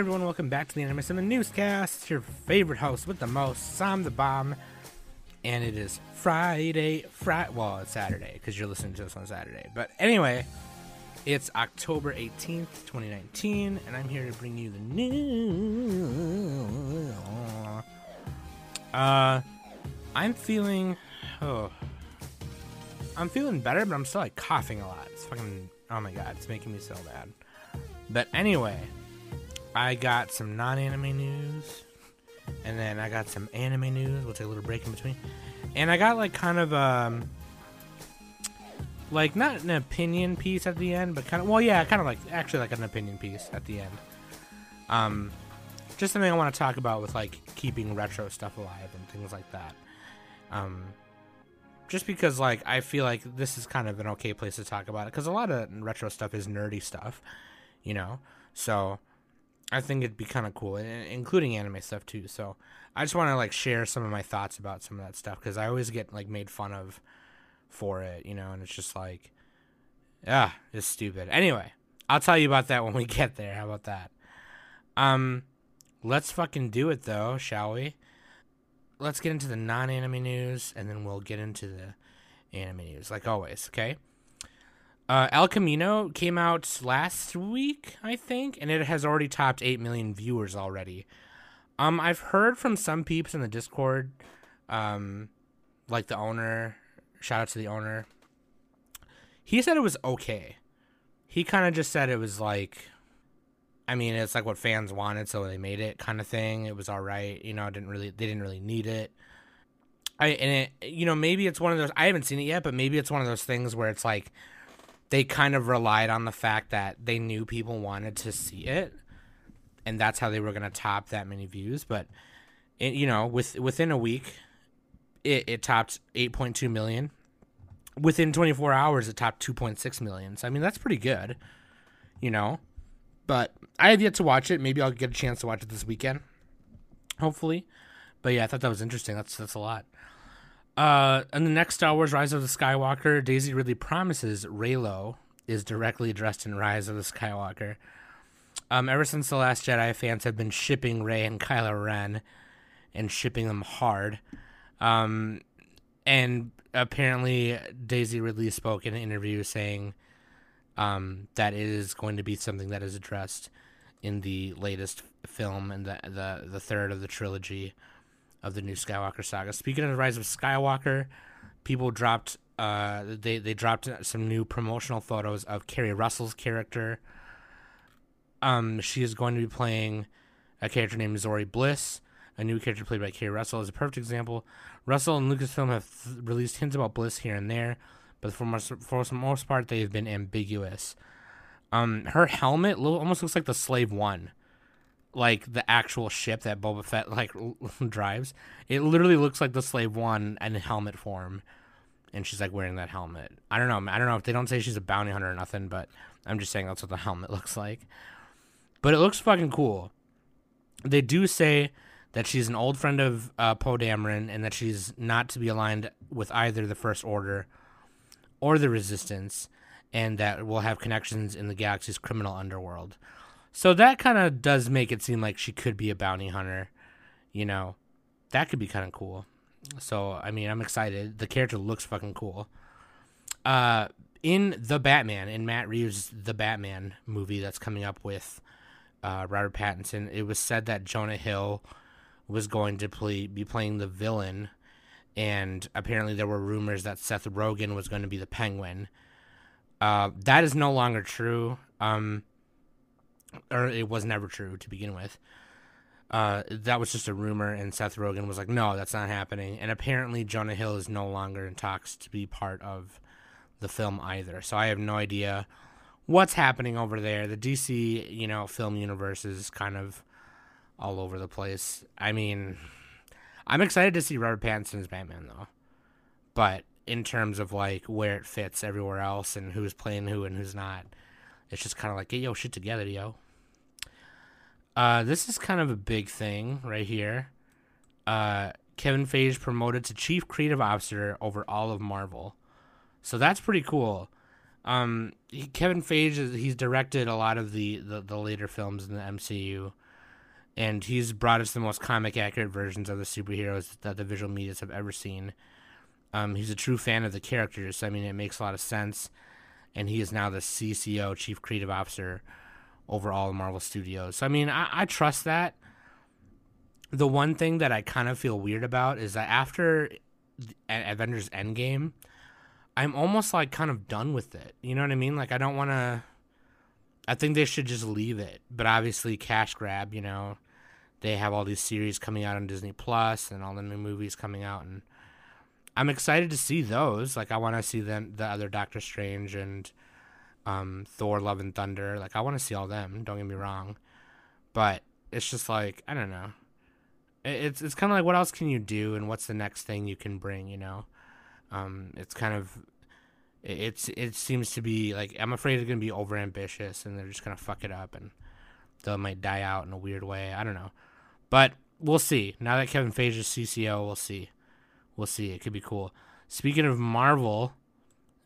Everyone, 0.00 0.24
welcome 0.24 0.48
back 0.48 0.66
to 0.66 0.74
the 0.74 0.82
Anime 0.82 1.02
Summit 1.02 1.24
Newscast. 1.24 2.08
Your 2.08 2.22
favorite 2.22 2.78
host 2.78 3.06
with 3.06 3.18
the 3.18 3.26
most, 3.26 3.76
Sam 3.76 4.02
the 4.02 4.10
Bomb. 4.10 4.56
And 5.44 5.62
it 5.62 5.76
is 5.76 6.00
Friday, 6.14 7.04
Friday. 7.10 7.50
Well, 7.52 7.76
it's 7.80 7.90
Saturday 7.90 8.30
because 8.32 8.58
you're 8.58 8.66
listening 8.66 8.94
to 8.94 9.02
this 9.02 9.14
on 9.14 9.26
Saturday. 9.26 9.68
But 9.74 9.90
anyway, 9.98 10.46
it's 11.26 11.50
October 11.54 12.14
18th, 12.14 12.86
2019, 12.86 13.78
and 13.86 13.94
I'm 13.94 14.08
here 14.08 14.24
to 14.24 14.32
bring 14.38 14.56
you 14.56 14.70
the 14.70 14.78
news. 14.78 15.92
Uh, 18.94 19.42
I'm 20.16 20.32
feeling. 20.32 20.96
Oh. 21.42 21.70
I'm 23.18 23.28
feeling 23.28 23.60
better, 23.60 23.84
but 23.84 23.94
I'm 23.94 24.06
still 24.06 24.22
like 24.22 24.34
coughing 24.34 24.80
a 24.80 24.88
lot. 24.88 25.06
It's 25.12 25.26
fucking. 25.26 25.68
Oh 25.90 26.00
my 26.00 26.10
god, 26.10 26.36
it's 26.38 26.48
making 26.48 26.72
me 26.72 26.78
so 26.78 26.94
bad. 27.04 27.30
But 28.08 28.28
anyway, 28.32 28.80
I 29.74 29.94
got 29.94 30.32
some 30.32 30.56
non 30.56 30.78
anime 30.78 31.16
news, 31.16 31.84
and 32.64 32.78
then 32.78 32.98
I 32.98 33.08
got 33.08 33.28
some 33.28 33.48
anime 33.54 33.94
news. 33.94 34.24
We'll 34.24 34.34
take 34.34 34.46
a 34.46 34.48
little 34.48 34.62
break 34.62 34.84
in 34.86 34.92
between. 34.92 35.16
And 35.74 35.90
I 35.90 35.96
got 35.96 36.16
like 36.16 36.32
kind 36.32 36.58
of 36.58 36.72
um 36.72 37.28
like 39.10 39.36
not 39.36 39.62
an 39.62 39.70
opinion 39.70 40.36
piece 40.36 40.66
at 40.66 40.76
the 40.76 40.94
end, 40.94 41.14
but 41.14 41.26
kind 41.26 41.42
of 41.42 41.48
well, 41.48 41.60
yeah, 41.60 41.84
kind 41.84 42.00
of 42.00 42.06
like 42.06 42.18
actually 42.30 42.60
like 42.60 42.72
an 42.72 42.82
opinion 42.82 43.18
piece 43.18 43.48
at 43.52 43.64
the 43.64 43.80
end. 43.80 43.98
Um, 44.88 45.30
just 45.96 46.12
something 46.12 46.30
I 46.30 46.36
want 46.36 46.52
to 46.54 46.58
talk 46.58 46.76
about 46.76 47.02
with 47.02 47.14
like 47.14 47.38
keeping 47.54 47.94
retro 47.94 48.28
stuff 48.28 48.56
alive 48.56 48.90
and 48.94 49.08
things 49.08 49.32
like 49.32 49.50
that. 49.52 49.74
Um, 50.50 50.82
just 51.88 52.06
because 52.06 52.38
like 52.40 52.62
I 52.66 52.80
feel 52.80 53.04
like 53.04 53.36
this 53.36 53.58
is 53.58 53.66
kind 53.66 53.88
of 53.88 54.00
an 54.00 54.06
okay 54.08 54.32
place 54.32 54.56
to 54.56 54.64
talk 54.64 54.88
about 54.88 55.06
it 55.06 55.12
because 55.12 55.26
a 55.26 55.32
lot 55.32 55.50
of 55.50 55.68
retro 55.82 56.08
stuff 56.08 56.34
is 56.34 56.46
nerdy 56.46 56.82
stuff, 56.82 57.20
you 57.82 57.94
know. 57.94 58.18
So 58.54 58.98
I 59.72 59.80
think 59.80 60.02
it'd 60.02 60.16
be 60.16 60.24
kind 60.24 60.46
of 60.46 60.54
cool, 60.54 60.76
including 60.76 61.56
anime 61.56 61.80
stuff 61.80 62.04
too. 62.04 62.26
So 62.26 62.56
I 62.96 63.04
just 63.04 63.14
want 63.14 63.28
to 63.28 63.36
like 63.36 63.52
share 63.52 63.86
some 63.86 64.04
of 64.04 64.10
my 64.10 64.22
thoughts 64.22 64.58
about 64.58 64.82
some 64.82 64.98
of 64.98 65.06
that 65.06 65.16
stuff 65.16 65.38
because 65.38 65.56
I 65.56 65.68
always 65.68 65.90
get 65.90 66.12
like 66.12 66.28
made 66.28 66.50
fun 66.50 66.72
of 66.72 67.00
for 67.68 68.02
it, 68.02 68.26
you 68.26 68.34
know, 68.34 68.50
and 68.52 68.62
it's 68.62 68.74
just 68.74 68.96
like, 68.96 69.32
ah, 70.26 70.56
it's 70.72 70.86
stupid. 70.86 71.28
Anyway, 71.30 71.72
I'll 72.08 72.20
tell 72.20 72.36
you 72.36 72.48
about 72.48 72.68
that 72.68 72.84
when 72.84 72.94
we 72.94 73.04
get 73.04 73.36
there. 73.36 73.54
How 73.54 73.66
about 73.66 73.84
that? 73.84 74.10
Um, 74.96 75.44
let's 76.02 76.32
fucking 76.32 76.70
do 76.70 76.90
it 76.90 77.02
though, 77.04 77.38
shall 77.38 77.72
we? 77.72 77.94
Let's 78.98 79.20
get 79.20 79.30
into 79.30 79.48
the 79.48 79.56
non-anime 79.56 80.22
news, 80.22 80.74
and 80.76 80.90
then 80.90 81.04
we'll 81.04 81.20
get 81.20 81.38
into 81.38 81.66
the 81.66 81.94
anime 82.52 82.84
news, 82.84 83.10
like 83.10 83.26
always. 83.26 83.70
Okay. 83.72 83.96
Uh, 85.10 85.26
El 85.32 85.48
Camino 85.48 86.08
came 86.10 86.38
out 86.38 86.78
last 86.84 87.34
week, 87.34 87.96
I 88.00 88.14
think, 88.14 88.56
and 88.60 88.70
it 88.70 88.82
has 88.82 89.04
already 89.04 89.26
topped 89.26 89.60
eight 89.60 89.80
million 89.80 90.14
viewers 90.14 90.54
already. 90.54 91.04
Um, 91.80 91.98
I've 91.98 92.20
heard 92.20 92.56
from 92.56 92.76
some 92.76 93.02
peeps 93.02 93.34
in 93.34 93.40
the 93.40 93.48
Discord, 93.48 94.12
um, 94.68 95.28
like 95.88 96.06
the 96.06 96.16
owner 96.16 96.76
Shout 97.18 97.40
out 97.40 97.48
to 97.48 97.58
the 97.58 97.66
owner. 97.66 98.06
He 99.42 99.60
said 99.62 99.76
it 99.76 99.80
was 99.80 99.96
okay. 100.04 100.58
He 101.26 101.42
kind 101.42 101.66
of 101.66 101.74
just 101.74 101.90
said 101.90 102.08
it 102.08 102.18
was 102.18 102.40
like, 102.40 102.78
I 103.88 103.96
mean, 103.96 104.14
it's 104.14 104.36
like 104.36 104.46
what 104.46 104.58
fans 104.58 104.92
wanted, 104.92 105.28
so 105.28 105.42
they 105.42 105.58
made 105.58 105.80
it 105.80 105.98
kind 105.98 106.20
of 106.20 106.28
thing. 106.28 106.66
It 106.66 106.76
was 106.76 106.88
all 106.88 107.00
right, 107.00 107.44
you 107.44 107.52
know. 107.52 107.68
Didn't 107.68 107.88
really, 107.88 108.10
they 108.10 108.26
didn't 108.26 108.42
really 108.42 108.60
need 108.60 108.86
it. 108.86 109.10
I 110.20 110.28
and 110.28 110.68
it, 110.80 110.92
you 110.92 111.04
know, 111.04 111.16
maybe 111.16 111.48
it's 111.48 111.60
one 111.60 111.72
of 111.72 111.78
those. 111.78 111.90
I 111.96 112.06
haven't 112.06 112.26
seen 112.26 112.38
it 112.38 112.44
yet, 112.44 112.62
but 112.62 112.74
maybe 112.74 112.96
it's 112.96 113.10
one 113.10 113.20
of 113.20 113.26
those 113.26 113.42
things 113.42 113.74
where 113.74 113.88
it's 113.88 114.04
like 114.04 114.30
they 115.10 115.24
kind 115.24 115.54
of 115.54 115.68
relied 115.68 116.08
on 116.08 116.24
the 116.24 116.32
fact 116.32 116.70
that 116.70 116.96
they 117.04 117.18
knew 117.18 117.44
people 117.44 117.80
wanted 117.80 118.16
to 118.16 118.32
see 118.32 118.66
it, 118.66 118.94
and 119.84 120.00
that's 120.00 120.18
how 120.18 120.30
they 120.30 120.40
were 120.40 120.52
going 120.52 120.62
to 120.62 120.70
top 120.70 121.10
that 121.10 121.26
many 121.26 121.46
views. 121.46 121.84
But 121.84 122.06
it, 122.78 122.94
you 122.94 123.06
know, 123.06 123.26
with 123.26 123.58
within 123.58 123.90
a 123.90 123.98
week, 123.98 124.34
it, 125.24 125.44
it 125.46 125.62
topped 125.62 126.00
8.2 126.14 126.70
million. 126.70 127.10
Within 128.00 128.32
24 128.32 128.72
hours, 128.72 129.08
it 129.08 129.16
topped 129.16 129.44
2.6 129.44 130.00
million. 130.00 130.36
So, 130.36 130.46
I 130.46 130.50
mean, 130.50 130.62
that's 130.62 130.78
pretty 130.78 130.96
good, 130.96 131.36
you 132.20 132.30
know? 132.30 132.60
But 133.26 133.52
I 133.78 133.90
have 133.90 134.00
yet 134.00 134.14
to 134.14 134.22
watch 134.22 134.50
it. 134.50 134.60
Maybe 134.60 134.80
I'll 134.80 134.90
get 134.90 135.10
a 135.10 135.12
chance 135.14 135.40
to 135.40 135.46
watch 135.46 135.62
it 135.62 135.68
this 135.68 135.86
weekend, 135.86 136.20
hopefully. 137.18 137.66
But 138.22 138.32
yeah, 138.34 138.44
I 138.44 138.46
thought 138.46 138.60
that 138.60 138.68
was 138.68 138.82
interesting. 138.82 139.16
That's 139.16 139.36
that's 139.36 139.54
a 139.54 139.58
lot. 139.58 139.84
Uh, 140.80 141.24
in 141.34 141.44
the 141.44 141.50
next 141.50 141.74
Star 141.74 141.94
Wars 141.94 142.10
Rise 142.10 142.32
of 142.32 142.40
the 142.40 142.48
Skywalker, 142.48 143.22
Daisy 143.22 143.52
Ridley 143.52 143.74
promises 143.74 144.46
Reylo 144.46 145.16
is 145.46 145.62
directly 145.62 146.08
addressed 146.08 146.46
in 146.46 146.54
Rise 146.54 146.88
of 146.88 146.96
the 146.96 147.02
Skywalker. 147.02 147.76
Um, 148.70 148.88
ever 148.88 149.04
since 149.04 149.28
The 149.28 149.36
Last 149.36 149.66
Jedi, 149.66 149.94
fans 149.94 150.24
have 150.24 150.38
been 150.38 150.48
shipping 150.48 151.02
Rey 151.02 151.26
and 151.26 151.38
Kylo 151.38 151.84
Ren 151.84 152.22
and 152.94 153.12
shipping 153.12 153.46
them 153.46 153.60
hard. 153.60 154.20
Um, 154.80 155.42
and 156.06 156.50
apparently, 156.72 157.58
Daisy 157.86 158.22
Ridley 158.22 158.48
spoke 158.48 158.86
in 158.86 158.94
an 158.94 159.02
interview 159.02 159.42
saying 159.42 159.92
um, 160.78 161.28
that 161.34 161.52
it 161.52 161.60
is 161.60 161.92
going 161.92 162.16
to 162.16 162.22
be 162.22 162.36
something 162.36 162.70
that 162.70 162.82
is 162.82 162.94
addressed 162.94 163.50
in 164.02 164.22
the 164.22 164.54
latest 164.54 165.02
film 165.26 165.72
and 165.72 165.84
the, 165.84 165.98
the 166.04 166.48
the 166.48 166.58
third 166.58 166.90
of 166.90 167.02
the 167.02 167.06
trilogy 167.06 167.74
of 168.42 168.54
the 168.54 168.62
new 168.62 168.74
Skywalker 168.74 169.24
saga. 169.24 169.52
Speaking 169.52 169.84
of 169.84 169.90
the 169.90 169.96
Rise 169.96 170.16
of 170.16 170.24
Skywalker, 170.24 171.06
people 171.64 171.90
dropped 171.90 172.36
uh, 172.58 173.04
they 173.06 173.38
they 173.38 173.54
dropped 173.54 173.88
some 174.02 174.28
new 174.28 174.44
promotional 174.44 175.00
photos 175.00 175.44
of 175.44 175.66
Keri 175.66 175.94
Russell's 175.94 176.34
character. 176.34 177.00
Um, 178.42 178.80
she 178.80 179.02
is 179.02 179.14
going 179.14 179.34
to 179.34 179.40
be 179.40 179.46
playing 179.46 180.06
a 180.60 180.68
character 180.68 180.96
named 180.96 181.16
Zorii 181.16 181.50
Bliss, 181.50 182.02
a 182.36 182.44
new 182.44 182.58
character 182.58 182.84
played 182.84 183.00
by 183.00 183.10
Carrie 183.10 183.30
Russell, 183.30 183.60
is 183.62 183.70
a 183.70 183.72
perfect 183.72 183.96
example. 183.96 184.46
Russell 184.84 185.16
and 185.16 185.32
Lucasfilm 185.32 185.68
have 185.68 185.86
th- 186.04 186.16
released 186.22 186.58
hints 186.58 186.76
about 186.76 186.92
Bliss 186.94 187.18
here 187.18 187.34
and 187.34 187.50
there, 187.50 187.76
but 188.20 188.32
for 188.32 188.44
most, 188.44 188.72
for 188.80 189.04
the 189.04 189.14
most 189.14 189.48
part, 189.48 189.68
they 189.68 189.80
have 189.80 189.92
been 189.92 190.08
ambiguous. 190.08 190.96
Um, 191.72 192.06
her 192.06 192.26
helmet 192.26 192.78
lo- 192.78 192.98
almost 192.98 193.22
looks 193.22 193.34
like 193.34 193.44
the 193.44 193.54
Slave 193.54 193.92
One, 193.92 194.32
like 195.14 195.52
the 195.52 195.68
actual 195.68 196.08
ship 196.08 196.42
that 196.42 196.60
Boba 196.60 196.84
Fett 196.84 197.10
like 197.10 197.32
drives. 197.88 198.34
It 198.68 198.80
literally 198.80 199.16
looks 199.16 199.40
like 199.40 199.52
the 199.52 199.62
Slave 199.62 199.96
One 199.96 200.38
in 200.40 200.54
helmet 200.54 200.98
form, 200.98 201.42
and 202.12 202.26
she's 202.26 202.40
like 202.40 202.52
wearing 202.52 202.76
that 202.76 202.90
helmet. 202.90 203.32
I 203.50 203.58
don't 203.58 203.68
know. 203.68 203.92
I 203.92 203.98
don't 203.98 204.06
know 204.06 204.16
if 204.16 204.24
they 204.24 204.32
don't 204.32 204.48
say 204.48 204.60
she's 204.60 204.76
a 204.76 204.80
bounty 204.80 205.10
hunter 205.10 205.30
or 205.30 205.34
nothing, 205.34 205.68
but 205.68 205.88
I'm 206.26 206.38
just 206.38 206.52
saying 206.52 206.66
that's 206.66 206.82
what 206.82 206.90
the 206.90 206.96
helmet 206.96 207.30
looks 207.30 207.56
like. 207.56 207.80
But 208.82 208.94
it 208.94 208.98
looks 208.98 209.18
fucking 209.18 209.50
cool. 209.50 209.92
They 210.84 211.02
do 211.02 211.26
say 211.26 211.72
that 212.12 212.26
she's 212.26 212.48
an 212.48 212.56
old 212.56 212.76
friend 212.76 213.00
of 213.00 213.30
uh, 213.38 213.54
Poe 213.54 213.76
Dameron 213.76 214.32
and 214.34 214.42
that 214.44 214.54
she's 214.54 214.92
not 214.96 215.28
to 215.30 215.38
be 215.38 215.48
aligned 215.48 215.90
with 216.10 216.32
either 216.32 216.66
the 216.66 216.74
First 216.74 217.04
Order 217.04 217.46
or 218.40 218.58
the 218.58 218.70
Resistance, 218.70 219.48
and 219.92 220.18
that 220.18 220.46
will 220.46 220.60
have 220.60 220.78
connections 220.78 221.34
in 221.36 221.48
the 221.48 221.54
galaxy's 221.54 221.98
criminal 221.98 222.34
underworld. 222.34 222.96
So 223.52 223.74
that 223.74 223.98
kind 223.98 224.18
of 224.18 224.40
does 224.42 224.70
make 224.70 224.92
it 224.92 225.02
seem 225.02 225.20
like 225.20 225.38
she 225.38 225.52
could 225.52 225.76
be 225.76 225.90
a 225.90 225.94
bounty 225.94 226.28
hunter. 226.28 226.70
You 227.32 227.46
know, 227.46 227.76
that 228.30 228.48
could 228.48 228.58
be 228.58 228.66
kind 228.66 228.84
of 228.84 228.92
cool. 228.92 229.26
So 229.78 230.12
I 230.12 230.30
mean, 230.30 230.48
I'm 230.48 230.60
excited. 230.60 231.18
The 231.18 231.26
character 231.26 231.58
looks 231.58 231.84
fucking 231.84 232.14
cool. 232.14 232.48
Uh, 233.44 233.88
in 234.22 234.56
the 234.58 234.78
Batman, 234.78 235.28
in 235.28 235.46
Matt 235.46 235.68
Reeves' 235.68 236.12
The 236.24 236.34
Batman 236.34 236.94
movie 237.06 237.40
that's 237.40 237.58
coming 237.58 237.84
up 237.84 237.98
with 238.02 238.40
uh, 239.02 239.26
Robert 239.28 239.54
Pattinson, 239.54 240.10
it 240.12 240.24
was 240.24 240.38
said 240.38 240.66
that 240.66 240.84
Jonah 240.84 241.16
Hill 241.16 241.62
was 242.28 242.46
going 242.46 242.76
to 242.78 242.88
play, 242.88 243.26
be 243.26 243.44
playing 243.44 243.78
the 243.78 243.86
villain, 243.86 244.50
and 245.16 245.68
apparently 245.74 246.14
there 246.14 246.26
were 246.26 246.38
rumors 246.38 246.82
that 246.82 246.98
Seth 246.98 247.24
Rogen 247.24 247.74
was 247.74 247.88
going 247.88 248.02
to 248.02 248.08
be 248.08 248.18
the 248.18 248.26
Penguin. 248.26 248.88
Uh, 249.80 250.10
that 250.24 250.44
is 250.44 250.54
no 250.54 250.70
longer 250.70 251.02
true, 251.02 251.58
um, 251.80 252.22
or 253.50 253.68
it 253.68 253.88
was 253.88 254.04
never 254.04 254.28
true 254.28 254.56
to 254.56 254.68
begin 254.68 254.94
with. 254.94 255.18
Uh, 256.10 256.42
that 256.50 256.80
was 256.80 256.90
just 256.90 257.06
a 257.06 257.14
rumor, 257.14 257.52
and 257.52 257.72
Seth 257.72 257.96
Rogen 257.96 258.26
was 258.26 258.36
like, 258.36 258.48
"No, 258.48 258.76
that's 258.76 258.92
not 258.92 259.08
happening." 259.08 259.58
And 259.60 259.70
apparently, 259.70 260.24
Jonah 260.24 260.56
Hill 260.56 260.76
is 260.76 260.88
no 260.88 261.08
longer 261.08 261.46
in 261.46 261.54
talks 261.54 261.96
to 261.96 262.10
be 262.10 262.26
part 262.26 262.60
of 262.62 263.00
the 263.60 263.68
film 263.68 264.00
either. 264.02 264.40
So 264.40 264.56
I 264.56 264.66
have 264.66 264.78
no 264.78 264.96
idea 264.96 265.46
what's 266.06 266.34
happening 266.34 266.76
over 266.76 267.00
there. 267.00 267.28
The 267.28 267.36
DC, 267.36 268.10
you 268.10 268.26
know, 268.26 268.46
film 268.46 268.76
universe 268.76 269.24
is 269.24 269.50
kind 269.50 269.76
of 269.76 270.02
all 270.78 270.98
over 270.98 271.18
the 271.18 271.28
place. 271.28 271.84
I 271.96 272.12
mean, 272.12 272.56
I'm 273.46 273.60
excited 273.60 273.94
to 273.94 274.02
see 274.02 274.16
Robert 274.16 274.40
Pattinson's 274.40 274.88
Batman 274.88 275.28
though, 275.28 275.46
but 276.34 276.64
in 276.86 277.04
terms 277.04 277.38
of 277.38 277.52
like 277.52 277.84
where 277.84 278.16
it 278.16 278.26
fits 278.26 278.64
everywhere 278.64 278.98
else 278.98 279.36
and 279.36 279.52
who's 279.52 279.74
playing 279.74 280.08
who 280.08 280.24
and 280.24 280.36
who's 280.36 280.54
not, 280.54 280.86
it's 281.50 281.62
just 281.62 281.76
kind 281.76 281.90
of 281.90 281.96
like 281.96 282.08
get 282.08 282.20
yo 282.20 282.34
shit 282.34 282.52
together, 282.52 282.84
yo. 282.84 283.14
Uh, 284.76 285.02
this 285.02 285.28
is 285.28 285.38
kind 285.38 285.60
of 285.60 285.70
a 285.70 285.76
big 285.76 286.08
thing 286.08 286.60
right 286.64 286.86
here. 286.86 287.30
Uh, 288.06 288.52
Kevin 288.76 289.06
Feige 289.06 289.38
promoted 289.38 289.84
to 289.84 289.94
chief 289.94 290.26
creative 290.26 290.60
officer 290.60 291.16
over 291.20 291.44
all 291.48 291.70
of 291.70 291.80
Marvel, 291.80 292.34
so 293.02 293.18
that's 293.18 293.40
pretty 293.40 293.62
cool. 293.62 294.08
Um, 294.64 295.12
he, 295.28 295.46
Kevin 295.46 295.82
Feige 295.82 296.34
he's 296.34 296.54
directed 296.54 297.08
a 297.08 297.16
lot 297.16 297.38
of 297.38 297.52
the, 297.52 297.78
the 297.78 298.00
the 298.00 298.18
later 298.18 298.48
films 298.48 298.86
in 298.86 298.94
the 298.94 299.00
MCU 299.00 299.72
and 300.56 300.84
he's 300.84 301.12
brought 301.12 301.40
us 301.40 301.52
the 301.52 301.60
most 301.60 301.80
comic 301.80 302.16
accurate 302.16 302.50
versions 302.50 302.90
of 302.90 302.98
the 302.98 303.04
superheroes 303.04 303.76
that 303.80 303.96
the 303.96 304.04
visual 304.04 304.30
medias 304.30 304.60
have 304.60 304.70
ever 304.70 304.92
seen. 304.92 305.32
Um, 306.12 306.34
he's 306.34 306.50
a 306.50 306.54
true 306.54 306.76
fan 306.76 307.04
of 307.04 307.12
the 307.12 307.20
characters. 307.20 307.78
So, 307.78 307.86
I 307.86 307.90
mean, 307.90 308.04
it 308.04 308.12
makes 308.12 308.38
a 308.38 308.42
lot 308.42 308.54
of 308.54 308.60
sense, 308.60 309.10
and 309.74 309.88
he 309.88 310.00
is 310.00 310.12
now 310.12 310.30
the 310.30 310.38
CCO, 310.38 311.16
Chief 311.16 311.40
Creative 311.40 311.70
Officer, 311.70 312.22
over 312.88 313.12
all 313.12 313.32
Marvel 313.32 313.60
Studios. 313.60 314.16
So 314.16 314.26
I 314.26 314.28
mean, 314.28 314.48
I, 314.48 314.68
I 314.72 314.84
trust 314.84 315.24
that. 315.24 315.54
The 316.90 317.06
one 317.06 317.36
thing 317.36 317.58
that 317.58 317.70
I 317.70 317.82
kind 317.82 318.08
of 318.08 318.18
feel 318.18 318.38
weird 318.38 318.64
about 318.64 318.98
is 318.98 319.12
that 319.12 319.28
after 319.28 319.90
Avengers 320.68 321.28
Endgame, 321.28 321.92
I'm 322.76 322.94
almost 322.94 323.32
like 323.32 323.50
kind 323.50 323.70
of 323.70 323.86
done 323.86 324.12
with 324.12 324.34
it. 324.34 324.54
You 324.60 324.74
know 324.74 324.82
what 324.82 324.92
I 324.92 324.96
mean? 324.96 325.16
Like 325.16 325.32
I 325.32 325.38
don't 325.38 325.56
want 325.56 325.70
to. 325.70 326.02
I 327.08 327.14
think 327.14 327.34
they 327.34 327.44
should 327.44 327.66
just 327.66 327.84
leave 327.84 328.18
it. 328.18 328.40
But 328.50 328.66
obviously, 328.66 329.16
cash 329.16 329.54
grab. 329.54 329.94
You 329.94 330.00
know, 330.00 330.38
they 331.00 331.16
have 331.16 331.32
all 331.32 331.44
these 331.44 331.60
series 331.60 331.98
coming 331.98 332.24
out 332.24 332.36
on 332.36 332.46
Disney 332.46 332.72
Plus 332.72 333.30
and 333.30 333.42
all 333.42 333.54
the 333.54 333.62
new 333.62 333.78
movies 333.78 334.16
coming 334.16 334.42
out, 334.42 334.64
and 334.64 334.82
I'm 335.80 335.88
excited 335.88 336.28
to 336.28 336.36
see 336.36 336.60
those. 336.60 337.16
Like 337.16 337.32
I 337.32 337.38
want 337.38 337.56
to 337.56 337.62
see 337.62 337.80
them, 337.80 338.12
the 338.14 338.26
other 338.26 338.50
Doctor 338.50 338.82
Strange 338.82 339.34
and 339.34 339.72
um, 340.44 340.84
Thor: 340.86 341.20
Love 341.20 341.40
and 341.40 341.54
Thunder. 341.54 341.98
Like 341.98 342.14
I 342.14 342.20
want 342.20 342.38
to 342.38 342.44
see 342.44 342.54
all 342.54 342.66
them. 342.66 343.02
Don't 343.02 343.16
get 343.16 343.24
me 343.24 343.34
wrong, 343.34 343.78
but 344.52 344.82
it's 345.10 345.30
just 345.30 345.48
like 345.48 345.82
I 345.88 345.94
don't 345.94 346.10
know. 346.10 346.32
It's 347.24 347.62
it's 347.62 347.74
kind 347.74 347.90
of 347.90 347.96
like 347.96 348.04
what 348.04 348.14
else 348.14 348.30
can 348.30 348.50
you 348.50 348.58
do, 348.58 348.94
and 348.94 349.08
what's 349.08 349.26
the 349.26 349.32
next 349.32 349.62
thing 349.62 349.86
you 349.86 349.96
can 349.96 350.18
bring? 350.18 350.48
You 350.48 350.58
know, 350.58 350.84
um, 351.50 351.94
it's 351.96 352.12
kind 352.12 352.34
of 352.34 352.58
it's 353.42 353.88
it 353.96 354.14
seems 354.14 354.50
to 354.50 354.60
be 354.60 354.92
like 354.92 355.16
I'm 355.18 355.32
afraid 355.32 355.60
it's 355.60 355.66
gonna 355.66 355.80
be 355.80 355.90
over 355.90 356.18
ambitious, 356.18 356.84
and 356.84 356.98
they're 356.98 357.08
just 357.08 357.24
gonna 357.24 357.38
fuck 357.38 357.64
it 357.64 357.72
up, 357.72 357.94
and 357.94 358.10
they 358.82 358.94
might 358.98 359.22
die 359.22 359.40
out 359.40 359.64
in 359.64 359.72
a 359.72 359.78
weird 359.78 360.04
way. 360.04 360.34
I 360.34 360.44
don't 360.44 360.52
know, 360.52 360.72
but 361.30 361.54
we'll 361.78 361.98
see. 361.98 362.36
Now 362.38 362.58
that 362.58 362.68
Kevin 362.68 362.92
Feige 362.92 363.16
is 363.16 363.28
CCO, 363.28 363.86
we'll 363.86 363.96
see. 363.96 364.28
We'll 365.00 365.06
see. 365.06 365.30
It 365.30 365.40
could 365.40 365.54
be 365.54 365.62
cool. 365.62 365.94
Speaking 366.28 366.66
of 366.66 366.78
Marvel, 366.78 367.54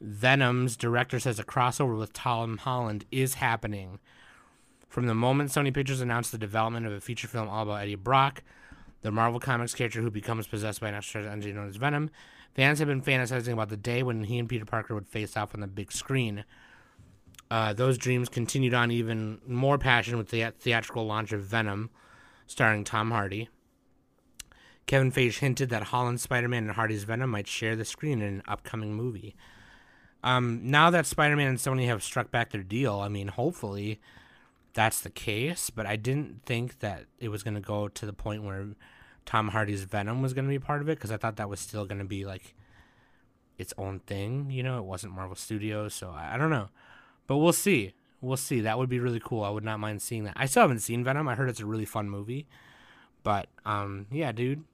Venom's 0.00 0.76
director 0.76 1.20
says 1.20 1.38
a 1.38 1.44
crossover 1.44 1.96
with 1.96 2.12
Tom 2.12 2.58
Holland 2.58 3.04
is 3.12 3.34
happening. 3.34 4.00
From 4.88 5.06
the 5.06 5.14
moment 5.14 5.50
Sony 5.50 5.72
Pictures 5.72 6.00
announced 6.00 6.32
the 6.32 6.36
development 6.36 6.84
of 6.84 6.92
a 6.92 7.00
feature 7.00 7.28
film 7.28 7.48
all 7.48 7.62
about 7.62 7.82
Eddie 7.82 7.94
Brock, 7.94 8.42
the 9.02 9.12
Marvel 9.12 9.38
Comics 9.38 9.72
character 9.72 10.00
who 10.00 10.10
becomes 10.10 10.48
possessed 10.48 10.80
by 10.80 10.88
an 10.88 10.96
extraterrestrial 10.96 11.32
entity 11.32 11.52
known 11.52 11.68
as 11.68 11.76
Venom, 11.76 12.10
fans 12.56 12.80
have 12.80 12.88
been 12.88 13.00
fantasizing 13.00 13.52
about 13.52 13.68
the 13.68 13.76
day 13.76 14.02
when 14.02 14.24
he 14.24 14.40
and 14.40 14.48
Peter 14.48 14.64
Parker 14.64 14.96
would 14.96 15.06
face 15.06 15.36
off 15.36 15.54
on 15.54 15.60
the 15.60 15.68
big 15.68 15.92
screen. 15.92 16.44
Uh, 17.52 17.72
those 17.72 17.96
dreams 17.96 18.28
continued 18.28 18.74
on 18.74 18.90
even 18.90 19.40
more 19.46 19.78
passion 19.78 20.18
with 20.18 20.30
the 20.30 20.52
theatrical 20.58 21.06
launch 21.06 21.30
of 21.30 21.44
Venom, 21.44 21.88
starring 22.48 22.82
Tom 22.82 23.12
Hardy. 23.12 23.48
Kevin 24.86 25.10
Feige 25.10 25.38
hinted 25.38 25.70
that 25.70 25.84
Holland's 25.84 26.22
Spider-Man 26.22 26.64
and 26.64 26.72
Hardy's 26.72 27.04
Venom 27.04 27.30
might 27.30 27.46
share 27.46 27.74
the 27.74 27.84
screen 27.84 28.20
in 28.20 28.34
an 28.34 28.42
upcoming 28.46 28.94
movie. 28.94 29.34
Um, 30.22 30.60
now 30.62 30.90
that 30.90 31.06
Spider-Man 31.06 31.48
and 31.48 31.58
Sony 31.58 31.86
have 31.86 32.02
struck 32.02 32.30
back 32.30 32.50
their 32.50 32.62
deal, 32.62 32.98
I 33.00 33.08
mean, 33.08 33.28
hopefully 33.28 34.00
that's 34.74 35.00
the 35.00 35.10
case. 35.10 35.70
But 35.70 35.86
I 35.86 35.96
didn't 35.96 36.42
think 36.44 36.80
that 36.80 37.04
it 37.18 37.28
was 37.28 37.42
going 37.42 37.54
to 37.54 37.60
go 37.60 37.88
to 37.88 38.06
the 38.06 38.12
point 38.12 38.42
where 38.42 38.68
Tom 39.24 39.48
Hardy's 39.48 39.84
Venom 39.84 40.22
was 40.22 40.34
going 40.34 40.44
to 40.44 40.50
be 40.50 40.58
part 40.58 40.82
of 40.82 40.88
it 40.88 40.98
because 40.98 41.10
I 41.10 41.16
thought 41.16 41.36
that 41.36 41.48
was 41.48 41.60
still 41.60 41.86
going 41.86 41.98
to 41.98 42.04
be 42.04 42.24
like 42.24 42.54
its 43.56 43.72
own 43.78 44.00
thing. 44.00 44.50
You 44.50 44.62
know, 44.62 44.78
it 44.78 44.84
wasn't 44.84 45.14
Marvel 45.14 45.36
Studios, 45.36 45.94
so 45.94 46.10
I, 46.10 46.34
I 46.34 46.36
don't 46.36 46.50
know. 46.50 46.68
But 47.26 47.38
we'll 47.38 47.52
see. 47.52 47.94
We'll 48.20 48.36
see. 48.36 48.60
That 48.60 48.78
would 48.78 48.88
be 48.88 49.00
really 49.00 49.20
cool. 49.22 49.44
I 49.44 49.50
would 49.50 49.64
not 49.64 49.80
mind 49.80 50.02
seeing 50.02 50.24
that. 50.24 50.34
I 50.36 50.46
still 50.46 50.62
haven't 50.62 50.80
seen 50.80 51.04
Venom. 51.04 51.28
I 51.28 51.34
heard 51.34 51.48
it's 51.48 51.60
a 51.60 51.66
really 51.66 51.84
fun 51.84 52.08
movie. 52.08 52.46
But 53.22 53.48
um, 53.64 54.06
yeah, 54.10 54.32
dude. 54.32 54.64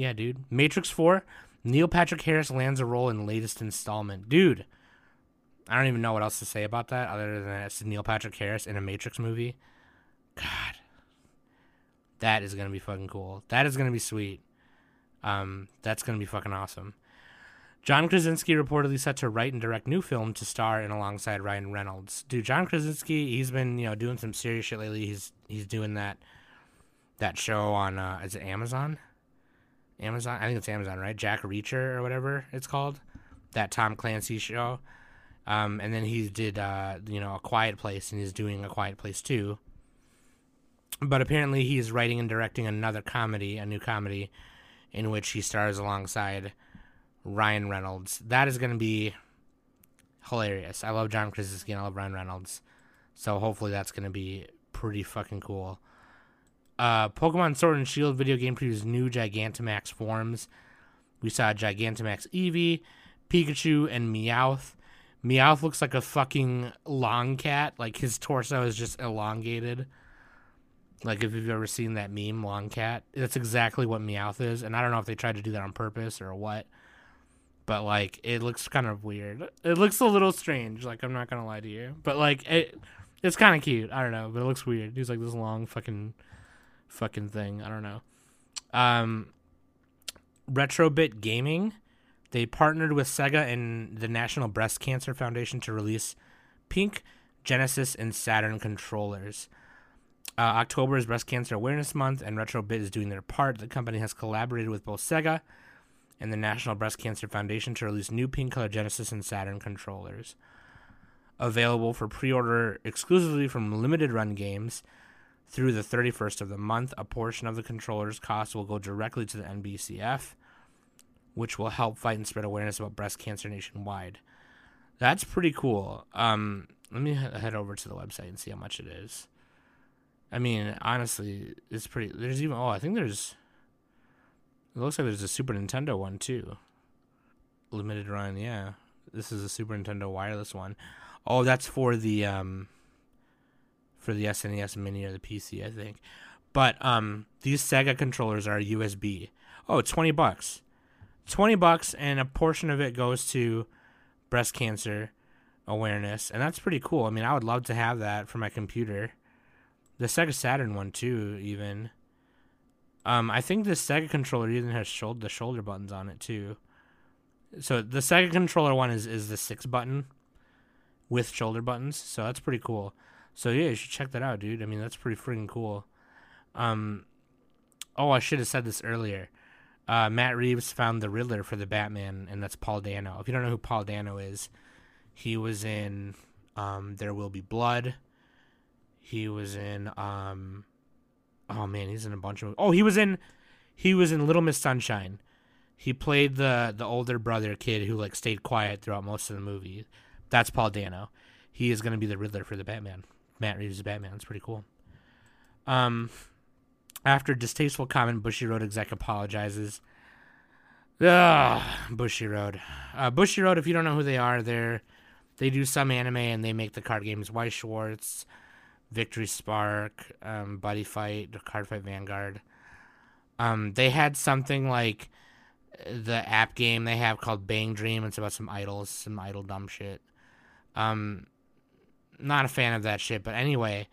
Yeah, 0.00 0.14
dude. 0.14 0.38
Matrix 0.48 0.88
Four. 0.88 1.26
Neil 1.62 1.86
Patrick 1.86 2.22
Harris 2.22 2.50
lands 2.50 2.80
a 2.80 2.86
role 2.86 3.10
in 3.10 3.26
latest 3.26 3.60
installment. 3.60 4.30
Dude, 4.30 4.64
I 5.68 5.76
don't 5.76 5.88
even 5.88 6.00
know 6.00 6.14
what 6.14 6.22
else 6.22 6.38
to 6.38 6.46
say 6.46 6.64
about 6.64 6.88
that 6.88 7.10
other 7.10 7.42
than 7.42 7.50
it's 7.60 7.84
Neil 7.84 8.02
Patrick 8.02 8.34
Harris 8.34 8.66
in 8.66 8.78
a 8.78 8.80
Matrix 8.80 9.18
movie. 9.18 9.56
God. 10.36 10.78
That 12.20 12.42
is 12.42 12.54
gonna 12.54 12.70
be 12.70 12.78
fucking 12.78 13.08
cool. 13.08 13.44
That 13.48 13.66
is 13.66 13.76
gonna 13.76 13.90
be 13.90 13.98
sweet. 13.98 14.40
Um, 15.22 15.68
that's 15.82 16.02
gonna 16.02 16.16
be 16.16 16.24
fucking 16.24 16.54
awesome. 16.54 16.94
John 17.82 18.08
Krasinski 18.08 18.54
reportedly 18.54 18.98
set 18.98 19.18
to 19.18 19.28
write 19.28 19.52
and 19.52 19.60
direct 19.60 19.86
new 19.86 20.00
film 20.00 20.32
to 20.32 20.46
star 20.46 20.80
in 20.80 20.90
alongside 20.90 21.42
Ryan 21.42 21.72
Reynolds. 21.72 22.24
Dude, 22.26 22.46
John 22.46 22.64
Krasinski, 22.64 23.36
he's 23.36 23.50
been 23.50 23.78
you 23.78 23.84
know 23.84 23.94
doing 23.94 24.16
some 24.16 24.32
serious 24.32 24.64
shit 24.64 24.78
lately. 24.78 25.04
He's 25.04 25.32
he's 25.46 25.66
doing 25.66 25.92
that 25.92 26.16
that 27.18 27.36
show 27.36 27.74
on 27.74 27.98
uh, 27.98 28.20
is 28.24 28.34
it 28.34 28.42
Amazon? 28.42 28.96
Amazon. 30.00 30.38
I 30.40 30.46
think 30.46 30.58
it's 30.58 30.68
Amazon, 30.68 30.98
right? 30.98 31.16
Jack 31.16 31.42
Reacher 31.42 31.96
or 31.96 32.02
whatever 32.02 32.46
it's 32.52 32.66
called. 32.66 33.00
That 33.52 33.70
Tom 33.70 33.96
Clancy 33.96 34.38
show. 34.38 34.80
Um, 35.46 35.80
and 35.80 35.92
then 35.92 36.04
he 36.04 36.28
did, 36.28 36.58
uh, 36.58 36.98
you 37.08 37.18
know, 37.20 37.34
A 37.34 37.40
Quiet 37.40 37.76
Place, 37.76 38.12
and 38.12 38.20
he's 38.20 38.32
doing 38.32 38.64
A 38.64 38.68
Quiet 38.68 38.98
Place 38.98 39.20
too. 39.20 39.58
But 41.02 41.22
apparently, 41.22 41.64
he's 41.64 41.90
writing 41.90 42.20
and 42.20 42.28
directing 42.28 42.66
another 42.66 43.02
comedy, 43.02 43.56
a 43.56 43.66
new 43.66 43.80
comedy, 43.80 44.30
in 44.92 45.10
which 45.10 45.30
he 45.30 45.40
stars 45.40 45.78
alongside 45.78 46.52
Ryan 47.24 47.68
Reynolds. 47.68 48.18
That 48.26 48.48
is 48.48 48.58
going 48.58 48.70
to 48.70 48.78
be 48.78 49.14
hilarious. 50.28 50.84
I 50.84 50.90
love 50.90 51.08
John 51.08 51.30
Krasinski 51.30 51.72
and 51.72 51.80
I 51.80 51.84
love 51.84 51.96
Ryan 51.96 52.12
Reynolds. 52.12 52.60
So 53.14 53.38
hopefully, 53.38 53.70
that's 53.70 53.92
going 53.92 54.04
to 54.04 54.10
be 54.10 54.46
pretty 54.72 55.02
fucking 55.02 55.40
cool. 55.40 55.80
Uh, 56.80 57.10
Pokemon 57.10 57.58
Sword 57.58 57.76
and 57.76 57.86
Shield 57.86 58.16
video 58.16 58.38
game 58.38 58.56
previews 58.56 58.86
new 58.86 59.10
Gigantamax 59.10 59.92
forms. 59.92 60.48
We 61.20 61.28
saw 61.28 61.52
Gigantamax 61.52 62.26
Eevee, 62.30 62.80
Pikachu, 63.28 63.86
and 63.90 64.14
Meowth. 64.14 64.76
Meowth 65.22 65.62
looks 65.62 65.82
like 65.82 65.92
a 65.92 66.00
fucking 66.00 66.72
long 66.86 67.36
cat. 67.36 67.74
Like 67.76 67.98
his 67.98 68.16
torso 68.16 68.62
is 68.62 68.76
just 68.76 68.98
elongated. 68.98 69.88
Like 71.04 71.22
if 71.22 71.34
you've 71.34 71.50
ever 71.50 71.66
seen 71.66 71.94
that 71.94 72.10
meme, 72.10 72.42
long 72.42 72.70
cat, 72.70 73.02
that's 73.12 73.36
exactly 73.36 73.84
what 73.84 74.00
Meowth 74.00 74.40
is. 74.40 74.62
And 74.62 74.74
I 74.74 74.80
don't 74.80 74.90
know 74.90 75.00
if 75.00 75.04
they 75.04 75.14
tried 75.14 75.36
to 75.36 75.42
do 75.42 75.52
that 75.52 75.60
on 75.60 75.74
purpose 75.74 76.22
or 76.22 76.34
what. 76.34 76.64
But 77.66 77.82
like 77.82 78.20
it 78.22 78.42
looks 78.42 78.68
kind 78.68 78.86
of 78.86 79.04
weird. 79.04 79.50
It 79.62 79.76
looks 79.76 80.00
a 80.00 80.06
little 80.06 80.32
strange. 80.32 80.86
Like 80.86 81.02
I'm 81.02 81.12
not 81.12 81.28
gonna 81.28 81.44
lie 81.44 81.60
to 81.60 81.68
you. 81.68 81.96
But 82.02 82.16
like 82.16 82.46
it, 82.46 82.80
it's 83.22 83.36
kind 83.36 83.54
of 83.54 83.60
cute. 83.60 83.92
I 83.92 84.02
don't 84.02 84.12
know, 84.12 84.30
but 84.32 84.40
it 84.40 84.46
looks 84.46 84.64
weird. 84.64 84.96
He's 84.96 85.10
like 85.10 85.20
this 85.20 85.34
long 85.34 85.66
fucking 85.66 86.14
fucking 86.90 87.28
thing. 87.28 87.62
I 87.62 87.68
don't 87.68 87.82
know. 87.82 88.02
Um, 88.72 89.28
Retrobit 90.50 91.20
Gaming, 91.20 91.74
they 92.32 92.46
partnered 92.46 92.92
with 92.92 93.06
Sega 93.06 93.50
and 93.50 93.98
the 93.98 94.08
National 94.08 94.48
Breast 94.48 94.80
Cancer 94.80 95.14
Foundation 95.14 95.60
to 95.60 95.72
release 95.72 96.16
Pink, 96.68 97.02
Genesis, 97.44 97.94
and 97.94 98.14
Saturn 98.14 98.58
controllers. 98.58 99.48
Uh, 100.36 100.42
October 100.42 100.96
is 100.96 101.06
Breast 101.06 101.26
Cancer 101.26 101.54
Awareness 101.54 101.94
Month, 101.94 102.22
and 102.22 102.36
Retrobit 102.36 102.72
is 102.72 102.90
doing 102.90 103.08
their 103.08 103.22
part. 103.22 103.58
The 103.58 103.66
company 103.66 103.98
has 103.98 104.12
collaborated 104.12 104.70
with 104.70 104.84
both 104.84 105.00
Sega 105.00 105.40
and 106.20 106.32
the 106.32 106.36
National 106.36 106.74
Breast 106.74 106.98
Cancer 106.98 107.26
Foundation 107.26 107.74
to 107.74 107.86
release 107.86 108.10
new 108.10 108.28
pink 108.28 108.52
color 108.52 108.68
Genesis 108.68 109.12
and 109.12 109.24
Saturn 109.24 109.58
controllers. 109.58 110.36
Available 111.38 111.94
for 111.94 112.06
pre 112.06 112.30
order 112.30 112.78
exclusively 112.84 113.48
from 113.48 113.80
limited 113.80 114.12
run 114.12 114.34
games 114.34 114.82
through 115.50 115.72
the 115.72 115.82
31st 115.82 116.40
of 116.40 116.48
the 116.48 116.56
month, 116.56 116.94
a 116.96 117.04
portion 117.04 117.48
of 117.48 117.56
the 117.56 117.62
controller's 117.62 118.20
cost 118.20 118.54
will 118.54 118.64
go 118.64 118.78
directly 118.78 119.26
to 119.26 119.36
the 119.36 119.42
NBCF, 119.42 120.34
which 121.34 121.58
will 121.58 121.70
help 121.70 121.98
fight 121.98 122.16
and 122.16 122.26
spread 122.26 122.44
awareness 122.44 122.78
about 122.78 122.94
breast 122.94 123.18
cancer 123.18 123.48
nationwide. 123.48 124.18
That's 124.98 125.24
pretty 125.24 125.50
cool. 125.50 126.06
Um, 126.14 126.68
let 126.92 127.02
me 127.02 127.14
head 127.14 127.54
over 127.54 127.74
to 127.74 127.88
the 127.88 127.96
website 127.96 128.28
and 128.28 128.38
see 128.38 128.52
how 128.52 128.56
much 128.56 128.78
it 128.78 128.86
is. 128.86 129.26
I 130.30 130.38
mean, 130.38 130.76
honestly, 130.82 131.54
it's 131.68 131.88
pretty. 131.88 132.12
There's 132.14 132.40
even 132.42 132.56
oh, 132.56 132.68
I 132.68 132.78
think 132.78 132.94
there's. 132.94 133.34
It 134.76 134.78
looks 134.78 134.98
like 134.98 135.06
there's 135.06 135.22
a 135.22 135.28
Super 135.28 135.52
Nintendo 135.52 135.98
one 135.98 136.18
too. 136.18 136.56
Limited 137.72 138.08
run, 138.08 138.36
yeah. 138.36 138.74
This 139.12 139.32
is 139.32 139.42
a 139.42 139.48
Super 139.48 139.74
Nintendo 139.74 140.08
wireless 140.08 140.54
one. 140.54 140.76
Oh, 141.26 141.42
that's 141.42 141.66
for 141.66 141.96
the 141.96 142.24
um 142.26 142.68
for 144.00 144.14
the 144.14 144.24
SNES 144.24 144.76
Mini 144.76 145.04
or 145.04 145.12
the 145.12 145.18
PC, 145.18 145.64
I 145.64 145.70
think. 145.70 145.98
But 146.52 146.84
um, 146.84 147.26
these 147.42 147.62
Sega 147.62 147.96
controllers 147.96 148.48
are 148.48 148.58
USB. 148.58 149.30
Oh, 149.68 149.80
20 149.82 150.10
bucks. 150.10 150.62
20 151.28 151.54
bucks, 151.54 151.94
and 151.94 152.18
a 152.18 152.24
portion 152.24 152.70
of 152.70 152.80
it 152.80 152.96
goes 152.96 153.30
to 153.30 153.66
breast 154.30 154.52
cancer 154.52 155.12
awareness, 155.68 156.30
and 156.30 156.42
that's 156.42 156.58
pretty 156.58 156.80
cool. 156.80 157.04
I 157.04 157.10
mean, 157.10 157.24
I 157.24 157.34
would 157.34 157.44
love 157.44 157.64
to 157.64 157.74
have 157.74 158.00
that 158.00 158.28
for 158.28 158.38
my 158.38 158.48
computer. 158.48 159.12
The 159.98 160.06
Sega 160.06 160.34
Saturn 160.34 160.74
one 160.74 160.90
too, 160.90 161.38
even. 161.40 161.90
Um, 163.04 163.30
I 163.30 163.40
think 163.40 163.64
the 163.64 163.72
Sega 163.72 164.10
controller 164.10 164.50
even 164.50 164.70
has 164.70 164.88
the 165.18 165.28
shoulder 165.28 165.62
buttons 165.62 165.92
on 165.92 166.08
it 166.08 166.18
too. 166.18 166.56
So 167.60 167.82
the 167.82 167.98
Sega 167.98 168.32
controller 168.32 168.74
one 168.74 168.90
is 168.90 169.06
is 169.06 169.28
the 169.28 169.36
six 169.36 169.66
button 169.66 170.06
with 171.08 171.30
shoulder 171.30 171.62
buttons, 171.62 171.96
so 171.96 172.24
that's 172.24 172.40
pretty 172.40 172.60
cool. 172.62 172.94
So 173.34 173.50
yeah, 173.50 173.70
you 173.70 173.74
should 173.74 173.90
check 173.90 174.10
that 174.12 174.22
out, 174.22 174.40
dude. 174.40 174.62
I 174.62 174.66
mean, 174.66 174.80
that's 174.80 174.96
pretty 174.96 175.20
freaking 175.20 175.48
cool. 175.48 175.86
Um, 176.54 177.04
oh, 177.96 178.10
I 178.10 178.18
should 178.18 178.38
have 178.38 178.48
said 178.48 178.64
this 178.64 178.82
earlier. 178.84 179.30
Uh, 179.88 180.08
Matt 180.08 180.36
Reeves 180.36 180.72
found 180.72 181.02
the 181.02 181.10
Riddler 181.10 181.42
for 181.42 181.56
the 181.56 181.66
Batman, 181.66 182.28
and 182.30 182.42
that's 182.42 182.56
Paul 182.56 182.80
Dano. 182.80 183.18
If 183.20 183.28
you 183.28 183.34
don't 183.34 183.42
know 183.42 183.50
who 183.50 183.58
Paul 183.58 183.84
Dano 183.84 184.18
is, 184.18 184.48
he 185.12 185.36
was 185.36 185.64
in 185.64 186.14
um, 186.56 186.96
There 186.96 187.14
Will 187.14 187.30
Be 187.30 187.40
Blood. 187.40 187.94
He 189.00 189.28
was 189.28 189.56
in 189.56 189.90
um, 189.96 190.64
oh 191.50 191.66
man, 191.66 191.88
he's 191.88 192.06
in 192.06 192.12
a 192.12 192.16
bunch 192.16 192.42
of. 192.42 192.54
Oh, 192.58 192.70
he 192.70 192.82
was 192.82 192.96
in 192.96 193.18
he 193.74 193.94
was 193.94 194.12
in 194.12 194.26
Little 194.26 194.42
Miss 194.42 194.58
Sunshine. 194.58 195.20
He 195.76 195.92
played 195.92 196.36
the 196.36 196.72
the 196.76 196.84
older 196.84 197.18
brother 197.18 197.56
kid 197.56 197.88
who 197.88 197.96
like 197.96 198.14
stayed 198.14 198.42
quiet 198.42 198.82
throughout 198.82 199.04
most 199.04 199.30
of 199.30 199.36
the 199.36 199.42
movie. 199.42 199.86
That's 200.28 200.50
Paul 200.50 200.70
Dano. 200.70 201.10
He 201.50 201.70
is 201.70 201.82
going 201.82 201.92
to 201.92 201.98
be 201.98 202.06
the 202.06 202.18
Riddler 202.18 202.44
for 202.44 202.56
the 202.56 202.64
Batman. 202.64 203.04
Matt 203.40 203.58
Reeves' 203.58 203.82
Batman. 203.82 204.12
It's 204.14 204.24
pretty 204.24 204.42
cool. 204.44 204.64
Um, 205.66 206.10
after 207.04 207.34
distasteful 207.34 207.86
comment, 207.86 208.22
Bushiroad 208.22 208.62
exec 208.62 208.92
apologizes. 208.92 209.80
Ugh, 211.00 211.62
Bushiroad. 211.90 212.60
Uh, 212.94 213.10
Bushiroad, 213.10 213.56
if 213.56 213.66
you 213.66 213.72
don't 213.72 213.84
know 213.84 213.94
who 213.94 214.02
they 214.02 214.18
are, 214.18 214.42
they're 214.42 214.82
they 215.38 215.48
do 215.48 215.64
some 215.64 215.90
anime 215.90 216.18
and 216.18 216.44
they 216.44 216.52
make 216.52 216.74
the 216.74 216.82
card 216.82 217.02
games 217.02 217.30
Weiss 217.30 217.54
Schwarz, 217.54 218.26
Victory 218.90 219.26
Spark, 219.26 220.12
um, 220.22 220.58
Buddy 220.58 220.84
Fight, 220.84 221.34
Card 221.46 221.66
Fight 221.66 221.82
Vanguard. 221.82 222.42
Um, 223.38 223.72
they 223.72 223.88
had 223.88 224.18
something 224.18 224.68
like 224.68 225.08
the 225.86 226.28
app 226.28 226.54
game 226.54 226.84
they 226.84 226.98
have 226.98 227.18
called 227.18 227.46
Bang 227.46 227.72
Dream. 227.72 228.04
It's 228.04 228.18
about 228.18 228.34
some 228.34 228.50
idols, 228.50 228.90
some 228.90 229.18
idol 229.18 229.42
dumb 229.42 229.66
shit. 229.66 230.02
Um, 230.76 231.26
not 232.22 232.44
a 232.44 232.48
fan 232.48 232.74
of 232.74 232.82
that 232.84 233.00
shit, 233.00 233.22
but 233.22 233.34
anyway, 233.34 233.88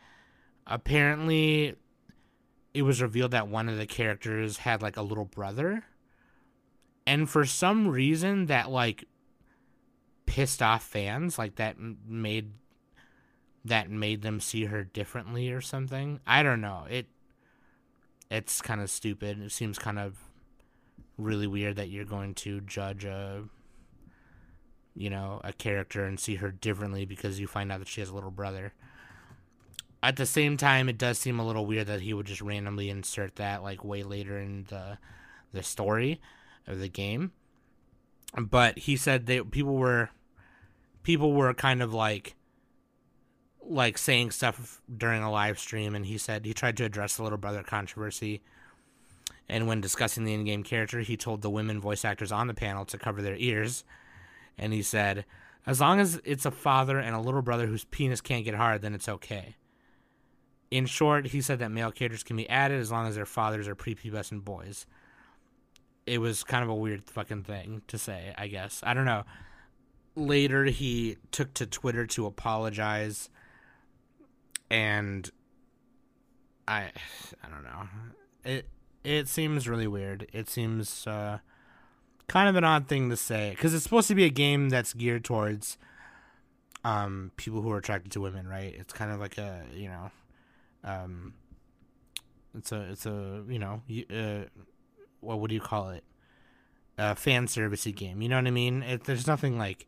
apparently 0.66 1.76
it 2.74 2.82
was 2.84 3.02
revealed 3.02 3.32
that 3.32 3.48
one 3.48 3.70
of 3.70 3.78
the 3.78 3.88
characters 3.88 4.58
had 4.58 4.82
like 4.82 4.98
a 4.98 5.02
little 5.02 5.26
brother. 5.26 5.84
And 7.06 7.30
for 7.30 7.46
some 7.46 7.88
reason 7.88 8.48
that 8.48 8.70
like 8.70 9.06
pissed 10.26 10.62
off 10.62 10.84
fans, 10.84 11.40
like 11.40 11.56
that 11.56 11.78
made 11.80 12.52
that 13.66 13.90
made 13.90 14.22
them 14.22 14.40
see 14.40 14.66
her 14.66 14.84
differently 14.84 15.52
or 15.52 15.62
something. 15.62 16.20
I 16.26 16.44
don't 16.44 16.62
know. 16.62 16.86
It 16.90 17.08
it's 18.30 18.62
kind 18.62 18.82
of 18.82 18.90
stupid. 18.90 19.42
It 19.42 19.52
seems 19.52 19.80
kind 19.80 20.00
of 20.00 20.18
really 21.18 21.48
weird 21.48 21.78
that 21.78 21.90
you're 21.90 22.06
going 22.06 22.34
to 22.36 22.62
judge 22.62 23.06
a 23.06 23.46
you 24.98 25.10
know, 25.12 25.40
a 25.44 25.54
character 25.54 26.06
and 26.06 26.20
see 26.20 26.36
her 26.36 26.52
differently 26.52 27.06
because 27.06 27.40
you 27.40 27.48
find 27.48 27.72
out 27.72 27.80
that 27.80 27.88
she 27.88 28.02
has 28.02 28.10
a 28.10 28.16
little 28.16 28.32
brother. 28.32 28.74
At 30.02 30.16
the 30.16 30.26
same 30.26 30.58
time, 30.58 30.90
it 30.90 30.98
does 30.98 31.20
seem 31.20 31.40
a 31.40 31.46
little 31.46 31.66
weird 31.66 31.88
that 31.88 32.02
he 32.02 32.14
would 32.14 32.26
just 32.26 32.42
randomly 32.42 32.90
insert 32.90 33.36
that 33.36 33.62
like 33.64 33.84
way 33.84 34.04
later 34.04 34.40
in 34.40 34.66
the 34.70 34.98
the 35.54 35.64
story 35.64 36.20
of 36.66 36.80
the 36.80 36.90
game. 36.90 37.32
But 38.38 38.80
he 38.80 38.98
said 38.98 39.28
that 39.28 39.52
people 39.52 39.76
were 39.76 40.10
people 41.04 41.32
were 41.34 41.54
kind 41.54 41.82
of 41.82 41.94
like 41.94 42.36
like 43.62 43.98
saying 43.98 44.32
stuff 44.32 44.82
during 44.98 45.22
a 45.22 45.32
live 45.32 45.60
stream 45.60 45.94
and 45.94 46.06
he 46.06 46.18
said 46.18 46.46
he 46.46 46.54
tried 46.54 46.78
to 46.78 46.86
address 46.86 47.18
the 47.18 47.24
little 47.24 47.38
brother 47.38 47.64
controversy 47.64 48.42
and 49.50 49.68
when 49.68 49.82
discussing 49.82 50.24
the 50.24 50.34
in-game 50.34 50.64
character 50.64 51.02
he 51.02 51.18
told 51.18 51.42
the 51.42 51.50
women 51.50 51.82
voice 51.82 52.06
actors 52.06 52.32
on 52.32 52.48
the 52.48 52.54
panel 52.54 52.86
to 52.86 52.98
cover 52.98 53.22
their 53.22 53.36
ears 53.36 53.84
and 54.58 54.74
he 54.74 54.82
said 54.82 55.26
as 55.66 55.82
long 55.82 56.00
as 56.00 56.22
it's 56.24 56.46
a 56.46 56.52
father 56.52 56.98
and 57.00 57.16
a 57.16 57.20
little 57.20 57.42
brother 57.42 57.68
whose 57.68 57.86
penis 57.86 58.22
can't 58.22 58.46
get 58.46 58.56
hard 58.56 58.82
then 58.82 58.94
it's 58.94 59.10
okay 59.10 59.56
in 60.72 60.86
short 60.86 61.28
he 61.28 61.42
said 61.42 61.60
that 61.60 61.72
male 61.72 61.92
characters 61.92 62.24
can 62.24 62.36
be 62.36 62.50
added 62.50 62.80
as 62.80 62.92
long 62.92 63.08
as 63.08 63.16
their 63.16 63.26
fathers 63.26 63.68
are 63.68 63.76
prepubescent 63.76 64.44
boys 64.44 64.86
it 66.06 66.20
was 66.20 66.44
kind 66.44 66.64
of 66.64 66.70
a 66.70 66.76
weird 66.76 67.04
fucking 67.10 67.44
thing 67.44 67.82
to 67.88 67.98
say 67.98 68.34
i 68.38 68.48
guess 68.48 68.82
i 68.84 68.94
don't 68.94 69.06
know 69.06 69.24
later 70.16 70.66
he 70.66 71.18
took 71.32 71.54
to 71.54 71.66
twitter 71.66 72.06
to 72.06 72.26
apologize 72.26 73.30
and 74.70 75.32
I 76.68 76.92
I 77.44 77.50
don't 77.50 77.64
know. 77.64 77.88
It 78.44 78.68
it 79.04 79.28
seems 79.28 79.68
really 79.68 79.88
weird. 79.88 80.28
It 80.34 80.50
seems 80.50 81.08
uh, 81.08 81.40
kind 82.28 82.50
of 82.50 82.56
an 82.56 82.64
odd 82.64 82.88
thing 82.88 83.10
to 83.10 83.18
say 83.18 83.52
because 83.52 83.74
it's 83.74 83.84
supposed 83.84 84.08
to 84.08 84.16
be 84.16 84.26
a 84.26 84.30
game 84.30 84.70
that's 84.70 84.94
geared 84.94 85.24
towards 85.24 85.78
um, 86.84 87.32
people 87.38 87.62
who 87.62 87.72
are 87.72 87.78
attracted 87.78 88.12
to 88.14 88.22
women, 88.22 88.48
right? 88.48 88.74
It's 88.78 88.94
kind 88.94 89.12
of 89.12 89.20
like 89.20 89.38
a 89.38 89.64
you 89.74 89.90
know, 89.90 90.12
um, 90.84 91.34
it's 92.58 92.72
a 92.72 92.82
it's 92.92 93.06
a 93.06 93.44
you 93.48 93.60
know, 93.60 93.82
uh, 94.10 94.46
what 95.22 95.40
would 95.40 95.52
you 95.52 95.62
call 95.62 95.90
it? 95.90 96.04
A 96.98 97.16
fan 97.16 97.46
servicey 97.46 97.96
game. 97.96 98.22
You 98.22 98.30
know 98.30 98.38
what 98.38 98.48
I 98.48 98.52
mean? 98.52 98.82
It, 98.84 99.04
there's 99.04 99.28
nothing 99.28 99.58
like 99.58 99.86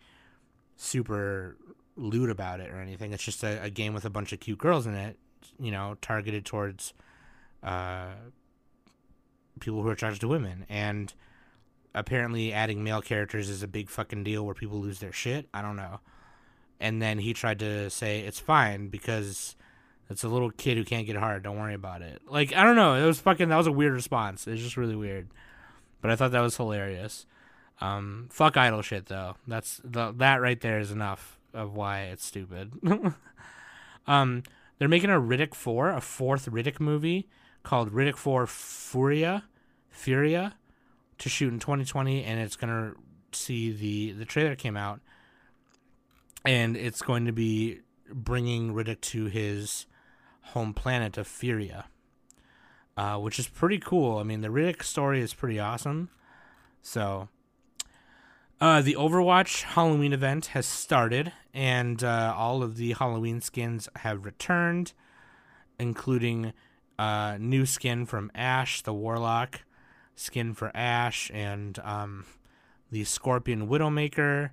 super 0.78 1.58
lewd 1.96 2.30
about 2.30 2.60
it 2.60 2.70
or 2.72 2.80
anything. 2.80 3.14
It's 3.14 3.24
just 3.24 3.44
a, 3.44 3.62
a, 3.64 3.70
game 3.70 3.94
with 3.94 4.06
a 4.06 4.10
bunch 4.10 4.32
of 4.32 4.40
cute 4.40 4.60
girls 4.60 4.88
in 4.88 4.94
it, 4.96 5.18
you 5.60 5.72
know, 5.72 5.98
targeted 6.02 6.46
towards 6.46 6.94
uh, 7.64 8.12
people 9.60 9.82
who 9.82 9.90
are 9.90 9.94
attracted 9.94 10.22
to 10.22 10.28
women. 10.28 10.66
And 10.70 11.14
apparently, 11.94 12.54
adding 12.54 12.84
male 12.84 13.02
characters 13.02 13.50
is 13.50 13.64
a 13.64 13.68
big 13.68 13.90
fucking 13.90 14.24
deal 14.24 14.46
where 14.46 14.56
people 14.56 14.80
lose 14.80 15.00
their 15.00 15.12
shit. 15.12 15.48
I 15.54 15.62
don't 15.62 15.76
know. 15.76 16.00
And 16.80 17.02
then 17.02 17.20
he 17.20 17.34
tried 17.34 17.60
to 17.60 17.90
say 17.90 18.22
it's 18.22 18.40
fine 18.40 18.88
because 18.88 19.56
it's 20.10 20.24
a 20.24 20.30
little 20.30 20.50
kid 20.50 20.78
who 20.78 20.86
can't 20.86 21.06
get 21.06 21.18
hard. 21.18 21.44
Don't 21.44 21.60
worry 21.60 21.74
about 21.74 22.02
it. 22.02 22.22
Like 22.28 22.54
I 22.56 22.64
don't 22.64 22.76
know. 22.76 22.96
It 22.96 23.06
was 23.06 23.20
fucking. 23.20 23.50
That 23.50 23.58
was 23.58 23.68
a 23.68 23.72
weird 23.72 23.94
response. 23.94 24.48
It's 24.48 24.62
just 24.62 24.78
really 24.78 24.96
weird. 24.96 25.30
But 26.02 26.12
I 26.12 26.16
thought 26.16 26.32
that 26.32 26.42
was 26.42 26.56
hilarious. 26.58 27.26
Um, 27.82 28.28
fuck 28.32 28.58
idol 28.58 28.82
shit 28.82 29.08
though. 29.08 29.36
That's 29.48 29.82
the 29.84 30.14
that 30.18 30.42
right 30.42 30.60
there 30.60 30.80
is 30.80 30.92
enough 30.92 31.40
of 31.54 31.76
why 31.76 32.04
it's 32.04 32.26
stupid. 32.26 32.72
um, 34.08 34.44
they're 34.78 34.88
making 34.88 35.10
a 35.10 35.20
Riddick 35.20 35.54
four, 35.54 35.90
a 35.90 36.02
fourth 36.02 36.50
Riddick 36.50 36.80
movie 36.80 37.28
called 37.64 37.92
Riddick 37.92 38.16
Four 38.16 38.48
Furia, 38.48 39.44
Furia, 39.90 40.56
to 41.20 41.30
shoot 41.30 41.54
in 41.54 41.60
2020, 41.60 42.24
and 42.24 42.40
it's 42.40 42.56
gonna 42.56 42.94
see 43.32 43.72
the 43.72 44.14
the 44.14 44.26
trailer 44.26 44.56
came 44.56 44.76
out, 44.76 45.00
and 46.46 46.76
it's 46.76 47.02
going 47.02 47.26
to 47.26 47.32
be 47.32 47.82
bringing 48.12 48.74
Riddick 48.74 49.02
to 49.02 49.26
his 49.26 49.86
home 50.42 50.74
planet 50.74 51.18
of 51.18 51.28
Furia, 51.28 51.86
uh, 52.98 53.18
which 53.18 53.38
is 53.38 53.48
pretty 53.48 53.80
cool. 53.80 54.18
I 54.18 54.24
mean, 54.24 54.42
the 54.42 54.48
Riddick 54.48 54.84
story 54.84 55.22
is 55.22 55.34
pretty 55.34 55.60
awesome, 55.60 56.10
so 56.82 57.30
uh, 58.62 58.82
the 58.82 58.96
Overwatch 58.96 59.64
Halloween 59.64 60.12
event 60.12 60.48
has 60.48 60.66
started, 60.66 61.32
and 61.54 62.04
uh, 62.04 62.34
all 62.36 62.62
of 62.62 62.76
the 62.76 62.94
Halloween 62.94 63.40
skins 63.40 63.88
have 63.98 64.26
returned, 64.26 64.92
including 65.80 66.52
uh, 66.98 67.38
new 67.40 67.66
skin 67.66 68.06
from 68.06 68.30
Ashe 68.36 68.82
the 68.82 68.94
Warlock, 68.94 69.62
skin 70.20 70.54
for 70.54 70.76
Ashe 70.76 71.32
and 71.34 71.80
um, 71.80 72.26
the 72.92 73.04
Scorpion 73.04 73.68
Widowmaker, 73.68 74.52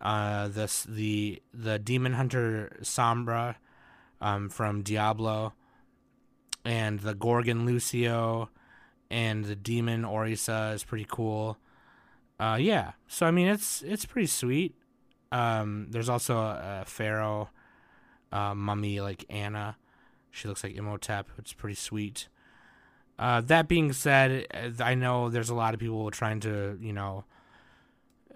uh, 0.00 0.48
the 0.48 0.70
the 0.88 1.42
the 1.52 1.78
Demon 1.78 2.14
Hunter 2.14 2.76
Sombra 2.82 3.56
um, 4.20 4.48
from 4.48 4.82
Diablo, 4.82 5.54
and 6.64 7.00
the 7.00 7.14
Gorgon 7.14 7.66
Lucio, 7.66 8.50
and 9.10 9.44
the 9.44 9.56
Demon 9.56 10.02
Orisa 10.02 10.74
is 10.74 10.84
pretty 10.84 11.06
cool 11.08 11.58
uh, 12.38 12.58
yeah. 12.60 12.92
So 13.06 13.26
I 13.26 13.30
mean, 13.30 13.48
it's 13.48 13.82
it's 13.82 14.04
pretty 14.04 14.26
sweet. 14.26 14.74
Um, 15.30 15.88
there's 15.90 16.08
also 16.08 16.38
a, 16.38 16.80
a 16.82 16.84
pharaoh 16.84 17.50
uh, 18.32 18.54
mummy 18.54 19.00
like 19.00 19.24
Ana. 19.30 19.76
She 20.30 20.48
looks 20.48 20.64
like 20.64 20.76
Imhotep. 20.76 21.28
It's 21.38 21.52
pretty 21.52 21.76
sweet. 21.76 22.28
Uh, 23.18 23.40
that 23.42 23.68
being 23.68 23.92
said, 23.92 24.46
I 24.80 24.94
know 24.94 25.28
there's 25.28 25.50
a 25.50 25.54
lot 25.54 25.74
of 25.74 25.80
people 25.80 26.10
trying 26.10 26.40
to, 26.40 26.78
you 26.80 26.92
know, 26.92 27.24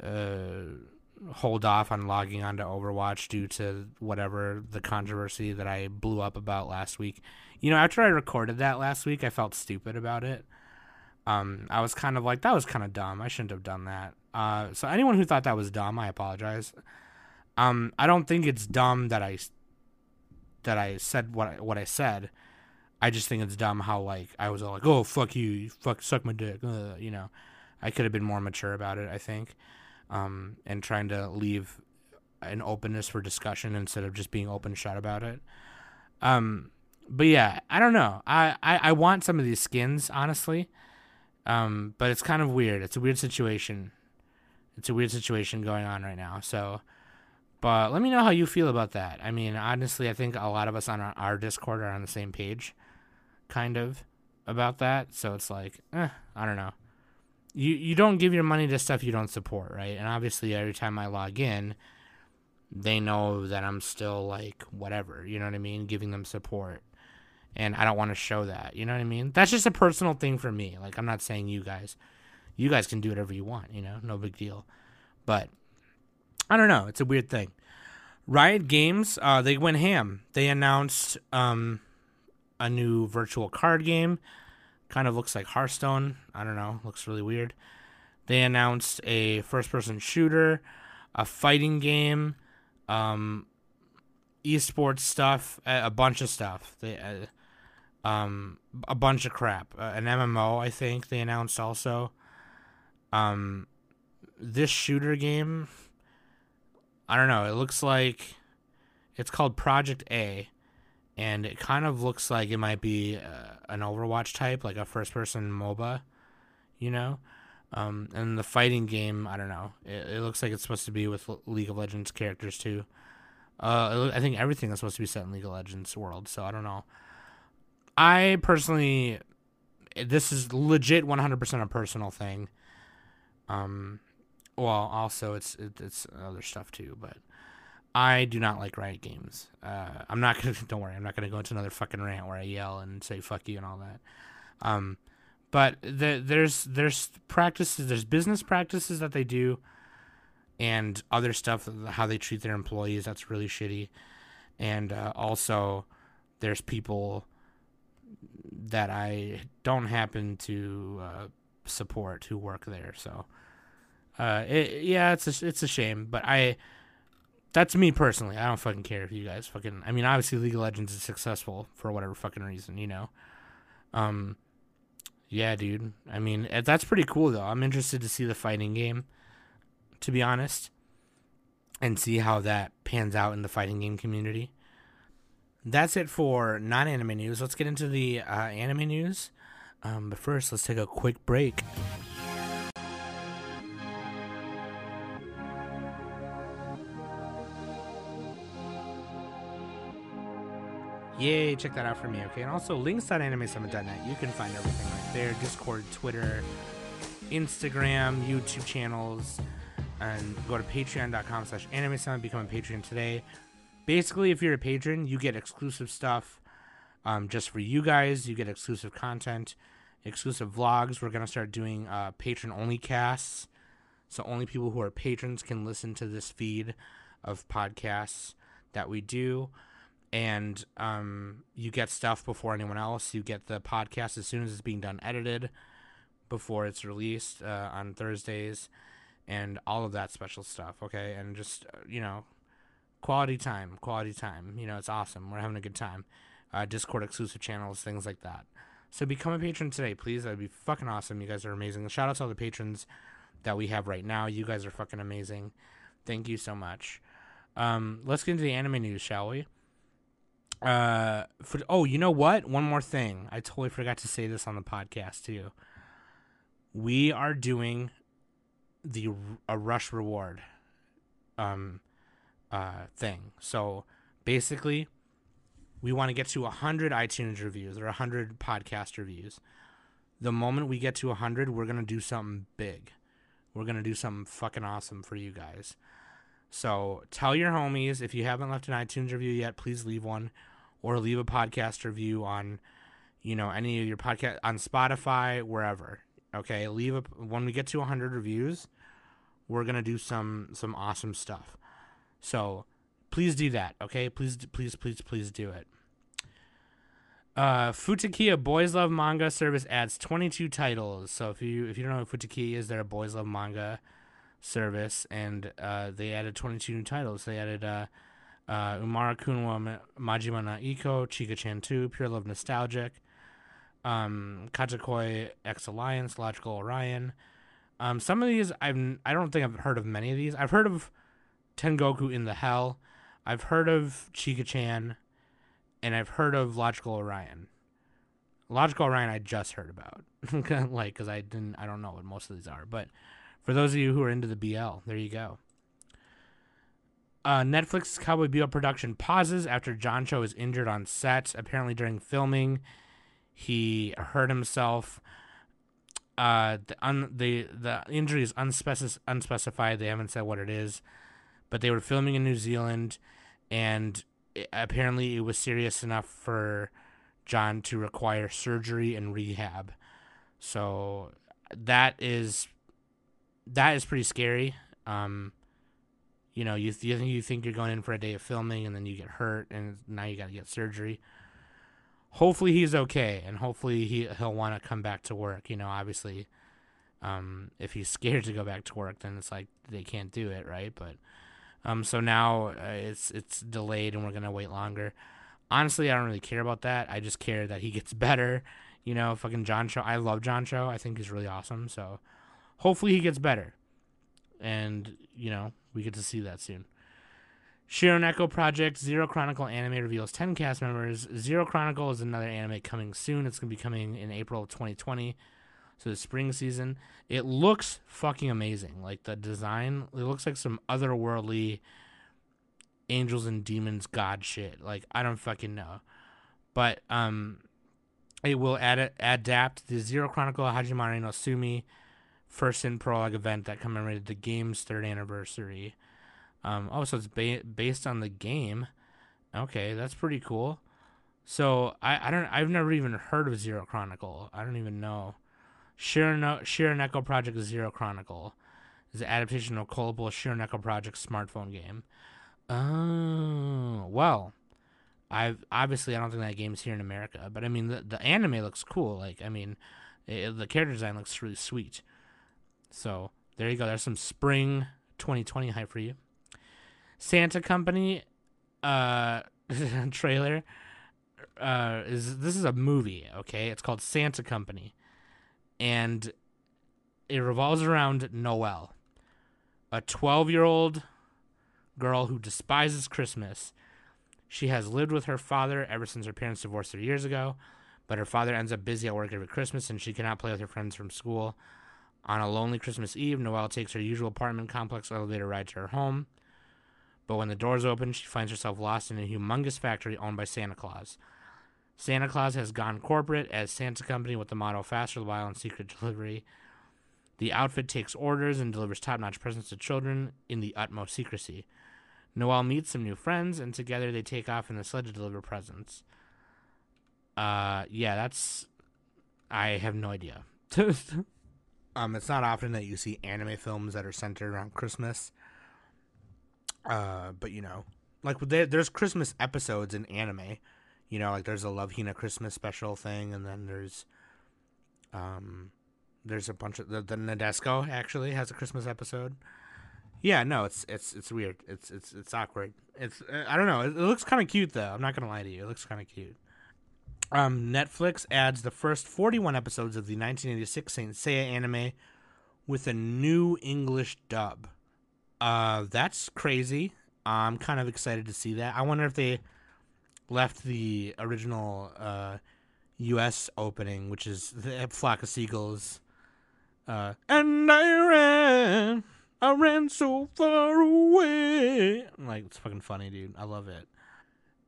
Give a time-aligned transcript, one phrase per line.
[0.03, 6.21] uh, hold off on logging onto Overwatch due to whatever the controversy that I blew
[6.21, 7.21] up about last week.
[7.61, 10.45] You know, after I recorded that last week, I felt stupid about it.
[11.27, 13.21] Um, I was kind of like, that was kind of dumb.
[13.21, 14.15] I shouldn't have done that.
[14.33, 16.73] Uh, so anyone who thought that was dumb, I apologize.
[17.57, 19.39] Um, I don't think it's dumb that I
[20.63, 22.31] that I said what what I said.
[23.01, 26.03] I just think it's dumb how like I was all like, "Oh fuck you, fuck
[26.03, 27.31] suck my dick," uh, you know.
[27.81, 29.55] I could have been more mature about it, I think,
[30.11, 31.81] um, and trying to leave
[32.43, 35.41] an openness for discussion instead of just being open shut about it.
[36.21, 36.73] Um,
[37.09, 38.23] but yeah, I don't know.
[38.27, 40.69] I, I, I want some of these skins, honestly.
[41.47, 42.83] Um, but it's kind of weird.
[42.83, 43.93] It's a weird situation.
[44.77, 46.41] It's a weird situation going on right now.
[46.41, 46.83] So,
[47.61, 49.19] but let me know how you feel about that.
[49.23, 52.03] I mean, honestly, I think a lot of us on our, our Discord are on
[52.03, 52.75] the same page,
[53.49, 54.05] kind of,
[54.49, 55.15] about that.
[55.15, 56.73] So it's like, eh, I don't know.
[57.55, 59.97] You you don't give your money to stuff you don't support, right?
[59.97, 61.75] And obviously, every time I log in,
[62.73, 66.83] they know that I'm still like whatever, you know what I mean, giving them support.
[67.57, 69.33] And I don't want to show that, you know what I mean?
[69.33, 70.77] That's just a personal thing for me.
[70.81, 71.97] Like I'm not saying you guys.
[72.57, 74.67] You guys can do whatever you want, you know, no big deal.
[75.27, 75.49] But
[76.51, 77.53] I don't know, it's a weird thing.
[78.27, 80.23] Riot Games, uh, they went ham.
[80.35, 81.81] They announced um,
[82.61, 84.19] a new virtual card game.
[84.89, 86.17] Kind of looks like Hearthstone.
[86.35, 87.55] I don't know, looks really weird.
[88.27, 90.63] They announced a first person shooter,
[91.15, 92.37] a fighting game,
[92.89, 93.47] um,
[94.45, 96.77] esports stuff, a, bunch of stuff.
[96.81, 99.75] They, uh, um, a bunch of crap.
[99.79, 102.13] Uh, an MMO, I think they announced also.
[103.13, 103.67] Um,
[104.39, 105.69] this shooter game,
[107.09, 107.47] I don't know.
[107.47, 108.37] It looks like
[109.17, 110.49] it's called Project A,
[111.19, 114.85] and it kind of looks like it might be uh, an Overwatch type, like a
[114.85, 116.01] first-person MOBA,
[116.79, 117.19] you know.
[117.73, 119.73] Um, and the fighting game, I don't know.
[119.85, 122.85] It, it, looks like it's supposed to be with League of Legends characters too.
[123.61, 126.45] Uh, I think everything is supposed to be set in League of Legends world, so
[126.45, 126.85] I don't know.
[127.97, 129.19] I personally,
[129.97, 132.49] this is legit 100% a personal thing.
[133.49, 133.99] Um,
[134.57, 137.17] well, also it's it, it's other stuff too, but
[137.95, 139.49] I do not like Riot Games.
[139.63, 140.55] Uh, I'm not gonna.
[140.69, 143.21] Don't worry, I'm not gonna go into another fucking rant where I yell and say
[143.21, 144.01] "fuck you" and all that.
[144.61, 144.99] Um,
[145.51, 149.59] but the, there's there's practices, there's business practices that they do,
[150.59, 153.05] and other stuff how they treat their employees.
[153.05, 153.89] That's really shitty.
[154.59, 155.87] And uh, also,
[156.41, 157.25] there's people
[158.53, 161.27] that I don't happen to uh,
[161.65, 162.93] support who work there.
[162.97, 163.25] So,
[164.19, 166.57] uh, it, yeah, it's a, it's a shame, but I
[167.53, 168.37] that's me personally.
[168.37, 169.83] I don't fucking care if you guys fucking.
[169.87, 173.11] I mean, obviously, League of Legends is successful for whatever fucking reason, you know.
[173.95, 174.37] Um,
[175.29, 175.93] yeah, dude.
[176.11, 177.43] I mean, eh, that's pretty cool though.
[177.43, 179.05] I'm interested to see the fighting game,
[180.01, 180.71] to be honest,
[181.81, 184.53] and see how that pans out in the fighting game community.
[185.65, 187.41] That's it for non-anime news.
[187.41, 189.31] Let's get into the uh, anime news.
[189.83, 191.63] Um, but first, let's take a quick break.
[201.19, 202.43] Yay, check that out for me, okay?
[202.43, 204.07] And also links.animesummit.net.
[204.07, 205.33] You can find everything right there.
[205.41, 206.45] Discord, Twitter,
[207.31, 209.41] Instagram, YouTube channels,
[210.01, 213.25] and go to patreon.com slash anime become a patron today.
[213.85, 216.41] Basically, if you're a patron, you get exclusive stuff
[217.05, 218.29] um, just for you guys.
[218.29, 219.57] You get exclusive content,
[220.05, 221.03] exclusive vlogs.
[221.03, 223.49] We're going to start doing uh, patron only casts.
[224.09, 226.75] So only people who are patrons can listen to this feed
[227.25, 228.35] of podcasts
[228.73, 229.49] that we do
[230.13, 233.15] and um, you get stuff before anyone else.
[233.15, 235.51] You get the podcast as soon as it's being done edited,
[236.29, 238.69] before it's released uh, on Thursdays,
[239.27, 240.77] and all of that special stuff.
[240.83, 242.25] Okay, and just uh, you know,
[243.01, 244.55] quality time, quality time.
[244.57, 245.31] You know, it's awesome.
[245.31, 246.05] We're having a good time.
[246.53, 248.47] Uh, Discord exclusive channels, things like that.
[248.91, 250.25] So become a patron today, please.
[250.25, 251.21] That'd be fucking awesome.
[251.21, 251.87] You guys are amazing.
[251.89, 252.87] Shout out to all the patrons
[253.43, 254.27] that we have right now.
[254.27, 255.53] You guys are fucking amazing.
[256.07, 257.03] Thank you so much.
[257.55, 259.47] Um, let's get into the anime news, shall we?
[260.61, 262.47] Uh, for, oh, you know what?
[262.47, 263.29] One more thing.
[263.31, 265.53] I totally forgot to say this on the podcast too.
[266.73, 267.91] We are doing
[268.85, 269.09] the
[269.49, 270.41] a rush reward
[271.37, 271.81] um
[272.51, 273.33] uh thing.
[273.41, 273.85] So
[274.25, 274.89] basically,
[275.83, 279.41] we want to get to 100 iTunes reviews or 100 podcast reviews.
[280.21, 282.93] The moment we get to 100, we're to do something big.
[283.55, 285.77] We're to do something fucking awesome for you guys.
[286.51, 290.31] So tell your homies if you haven't left an iTunes review yet, please leave one,
[290.83, 292.59] or leave a podcast review on,
[293.23, 296.01] you know, any of your podcast on Spotify, wherever.
[296.35, 298.67] Okay, leave a when we get to 100 reviews,
[299.47, 301.57] we're gonna do some some awesome stuff.
[302.21, 302.65] So
[303.11, 303.77] please do that.
[303.81, 305.67] Okay, please please please please do it.
[307.37, 311.11] Uh, Futekiya Boys Love Manga service adds 22 titles.
[311.11, 313.81] So if you if you don't know what Futekiya is, they're a Boys Love Manga
[314.41, 317.25] service, and uh, they added 22 new titles.
[317.25, 317.87] They added uh,
[318.49, 322.93] uh, Umara Kunwa Majima na Iko, Chika Chan 2, Pure Love Nostalgic,
[323.85, 327.13] um, Katakoi X Alliance, Logical Orion.
[327.81, 330.35] Um, some of these I've I don't think I've heard of many of these.
[330.35, 330.91] I've heard of
[331.57, 332.79] Tengoku in the Hell.
[333.25, 334.97] I've heard of Chika Chan,
[335.83, 337.49] and I've heard of Logical Orion.
[338.49, 340.03] Logical Orion, I just heard about,
[340.73, 342.65] like, because I didn't, I don't know what most of these are.
[342.65, 342.89] But
[343.43, 345.39] for those of you who are into the BL, there you go.
[347.25, 351.35] Uh, Netflix's Cowboy Bebop production pauses after John Cho is injured on set.
[351.37, 352.61] Apparently, during filming,
[353.35, 355.01] he hurt himself.
[356.17, 359.79] Uh, the un- the the injury is unspeci- unspecified.
[359.79, 360.81] They haven't said what it is,
[361.51, 362.99] but they were filming in New Zealand,
[363.51, 364.03] and
[364.35, 366.71] it, apparently it was serious enough for
[367.27, 369.73] John to require surgery and rehab.
[370.41, 371.13] So
[371.55, 372.49] that is
[373.55, 374.55] that is pretty scary.
[374.87, 375.33] Um,
[376.35, 378.75] you know, you think you think you're going in for a day of filming and
[378.75, 381.01] then you get hurt and now you got to get surgery.
[382.11, 385.51] Hopefully he's okay and hopefully he he'll want to come back to work.
[385.51, 386.27] You know, obviously,
[387.03, 390.31] um, if he's scared to go back to work, then it's like they can't do
[390.31, 390.73] it, right?
[390.75, 390.95] But
[391.65, 394.95] um, so now uh, it's it's delayed and we're gonna wait longer.
[395.51, 396.89] Honestly, I don't really care about that.
[396.91, 398.43] I just care that he gets better.
[398.85, 399.81] You know, fucking John Cho.
[399.81, 400.69] I love John Cho.
[400.69, 401.69] I think he's really awesome.
[401.69, 401.99] So
[402.59, 403.55] hopefully he gets better.
[404.41, 406.67] And you know, we get to see that soon.
[407.69, 411.07] Shironeko Project Zero Chronicle anime reveals 10 cast members.
[411.17, 413.27] Zero Chronicle is another anime coming soon.
[413.27, 415.17] It's going to be coming in April of 2020.
[415.77, 416.79] So the spring season.
[417.09, 418.83] It looks fucking amazing.
[418.83, 421.61] Like the design, it looks like some otherworldly
[422.89, 424.63] angels and demons god shit.
[424.63, 425.81] Like I don't fucking know.
[426.55, 427.39] But um
[428.25, 431.65] it will ad- adapt the Zero Chronicle Hajimari no Sumi
[432.29, 435.75] first in prologue event that commemorated the game's third anniversary.
[436.45, 438.69] Um, oh, so it's ba- based on the game.
[439.35, 440.61] Okay, that's pretty cool.
[441.25, 444.31] So I, I don't I've never even heard of Zero Chronicle.
[444.33, 445.17] I don't even know.
[445.79, 448.35] Shirone- Shironeko Project Zero Chronicle
[448.95, 451.83] is an adaptation of Colourable Shironeko Project smartphone game.
[452.49, 454.33] Oh well,
[455.11, 458.01] I've obviously I don't think that game's here in America, but I mean the the
[458.01, 458.97] anime looks cool.
[458.97, 459.57] Like I mean,
[460.07, 461.83] it, the character design looks really sweet.
[462.71, 463.67] So there you go.
[463.67, 464.67] There's some spring
[464.99, 465.95] 2020 hype for you.
[466.99, 468.03] Santa Company
[468.63, 469.23] uh
[469.93, 470.43] trailer
[471.41, 473.49] uh is this is a movie, okay?
[473.49, 474.75] It's called Santa Company.
[475.61, 476.13] And
[477.09, 478.75] it revolves around Noel,
[479.73, 480.83] a 12-year-old
[481.79, 483.53] girl who despises Christmas.
[484.29, 487.37] She has lived with her father ever since her parents divorced three years ago,
[487.87, 490.41] but her father ends up busy at work every Christmas and she cannot play with
[490.41, 491.37] her friends from school.
[492.09, 495.67] On a lonely Christmas Eve, Noelle takes her usual apartment complex elevator ride to her
[495.69, 496.07] home.
[497.07, 500.25] But when the doors open, she finds herself lost in a humongous factory owned by
[500.25, 500.97] Santa Claus.
[501.77, 505.75] Santa Claus has gone corporate as Santa Company with the motto faster, reliable, and secret
[505.79, 506.25] delivery.
[507.19, 511.45] The outfit takes orders and delivers top notch presents to children in the utmost secrecy.
[512.15, 515.21] Noelle meets some new friends, and together they take off in the sled to deliver
[515.21, 515.83] presents.
[517.17, 518.47] Uh, yeah, that's.
[519.31, 520.25] I have no idea.
[521.79, 525.13] um, it's not often that you see anime films that are centered around Christmas.
[526.67, 527.65] Uh, but you know,
[528.03, 530.39] like there, there's Christmas episodes in anime.
[530.89, 533.85] You know, like there's a Love Hina Christmas special thing, and then there's,
[534.93, 535.53] um,
[536.05, 539.15] there's a bunch of the, the Nadesico actually has a Christmas episode.
[540.03, 541.37] Yeah, no, it's it's it's weird.
[541.47, 542.55] It's it's it's awkward.
[542.75, 543.61] It's I don't know.
[543.61, 544.73] It, it looks kind of cute though.
[544.73, 545.45] I'm not gonna lie to you.
[545.45, 546.17] It looks kind of cute.
[547.11, 551.73] Um, Netflix adds the first 41 episodes of the 1986 Saint Seiya anime
[552.47, 554.49] with a new English dub.
[555.21, 556.73] Uh, that's crazy.
[557.07, 558.57] I'm kind of excited to see that.
[558.57, 559.21] I wonder if they
[560.11, 562.19] left the original uh,
[562.79, 563.31] U.S.
[563.37, 565.81] opening, which is the flock of seagulls.
[566.67, 568.85] Uh, and I ran,
[569.23, 571.87] I ran so far away.
[571.99, 573.15] Like it's fucking funny, dude.
[573.17, 573.67] I love it.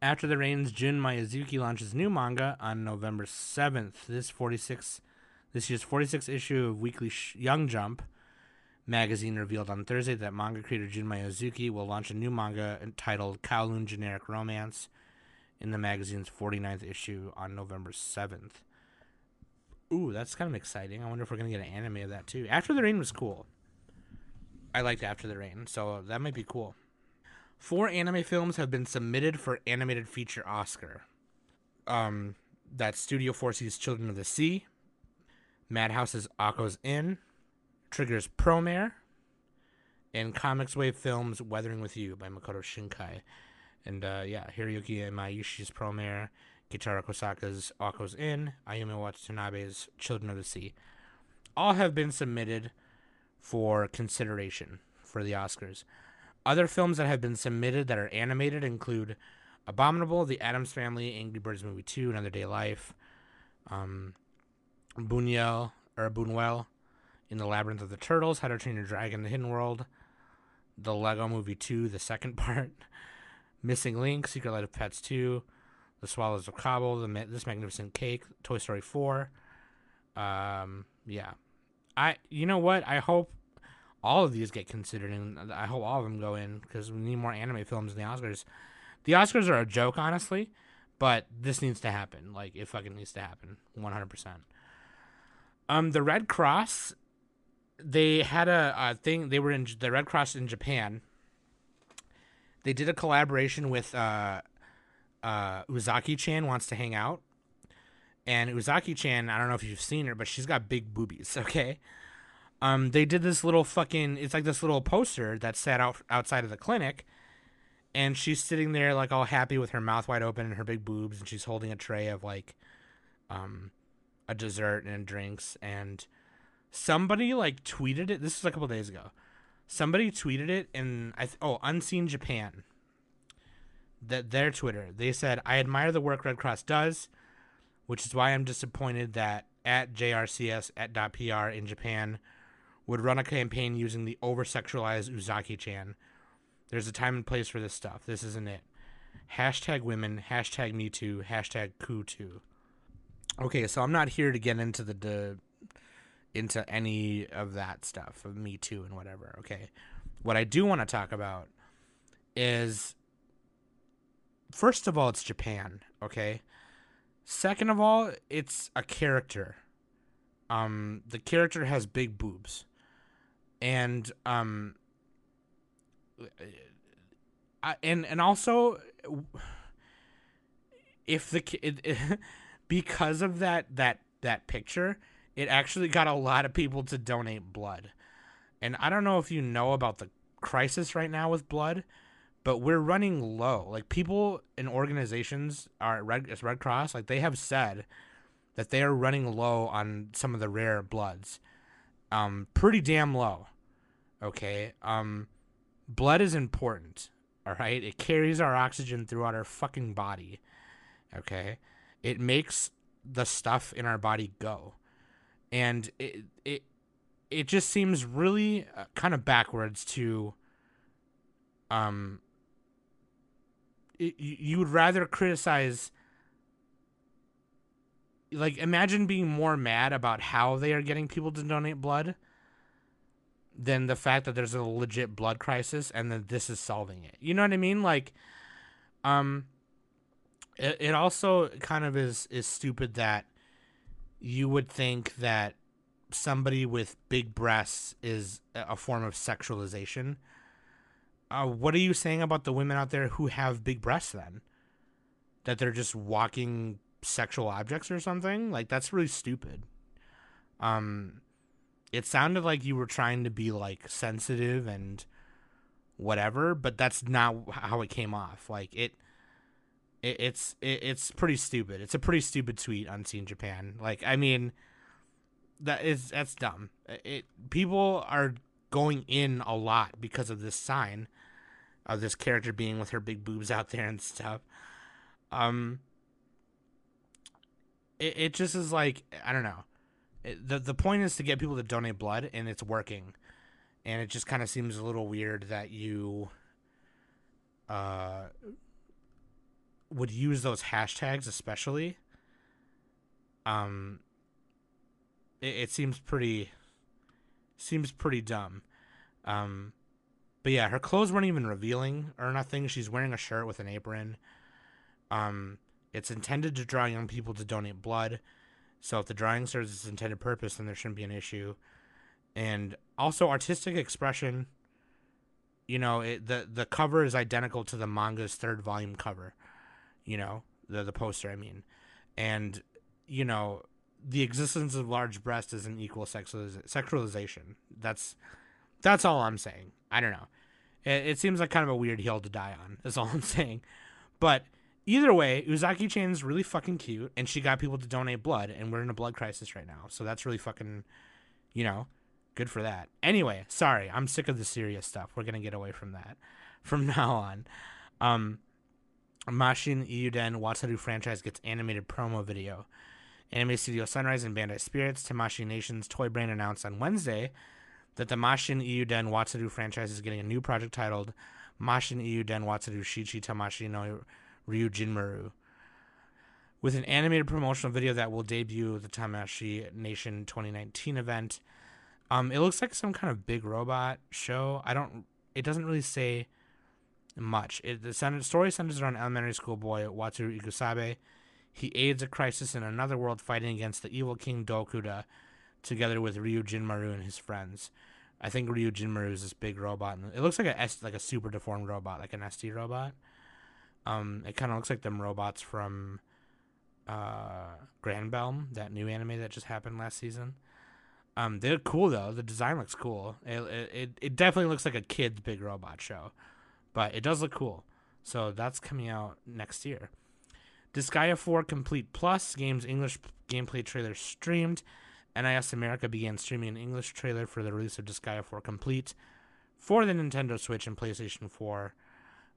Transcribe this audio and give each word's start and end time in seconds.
After 0.02 0.26
the 0.26 0.38
Rains, 0.38 0.72
Jun 0.72 0.98
Mayuzuki 0.98 1.58
launches 1.58 1.92
new 1.92 2.08
manga 2.08 2.56
on 2.58 2.84
November 2.84 3.26
7th. 3.26 4.06
This 4.08 4.30
46 4.30 5.02
this 5.52 5.68
year's 5.68 5.84
46th 5.84 6.26
issue 6.26 6.68
of 6.68 6.80
Weekly 6.80 7.12
Young 7.34 7.68
Jump 7.68 8.00
magazine 8.86 9.36
revealed 9.36 9.68
on 9.68 9.84
Thursday 9.84 10.14
that 10.14 10.32
manga 10.32 10.62
creator 10.62 10.86
Jun 10.86 11.04
Mayuzuki 11.04 11.68
will 11.68 11.86
launch 11.86 12.10
a 12.10 12.14
new 12.14 12.30
manga 12.30 12.78
entitled 12.82 13.42
Kowloon 13.42 13.84
Generic 13.84 14.26
Romance 14.26 14.88
in 15.60 15.70
the 15.70 15.76
magazine's 15.76 16.30
49th 16.30 16.88
issue 16.90 17.30
on 17.36 17.54
November 17.54 17.90
7th. 17.90 18.62
Ooh, 19.92 20.12
that's 20.14 20.34
kind 20.34 20.48
of 20.48 20.54
exciting. 20.54 21.04
I 21.04 21.08
wonder 21.10 21.24
if 21.24 21.30
we're 21.30 21.36
going 21.36 21.52
to 21.52 21.58
get 21.58 21.66
an 21.66 21.74
anime 21.74 21.98
of 21.98 22.08
that 22.08 22.26
too. 22.26 22.46
After 22.48 22.72
the 22.72 22.82
Rain 22.82 22.98
was 22.98 23.12
cool. 23.12 23.44
I 24.74 24.80
liked 24.80 25.02
After 25.02 25.28
the 25.28 25.36
Rain, 25.36 25.66
so 25.66 26.02
that 26.06 26.22
might 26.22 26.32
be 26.32 26.44
cool. 26.44 26.74
Four 27.61 27.90
anime 27.90 28.25
films 28.25 28.57
have 28.57 28.70
been 28.70 28.87
submitted 28.87 29.38
for 29.38 29.61
animated 29.66 30.09
feature 30.09 30.42
Oscar. 30.49 31.03
Um, 31.87 32.35
that's 32.75 32.99
Studio 32.99 33.35
4C's 33.35 33.77
Children 33.77 34.09
of 34.09 34.16
the 34.16 34.25
Sea, 34.25 34.64
Madhouse's 35.68 36.27
Okko's 36.40 36.79
Inn, 36.83 37.18
Trigger's 37.90 38.27
Promare, 38.27 38.92
and 40.14 40.35
Comics 40.35 40.75
Wave 40.75 40.96
Films' 40.96 41.42
Weathering 41.42 41.83
with 41.83 41.99
You 41.99 42.16
by 42.16 42.29
Makoto 42.29 42.62
Shinkai. 42.62 43.20
And 43.85 44.07
uh, 44.07 44.23
yeah, 44.25 44.46
Hiroyuki 44.57 45.07
Imaishi's 45.07 45.70
Promare, 45.70 46.31
Kitaro 46.73 47.05
Kosaka's 47.05 47.73
Okko's 47.79 48.14
Inn, 48.14 48.55
Ayumi 48.66 48.99
Watanabe's 48.99 49.87
Children 49.99 50.31
of 50.31 50.38
the 50.38 50.44
Sea. 50.44 50.73
All 51.55 51.75
have 51.75 51.94
been 51.94 52.11
submitted 52.11 52.70
for 53.38 53.87
consideration 53.87 54.79
for 55.05 55.23
the 55.23 55.33
Oscars. 55.33 55.85
Other 56.46 56.66
films 56.66 56.96
that 56.96 57.07
have 57.07 57.20
been 57.20 57.37
submitted 57.37 57.87
that 57.88 57.98
are 57.98 58.09
animated 58.09 58.64
include 58.64 59.16
Abominable, 59.66 60.24
The 60.24 60.40
Addams 60.40 60.72
Family, 60.72 61.14
Angry 61.14 61.38
Birds 61.38 61.62
Movie 61.62 61.83
2, 61.83 62.11
Another 62.11 62.31
Day 62.31 62.46
Life, 62.46 62.94
um, 63.70 64.14
Buñuel, 64.98 65.72
or 65.96 66.11
Buñuel, 66.11 66.66
In 67.29 67.38
the 67.38 67.46
Labyrinth 67.46 67.83
of 67.83 67.90
the 67.90 67.96
Turtles, 67.96 68.38
How 68.40 68.48
to 68.48 68.59
Train 68.59 68.76
Your 68.76 68.85
Dragon, 68.85 69.22
The 69.22 69.29
Hidden 69.29 69.48
World, 69.50 69.85
The 70.79 70.94
Lego 70.94 71.29
Movie 71.29 71.55
2, 71.55 71.88
the 71.88 71.98
second 71.98 72.37
part, 72.37 72.70
Missing 73.62 74.00
Link, 74.00 74.26
Secret 74.26 74.50
Life 74.50 74.64
of 74.64 74.72
Pets 74.72 75.00
2, 75.03 75.42
The 76.00 76.07
Swallows 76.07 76.48
of 76.48 76.57
Cabo, 76.57 76.98
the 77.00 77.09
Ma- 77.09 77.24
This 77.29 77.46
Magnificent 77.46 77.92
Cake, 77.92 78.24
Toy 78.42 78.59
Story 78.59 78.81
4. 78.81 79.31
Um, 80.16 80.87
yeah. 81.07 81.33
I, 81.96 82.16
you 82.31 82.46
know 82.46 82.59
what? 82.59 82.83
I 82.88 82.98
hope 82.98 83.31
all 84.02 84.24
of 84.24 84.32
these 84.32 84.50
get 84.50 84.68
considered, 84.68 85.10
and 85.10 85.52
I 85.52 85.66
hope 85.66 85.82
all 85.82 85.98
of 85.98 86.04
them 86.04 86.20
go 86.20 86.34
in 86.34 86.58
because 86.58 86.90
we 86.90 87.00
need 87.00 87.16
more 87.16 87.32
anime 87.32 87.64
films 87.64 87.92
in 87.92 87.98
the 87.98 88.04
Oscars. 88.04 88.44
The 89.04 89.12
Oscars 89.12 89.48
are 89.48 89.58
a 89.58 89.66
joke, 89.66 89.98
honestly, 89.98 90.50
but 90.98 91.26
this 91.38 91.60
needs 91.60 91.80
to 91.80 91.90
happen. 91.90 92.32
Like, 92.32 92.56
it 92.56 92.68
fucking 92.68 92.96
needs 92.96 93.12
to 93.12 93.20
happen, 93.20 93.58
one 93.74 93.92
hundred 93.92 94.08
percent. 94.08 94.42
Um, 95.68 95.90
the 95.90 96.02
Red 96.02 96.28
Cross, 96.28 96.94
they 97.78 98.22
had 98.22 98.48
a, 98.48 98.74
a 98.76 98.94
thing. 98.94 99.28
They 99.28 99.38
were 99.38 99.52
in 99.52 99.66
the 99.78 99.90
Red 99.90 100.06
Cross 100.06 100.34
in 100.34 100.48
Japan. 100.48 101.02
They 102.64 102.72
did 102.72 102.88
a 102.88 102.94
collaboration 102.94 103.70
with 103.70 103.94
uh, 103.94 104.40
uh, 105.22 105.64
Uzaki 105.64 106.18
Chan 106.18 106.46
wants 106.46 106.66
to 106.66 106.74
hang 106.74 106.94
out, 106.94 107.20
and 108.26 108.50
Uzaki 108.50 108.96
Chan. 108.96 109.28
I 109.28 109.38
don't 109.38 109.48
know 109.48 109.54
if 109.54 109.62
you've 109.62 109.80
seen 109.80 110.06
her, 110.06 110.14
but 110.14 110.26
she's 110.26 110.46
got 110.46 110.70
big 110.70 110.94
boobies. 110.94 111.36
Okay 111.40 111.78
um, 112.62 112.90
they 112.90 113.05
did 113.05 113.23
this 113.23 113.42
little 113.42 113.64
fucking 113.64 114.18
it's 114.18 114.35
like 114.35 114.44
this 114.44 114.62
little 114.62 114.81
poster 114.81 115.38
that 115.38 115.57
sat 115.57 115.81
out 115.81 115.96
outside 116.11 116.44
of 116.44 116.51
the 116.51 116.57
clinic. 116.57 117.07
And 117.92 118.16
she's 118.16 118.42
sitting 118.42 118.70
there 118.70 118.94
like 118.94 119.11
all 119.11 119.25
happy 119.25 119.59
with 119.59 119.70
her 119.70 119.81
mouth 119.81 120.07
wide 120.07 120.23
open 120.23 120.46
and 120.46 120.55
her 120.55 120.64
big 120.64 120.85
boobs. 120.85 121.18
And 121.18 121.29
she's 121.29 121.44
holding 121.44 121.73
a 121.73 121.77
tray 121.77 122.09
of 122.09 122.23
like 122.23 122.55
um 123.29 123.70
a 124.29 124.35
dessert 124.35 124.85
and 124.85 125.07
drinks. 125.07 125.57
And 125.61 126.07
somebody 126.70 127.35
like 127.35 127.64
tweeted 127.64 128.11
it. 128.11 128.23
This 128.23 128.40
was 128.40 128.49
a 128.49 128.53
couple 128.53 128.68
days 128.68 128.88
ago. 128.88 129.11
Somebody 129.66 130.11
tweeted 130.11 130.49
it 130.51 130.68
and 130.75 131.14
i 131.16 131.27
th- 131.27 131.38
oh 131.40 131.59
unseen 131.62 132.07
japan. 132.07 132.62
That 134.07 134.31
their 134.31 134.51
twitter. 134.51 134.88
They 134.96 135.12
said 135.12 135.40
i 135.46 135.59
admire 135.59 135.92
the 135.92 136.01
work 136.01 136.25
red 136.25 136.37
cross 136.37 136.62
does 136.62 137.09
which 137.87 138.07
is 138.07 138.14
why 138.14 138.31
i'm 138.31 138.44
disappointed 138.44 139.14
that 139.14 139.46
at 139.64 139.94
jrcs 139.94 140.70
at 140.77 141.12
.pr 141.12 141.49
in 141.49 141.66
japan 141.66 142.20
would 142.90 143.00
run 143.00 143.20
a 143.20 143.24
campaign 143.24 143.76
using 143.76 144.05
the 144.05 144.18
over 144.20 144.42
sexualized 144.42 145.14
Uzaki 145.14 145.57
chan. 145.57 145.94
There's 146.70 146.88
a 146.88 146.92
time 146.92 147.14
and 147.14 147.26
place 147.26 147.48
for 147.48 147.61
this 147.61 147.72
stuff. 147.72 148.03
This 148.05 148.24
isn't 148.24 148.48
it. 148.48 148.62
Hashtag 149.37 149.83
women, 149.83 150.24
hashtag 150.29 150.74
me 150.74 150.90
too, 150.90 151.22
hashtag 151.29 151.70
KuToo. 151.81 152.40
Okay, 153.40 153.68
so 153.68 153.83
I'm 153.83 153.92
not 153.92 154.09
here 154.09 154.33
to 154.33 154.40
get 154.40 154.59
into 154.59 154.83
the, 154.83 154.94
the 154.94 155.38
into 156.35 156.68
any 156.68 157.29
of 157.29 157.55
that 157.55 157.85
stuff 157.85 158.24
of 158.24 158.37
me 158.37 158.57
too 158.57 158.83
and 158.83 158.96
whatever, 158.96 159.37
okay? 159.38 159.70
What 160.24 160.37
I 160.37 160.42
do 160.42 160.66
want 160.66 160.81
to 160.81 160.87
talk 160.87 161.12
about 161.12 161.46
is 162.35 162.96
first 164.50 164.88
of 164.88 164.98
all, 164.98 165.11
it's 165.11 165.22
Japan, 165.22 165.81
okay? 166.03 166.42
Second 167.24 167.70
of 167.70 167.79
all, 167.79 168.11
it's 168.29 168.72
a 168.74 168.83
character. 168.83 169.55
Um, 170.48 171.03
the 171.09 171.20
character 171.20 171.66
has 171.66 171.87
big 171.87 172.18
boobs 172.18 172.64
and 173.61 174.11
um 174.27 174.75
I, 177.62 177.77
and 177.83 178.07
and 178.07 178.20
also 178.20 178.79
if 181.07 181.31
the 181.31 181.42
it, 181.62 181.99
because 182.68 183.23
of 183.23 183.38
that 183.40 183.66
that 183.77 184.01
that 184.23 184.46
picture 184.46 184.99
it 185.37 185.49
actually 185.49 185.88
got 185.88 186.07
a 186.07 186.12
lot 186.12 186.44
of 186.44 186.53
people 186.53 186.83
to 186.85 186.99
donate 186.99 187.53
blood. 187.53 187.92
And 188.62 188.77
i 188.79 188.90
don't 188.90 189.05
know 189.05 189.18
if 189.18 189.31
you 189.31 189.40
know 189.42 189.73
about 189.73 189.99
the 189.99 190.11
crisis 190.40 190.94
right 190.94 191.11
now 191.11 191.31
with 191.31 191.49
blood 191.49 191.85
but 192.42 192.59
we're 192.59 192.79
running 192.79 193.20
low. 193.38 193.68
Like 193.70 193.88
people 193.88 194.40
and 194.57 194.68
organizations 194.68 195.68
are 195.81 196.03
red 196.03 196.42
red 196.42 196.59
cross 196.59 196.94
like 196.94 197.07
they 197.07 197.20
have 197.20 197.38
said 197.38 197.85
that 198.57 198.70
they 198.70 198.83
are 198.83 198.94
running 198.94 199.37
low 199.37 199.66
on 199.68 200.09
some 200.12 200.35
of 200.35 200.40
the 200.40 200.49
rare 200.49 200.83
bloods 200.83 201.40
um 202.12 202.46
pretty 202.55 202.81
damn 202.81 203.14
low 203.14 203.46
Okay. 204.23 204.73
Um, 204.83 205.29
blood 205.88 206.20
is 206.20 206.35
important. 206.35 207.11
All 207.46 207.55
right. 207.59 207.83
It 207.83 207.99
carries 207.99 208.40
our 208.40 208.55
oxygen 208.55 209.07
throughout 209.07 209.35
our 209.35 209.44
fucking 209.44 209.94
body. 209.94 210.40
Okay. 211.16 211.59
It 212.03 212.20
makes 212.20 212.70
the 213.05 213.25
stuff 213.25 213.73
in 213.73 213.87
our 213.87 213.99
body 213.99 214.33
go, 214.38 214.75
and 215.51 215.90
it 215.99 216.25
it 216.44 216.62
it 217.31 217.46
just 217.46 217.68
seems 217.70 218.05
really 218.05 218.66
uh, 218.77 218.85
kind 218.94 219.14
of 219.14 219.25
backwards 219.25 219.85
to. 219.87 220.35
Um. 221.70 222.20
It, 223.99 224.14
you 224.18 224.59
would 224.59 224.68
rather 224.68 225.05
criticize 225.05 225.92
like 228.33 228.59
imagine 228.59 229.07
being 229.07 229.27
more 229.27 229.57
mad 229.57 229.93
about 229.93 230.21
how 230.21 230.57
they 230.57 230.73
are 230.73 230.83
getting 230.83 231.09
people 231.09 231.33
to 231.33 231.43
donate 231.43 231.81
blood 231.81 232.14
than 233.59 233.87
the 233.87 233.97
fact 233.97 234.25
that 234.25 234.35
there's 234.35 234.55
a 234.55 234.62
legit 234.62 235.14
blood 235.14 235.38
crisis 235.38 235.90
and 235.90 236.11
that 236.11 236.29
this 236.29 236.49
is 236.49 236.61
solving 236.61 237.05
it. 237.05 237.16
You 237.21 237.35
know 237.35 237.43
what 237.43 237.53
I 237.53 237.57
mean? 237.57 237.83
Like, 237.83 238.12
um, 239.05 239.47
it, 240.57 240.77
it 240.81 240.95
also 240.95 241.49
kind 241.61 241.85
of 241.85 241.97
is 241.97 242.27
is 242.31 242.47
stupid 242.47 242.95
that 242.95 243.25
you 244.21 244.49
would 244.49 244.69
think 244.69 245.16
that 245.16 245.55
somebody 246.12 246.66
with 246.66 246.97
big 247.09 247.35
breasts 247.35 247.95
is 248.03 248.40
a 248.55 248.77
form 248.77 249.03
of 249.03 249.14
sexualization. 249.14 250.16
Uh, 251.31 251.47
what 251.47 251.75
are 251.75 251.79
you 251.79 251.95
saying 251.95 252.21
about 252.21 252.45
the 252.45 252.53
women 252.53 252.77
out 252.77 252.90
there 252.90 253.09
who 253.09 253.29
have 253.29 253.64
big 253.64 253.81
breasts 253.81 254.12
then? 254.12 254.40
That 255.45 255.59
they're 255.59 255.71
just 255.73 255.95
walking 255.95 256.81
sexual 257.02 257.48
objects 257.48 257.90
or 257.90 258.00
something? 258.00 258.50
Like 258.50 258.68
that's 258.68 258.92
really 258.92 259.08
stupid. 259.08 259.64
Um 260.58 261.20
it 261.92 262.06
sounded 262.06 262.44
like 262.44 262.64
you 262.64 262.76
were 262.76 262.86
trying 262.86 263.24
to 263.24 263.30
be 263.30 263.50
like 263.50 263.88
sensitive 263.88 264.66
and 264.66 265.04
whatever, 265.96 266.54
but 266.54 266.78
that's 266.78 267.06
not 267.06 267.36
how 267.50 267.82
it 267.82 267.90
came 267.90 268.14
off. 268.14 268.48
Like 268.48 268.72
it, 268.72 268.92
it 270.02 270.16
it's 270.18 270.56
it, 270.60 270.82
it's 270.82 271.10
pretty 271.10 271.36
stupid. 271.36 271.80
It's 271.80 271.94
a 271.94 271.98
pretty 271.98 272.20
stupid 272.20 272.58
tweet 272.58 272.86
unseen 272.88 273.26
Japan. 273.26 273.74
Like 273.80 274.02
I 274.06 274.16
mean, 274.16 274.52
that 275.60 275.84
is 275.84 276.10
that's 276.10 276.34
dumb. 276.34 276.70
It 277.04 277.24
people 277.50 278.04
are 278.08 278.34
going 278.70 279.04
in 279.08 279.42
a 279.46 279.56
lot 279.56 280.00
because 280.00 280.30
of 280.30 280.40
this 280.40 280.56
sign 280.56 281.08
of 281.86 282.00
this 282.00 282.14
character 282.14 282.52
being 282.52 282.78
with 282.78 282.90
her 282.90 283.00
big 283.00 283.24
boobs 283.24 283.50
out 283.50 283.70
there 283.70 283.86
and 283.86 284.00
stuff. 284.00 284.42
Um, 285.32 285.80
it 288.00 288.14
it 288.16 288.34
just 288.34 288.56
is 288.56 288.72
like 288.72 289.04
I 289.24 289.32
don't 289.32 289.44
know 289.44 289.64
the 290.22 290.58
the 290.58 290.74
point 290.74 291.02
is 291.02 291.16
to 291.16 291.22
get 291.22 291.38
people 291.38 291.56
to 291.56 291.62
donate 291.62 291.98
blood, 291.98 292.30
and 292.32 292.48
it's 292.48 292.62
working. 292.62 293.14
And 293.84 294.02
it 294.02 294.10
just 294.10 294.26
kind 294.26 294.42
of 294.42 294.50
seems 294.50 294.76
a 294.76 294.84
little 294.84 295.08
weird 295.08 295.46
that 295.48 295.70
you 295.70 296.28
uh, 297.68 298.24
would 299.90 300.10
use 300.10 300.42
those 300.42 300.64
hashtags, 300.64 301.26
especially. 301.26 301.96
Um, 303.46 304.00
it, 305.40 305.54
it 305.54 305.70
seems 305.70 305.98
pretty 305.98 306.50
seems 307.56 307.90
pretty 307.90 308.20
dumb. 308.20 308.62
Um, 309.24 309.72
but 310.42 310.52
yeah, 310.52 310.68
her 310.68 310.78
clothes 310.78 311.10
weren't 311.10 311.26
even 311.26 311.46
revealing 311.46 312.12
or 312.18 312.32
nothing. 312.32 312.66
She's 312.68 312.90
wearing 312.90 313.14
a 313.14 313.18
shirt 313.18 313.46
with 313.46 313.60
an 313.60 313.68
apron. 313.68 314.18
Um, 315.10 315.58
it's 315.92 316.11
intended 316.11 316.55
to 316.57 316.64
draw 316.64 316.85
young 316.85 317.07
people 317.07 317.35
to 317.35 317.44
donate 317.44 317.83
blood. 317.83 318.20
So 318.81 318.98
if 318.98 319.07
the 319.07 319.14
drawing 319.14 319.46
serves 319.46 319.72
its 319.72 319.87
intended 319.87 320.20
purpose, 320.20 320.55
then 320.55 320.66
there 320.66 320.74
shouldn't 320.74 320.96
be 320.96 321.05
an 321.05 321.11
issue. 321.11 321.55
And 322.35 322.76
also 322.96 323.29
artistic 323.29 323.76
expression. 323.76 324.46
You 325.66 325.79
know, 325.79 326.00
it, 326.00 326.26
the 326.26 326.48
the 326.53 326.66
cover 326.66 327.05
is 327.05 327.14
identical 327.14 327.64
to 327.64 327.76
the 327.76 327.87
manga's 327.87 328.35
third 328.35 328.62
volume 328.62 328.96
cover. 328.96 329.35
You 330.05 330.16
know, 330.16 330.42
the 330.68 330.83
the 330.83 330.92
poster. 330.92 331.31
I 331.31 331.37
mean, 331.37 331.62
and 332.16 332.62
you 333.07 333.24
know, 333.24 333.62
the 334.09 334.22
existence 334.22 334.74
of 334.74 334.88
large 334.88 335.22
breasts 335.22 335.53
is 335.53 335.66
an 335.66 335.79
equal 335.79 336.07
sexualiz- 336.07 336.66
sexualization. 336.68 337.55
That's 337.79 338.16
that's 338.83 339.05
all 339.05 339.20
I'm 339.20 339.38
saying. 339.38 339.72
I 339.90 340.00
don't 340.00 340.12
know. 340.12 340.29
It, 340.85 341.07
it 341.07 341.18
seems 341.18 341.40
like 341.40 341.50
kind 341.50 341.64
of 341.64 341.68
a 341.68 341.76
weird 341.76 342.00
hill 342.00 342.20
to 342.20 342.29
die 342.29 342.57
on. 342.64 342.79
Is 342.85 342.96
all 342.96 343.11
I'm 343.12 343.22
saying. 343.22 343.61
But 344.18 344.44
Either 344.90 345.14
way, 345.14 345.44
Uzaki 345.48 345.88
Chan's 345.88 346.24
really 346.24 346.42
fucking 346.42 346.76
cute, 346.76 347.12
and 347.16 347.29
she 347.29 347.40
got 347.40 347.61
people 347.61 347.79
to 347.79 347.87
donate 347.87 348.24
blood, 348.24 348.50
and 348.50 348.72
we're 348.72 348.83
in 348.83 348.90
a 348.90 348.94
blood 348.94 349.14
crisis 349.14 349.55
right 349.55 349.64
now. 349.64 349.85
So 349.88 350.03
that's 350.03 350.26
really 350.26 350.37
fucking, 350.37 350.83
you 351.53 351.62
know, 351.62 351.87
good 352.35 352.50
for 352.50 352.61
that. 352.62 352.88
Anyway, 353.00 353.44
sorry, 353.46 353.88
I'm 353.88 354.09
sick 354.09 354.26
of 354.26 354.37
the 354.37 354.44
serious 354.44 354.85
stuff. 354.85 355.12
We're 355.14 355.22
gonna 355.22 355.38
get 355.38 355.55
away 355.55 355.70
from 355.70 355.92
that 355.92 356.16
from 356.64 356.88
now 356.88 357.14
on. 357.14 357.46
Um, 358.00 358.40
Mashin 359.29 359.88
Iyuden 359.88 360.40
Wataru 360.40 360.76
franchise 360.76 361.22
gets 361.22 361.40
animated 361.44 361.87
promo 361.87 362.24
video. 362.24 362.66
Anime 363.31 363.57
Studio 363.59 363.85
Sunrise 363.85 364.24
and 364.24 364.35
Bandai 364.35 364.61
Spirits 364.61 365.09
Tamashii 365.09 365.46
Nation's 365.46 365.87
Toy 365.87 366.09
Brain 366.09 366.31
announced 366.31 366.66
on 366.66 366.81
Wednesday 366.81 367.31
that 367.94 368.09
the 368.09 368.16
Mashin 368.16 368.61
Iyuden 368.61 369.11
Wataru 369.11 369.53
franchise 369.53 369.92
is 369.92 370.00
getting 370.00 370.18
a 370.18 370.24
new 370.24 370.40
project 370.40 370.74
titled 370.74 371.12
Mashin 371.62 372.05
Iyuden 372.05 372.42
Wataru 372.42 372.81
Shichi 372.81 373.20
Tamashii 373.20 373.70
no 373.70 374.00
Ryujinmaru. 374.50 375.32
With 376.62 376.74
an 376.74 376.84
animated 376.84 377.26
promotional 377.26 377.72
video 377.72 377.94
that 377.94 378.12
will 378.12 378.22
debut 378.22 378.78
the 378.78 378.88
Tamashii 378.88 379.72
Nation 379.72 380.26
2019 380.26 380.98
event. 380.98 381.40
Um, 382.10 382.32
it 382.32 382.40
looks 382.40 382.60
like 382.60 382.74
some 382.74 382.92
kind 382.92 383.10
of 383.10 383.24
big 383.24 383.44
robot 383.44 383.98
show. 384.10 384.60
I 384.64 384.74
don't. 384.74 385.04
It 385.34 385.42
doesn't 385.42 385.64
really 385.64 385.80
say 385.80 386.26
much. 387.16 387.60
It, 387.64 387.82
the 387.82 387.94
story 388.22 388.50
centers 388.50 388.80
around 388.80 388.96
elementary 388.96 389.34
school 389.34 389.56
boy 389.56 389.82
Wataru 389.84 390.40
Ikusabe. 390.40 390.96
He 391.52 391.72
aids 391.74 392.02
a 392.02 392.06
crisis 392.06 392.54
in 392.54 392.62
another 392.62 392.96
world 392.96 393.20
fighting 393.20 393.54
against 393.54 393.82
the 393.82 393.96
evil 393.96 394.14
king 394.14 394.44
Dokuda, 394.44 395.04
together 395.62 396.00
with 396.00 396.16
Ryujinmaru 396.16 396.94
and 396.94 397.02
his 397.02 397.18
friends. 397.18 397.70
I 398.20 398.28
think 398.28 398.48
Ryujinmaru 398.48 399.12
is 399.12 399.22
this 399.22 399.32
big 399.32 399.58
robot. 399.58 399.98
And 399.98 400.14
it 400.14 400.20
looks 400.20 400.38
like 400.38 400.46
a 400.46 400.60
S, 400.60 400.82
like 400.82 400.94
a 400.94 400.98
super 400.98 401.30
deformed 401.30 401.68
robot, 401.68 402.00
like 402.00 402.12
an 402.12 402.20
SD 402.20 402.54
robot. 402.54 402.92
Um, 403.87 404.25
it 404.27 404.37
kind 404.37 404.53
of 404.53 404.59
looks 404.59 404.71
like 404.71 404.83
them 404.83 405.01
robots 405.01 405.40
from 405.40 406.01
uh, 406.88 407.57
Granbelm, 407.83 408.53
that 408.53 408.73
new 408.73 408.88
anime 408.88 409.21
that 409.21 409.31
just 409.31 409.47
happened 409.47 409.79
last 409.79 409.99
season. 409.99 410.35
Um, 411.16 411.40
they're 411.40 411.59
cool 411.59 411.90
though. 411.90 412.12
The 412.12 412.23
design 412.23 412.59
looks 412.59 412.75
cool. 412.75 413.16
It, 413.27 413.40
it 413.75 413.90
it 414.01 414.16
definitely 414.16 414.51
looks 414.51 414.64
like 414.64 414.75
a 414.75 414.81
kid's 414.81 415.21
big 415.21 415.40
robot 415.40 415.81
show, 415.81 416.12
but 416.73 416.95
it 416.95 417.03
does 417.03 417.21
look 417.21 417.33
cool. 417.33 417.64
So 418.03 418.31
that's 418.31 418.61
coming 418.61 418.88
out 418.88 419.19
next 419.27 419.64
year. 419.64 419.90
Disgaea 420.73 421.19
4 421.19 421.43
Complete 421.43 421.93
Plus 421.93 422.37
game's 422.37 422.64
English 422.64 422.99
gameplay 423.29 423.64
trailer 423.64 423.95
streamed. 423.95 424.62
NIS 425.16 425.53
America 425.53 425.88
began 425.88 426.16
streaming 426.16 426.51
an 426.51 426.57
English 426.57 426.93
trailer 426.93 427.27
for 427.27 427.43
the 427.43 427.53
release 427.53 427.79
of 427.79 427.85
Disgaea 427.85 428.25
4 428.25 428.40
Complete 428.40 428.95
for 429.59 429.85
the 429.85 429.93
Nintendo 429.93 430.38
Switch 430.38 430.66
and 430.66 430.77
PlayStation 430.77 431.31
4 431.31 431.75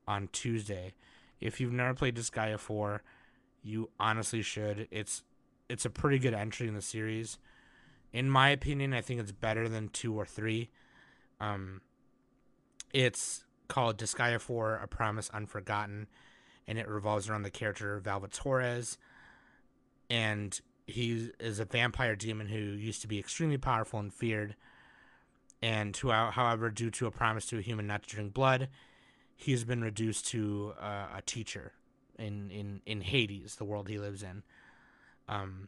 on 0.08 0.30
Tuesday. 0.32 0.94
If 1.39 1.60
you've 1.60 1.74
never 1.74 1.93
played 1.93 2.15
Disgaea 2.15 2.60
4, 2.60 3.02
you 3.63 3.89
honestly 4.00 4.41
should. 4.41 4.88
It's 4.91 5.24
it's 5.69 5.86
a 5.86 5.89
pretty 5.89 6.19
good 6.19 6.34
entry 6.34 6.67
in 6.67 6.76
the 6.76 6.82
series. 6.82 7.38
In 8.12 8.30
my 8.30 8.50
opinion, 8.50 8.93
I 8.93 9.02
think 9.02 9.19
it's 9.19 9.32
better 9.32 9.67
than 9.67 9.89
2 9.89 10.13
or 10.13 10.26
3. 10.26 10.69
Um 11.39 11.82
it's 12.93 13.43
called 13.67 13.98
Disgaea 13.98 14.39
4 14.39 14.76
A 14.76 14.88
Promise 14.88 15.30
Unforgotten 15.34 16.08
and 16.67 16.78
it 16.78 16.88
revolves 16.88 17.30
around 17.30 17.43
the 17.43 17.50
character 17.50 18.00
Valvatorez 18.04 18.98
and 20.10 20.60
he 20.86 21.32
is 21.39 21.60
a 21.60 21.65
vampire 21.65 22.15
demon 22.15 22.48
who 22.48 22.58
used 22.58 23.02
to 23.02 23.08
be 23.08 23.17
extremely 23.17 23.58
powerful 23.58 24.00
and 24.00 24.13
feared 24.13 24.56
and 25.62 25.96
who 25.98 26.12
however 26.12 26.69
due 26.69 26.91
to 26.91 27.08
a 27.08 27.12
promise 27.12 27.46
to 27.48 27.58
a 27.58 27.62
human 27.62 27.88
not 27.88 28.04
to 28.04 28.10
drink 28.10 28.34
blood 28.34 28.67
he's 29.36 29.63
been 29.63 29.82
reduced 29.82 30.28
to 30.28 30.74
uh, 30.80 31.08
a 31.15 31.22
teacher 31.26 31.74
in, 32.17 32.50
in, 32.52 32.82
in 32.86 33.02
Hades, 33.02 33.56
the 33.56 33.65
world 33.65 33.88
he 33.88 33.98
lives 33.98 34.24
in. 34.24 34.43
Um, 35.28 35.67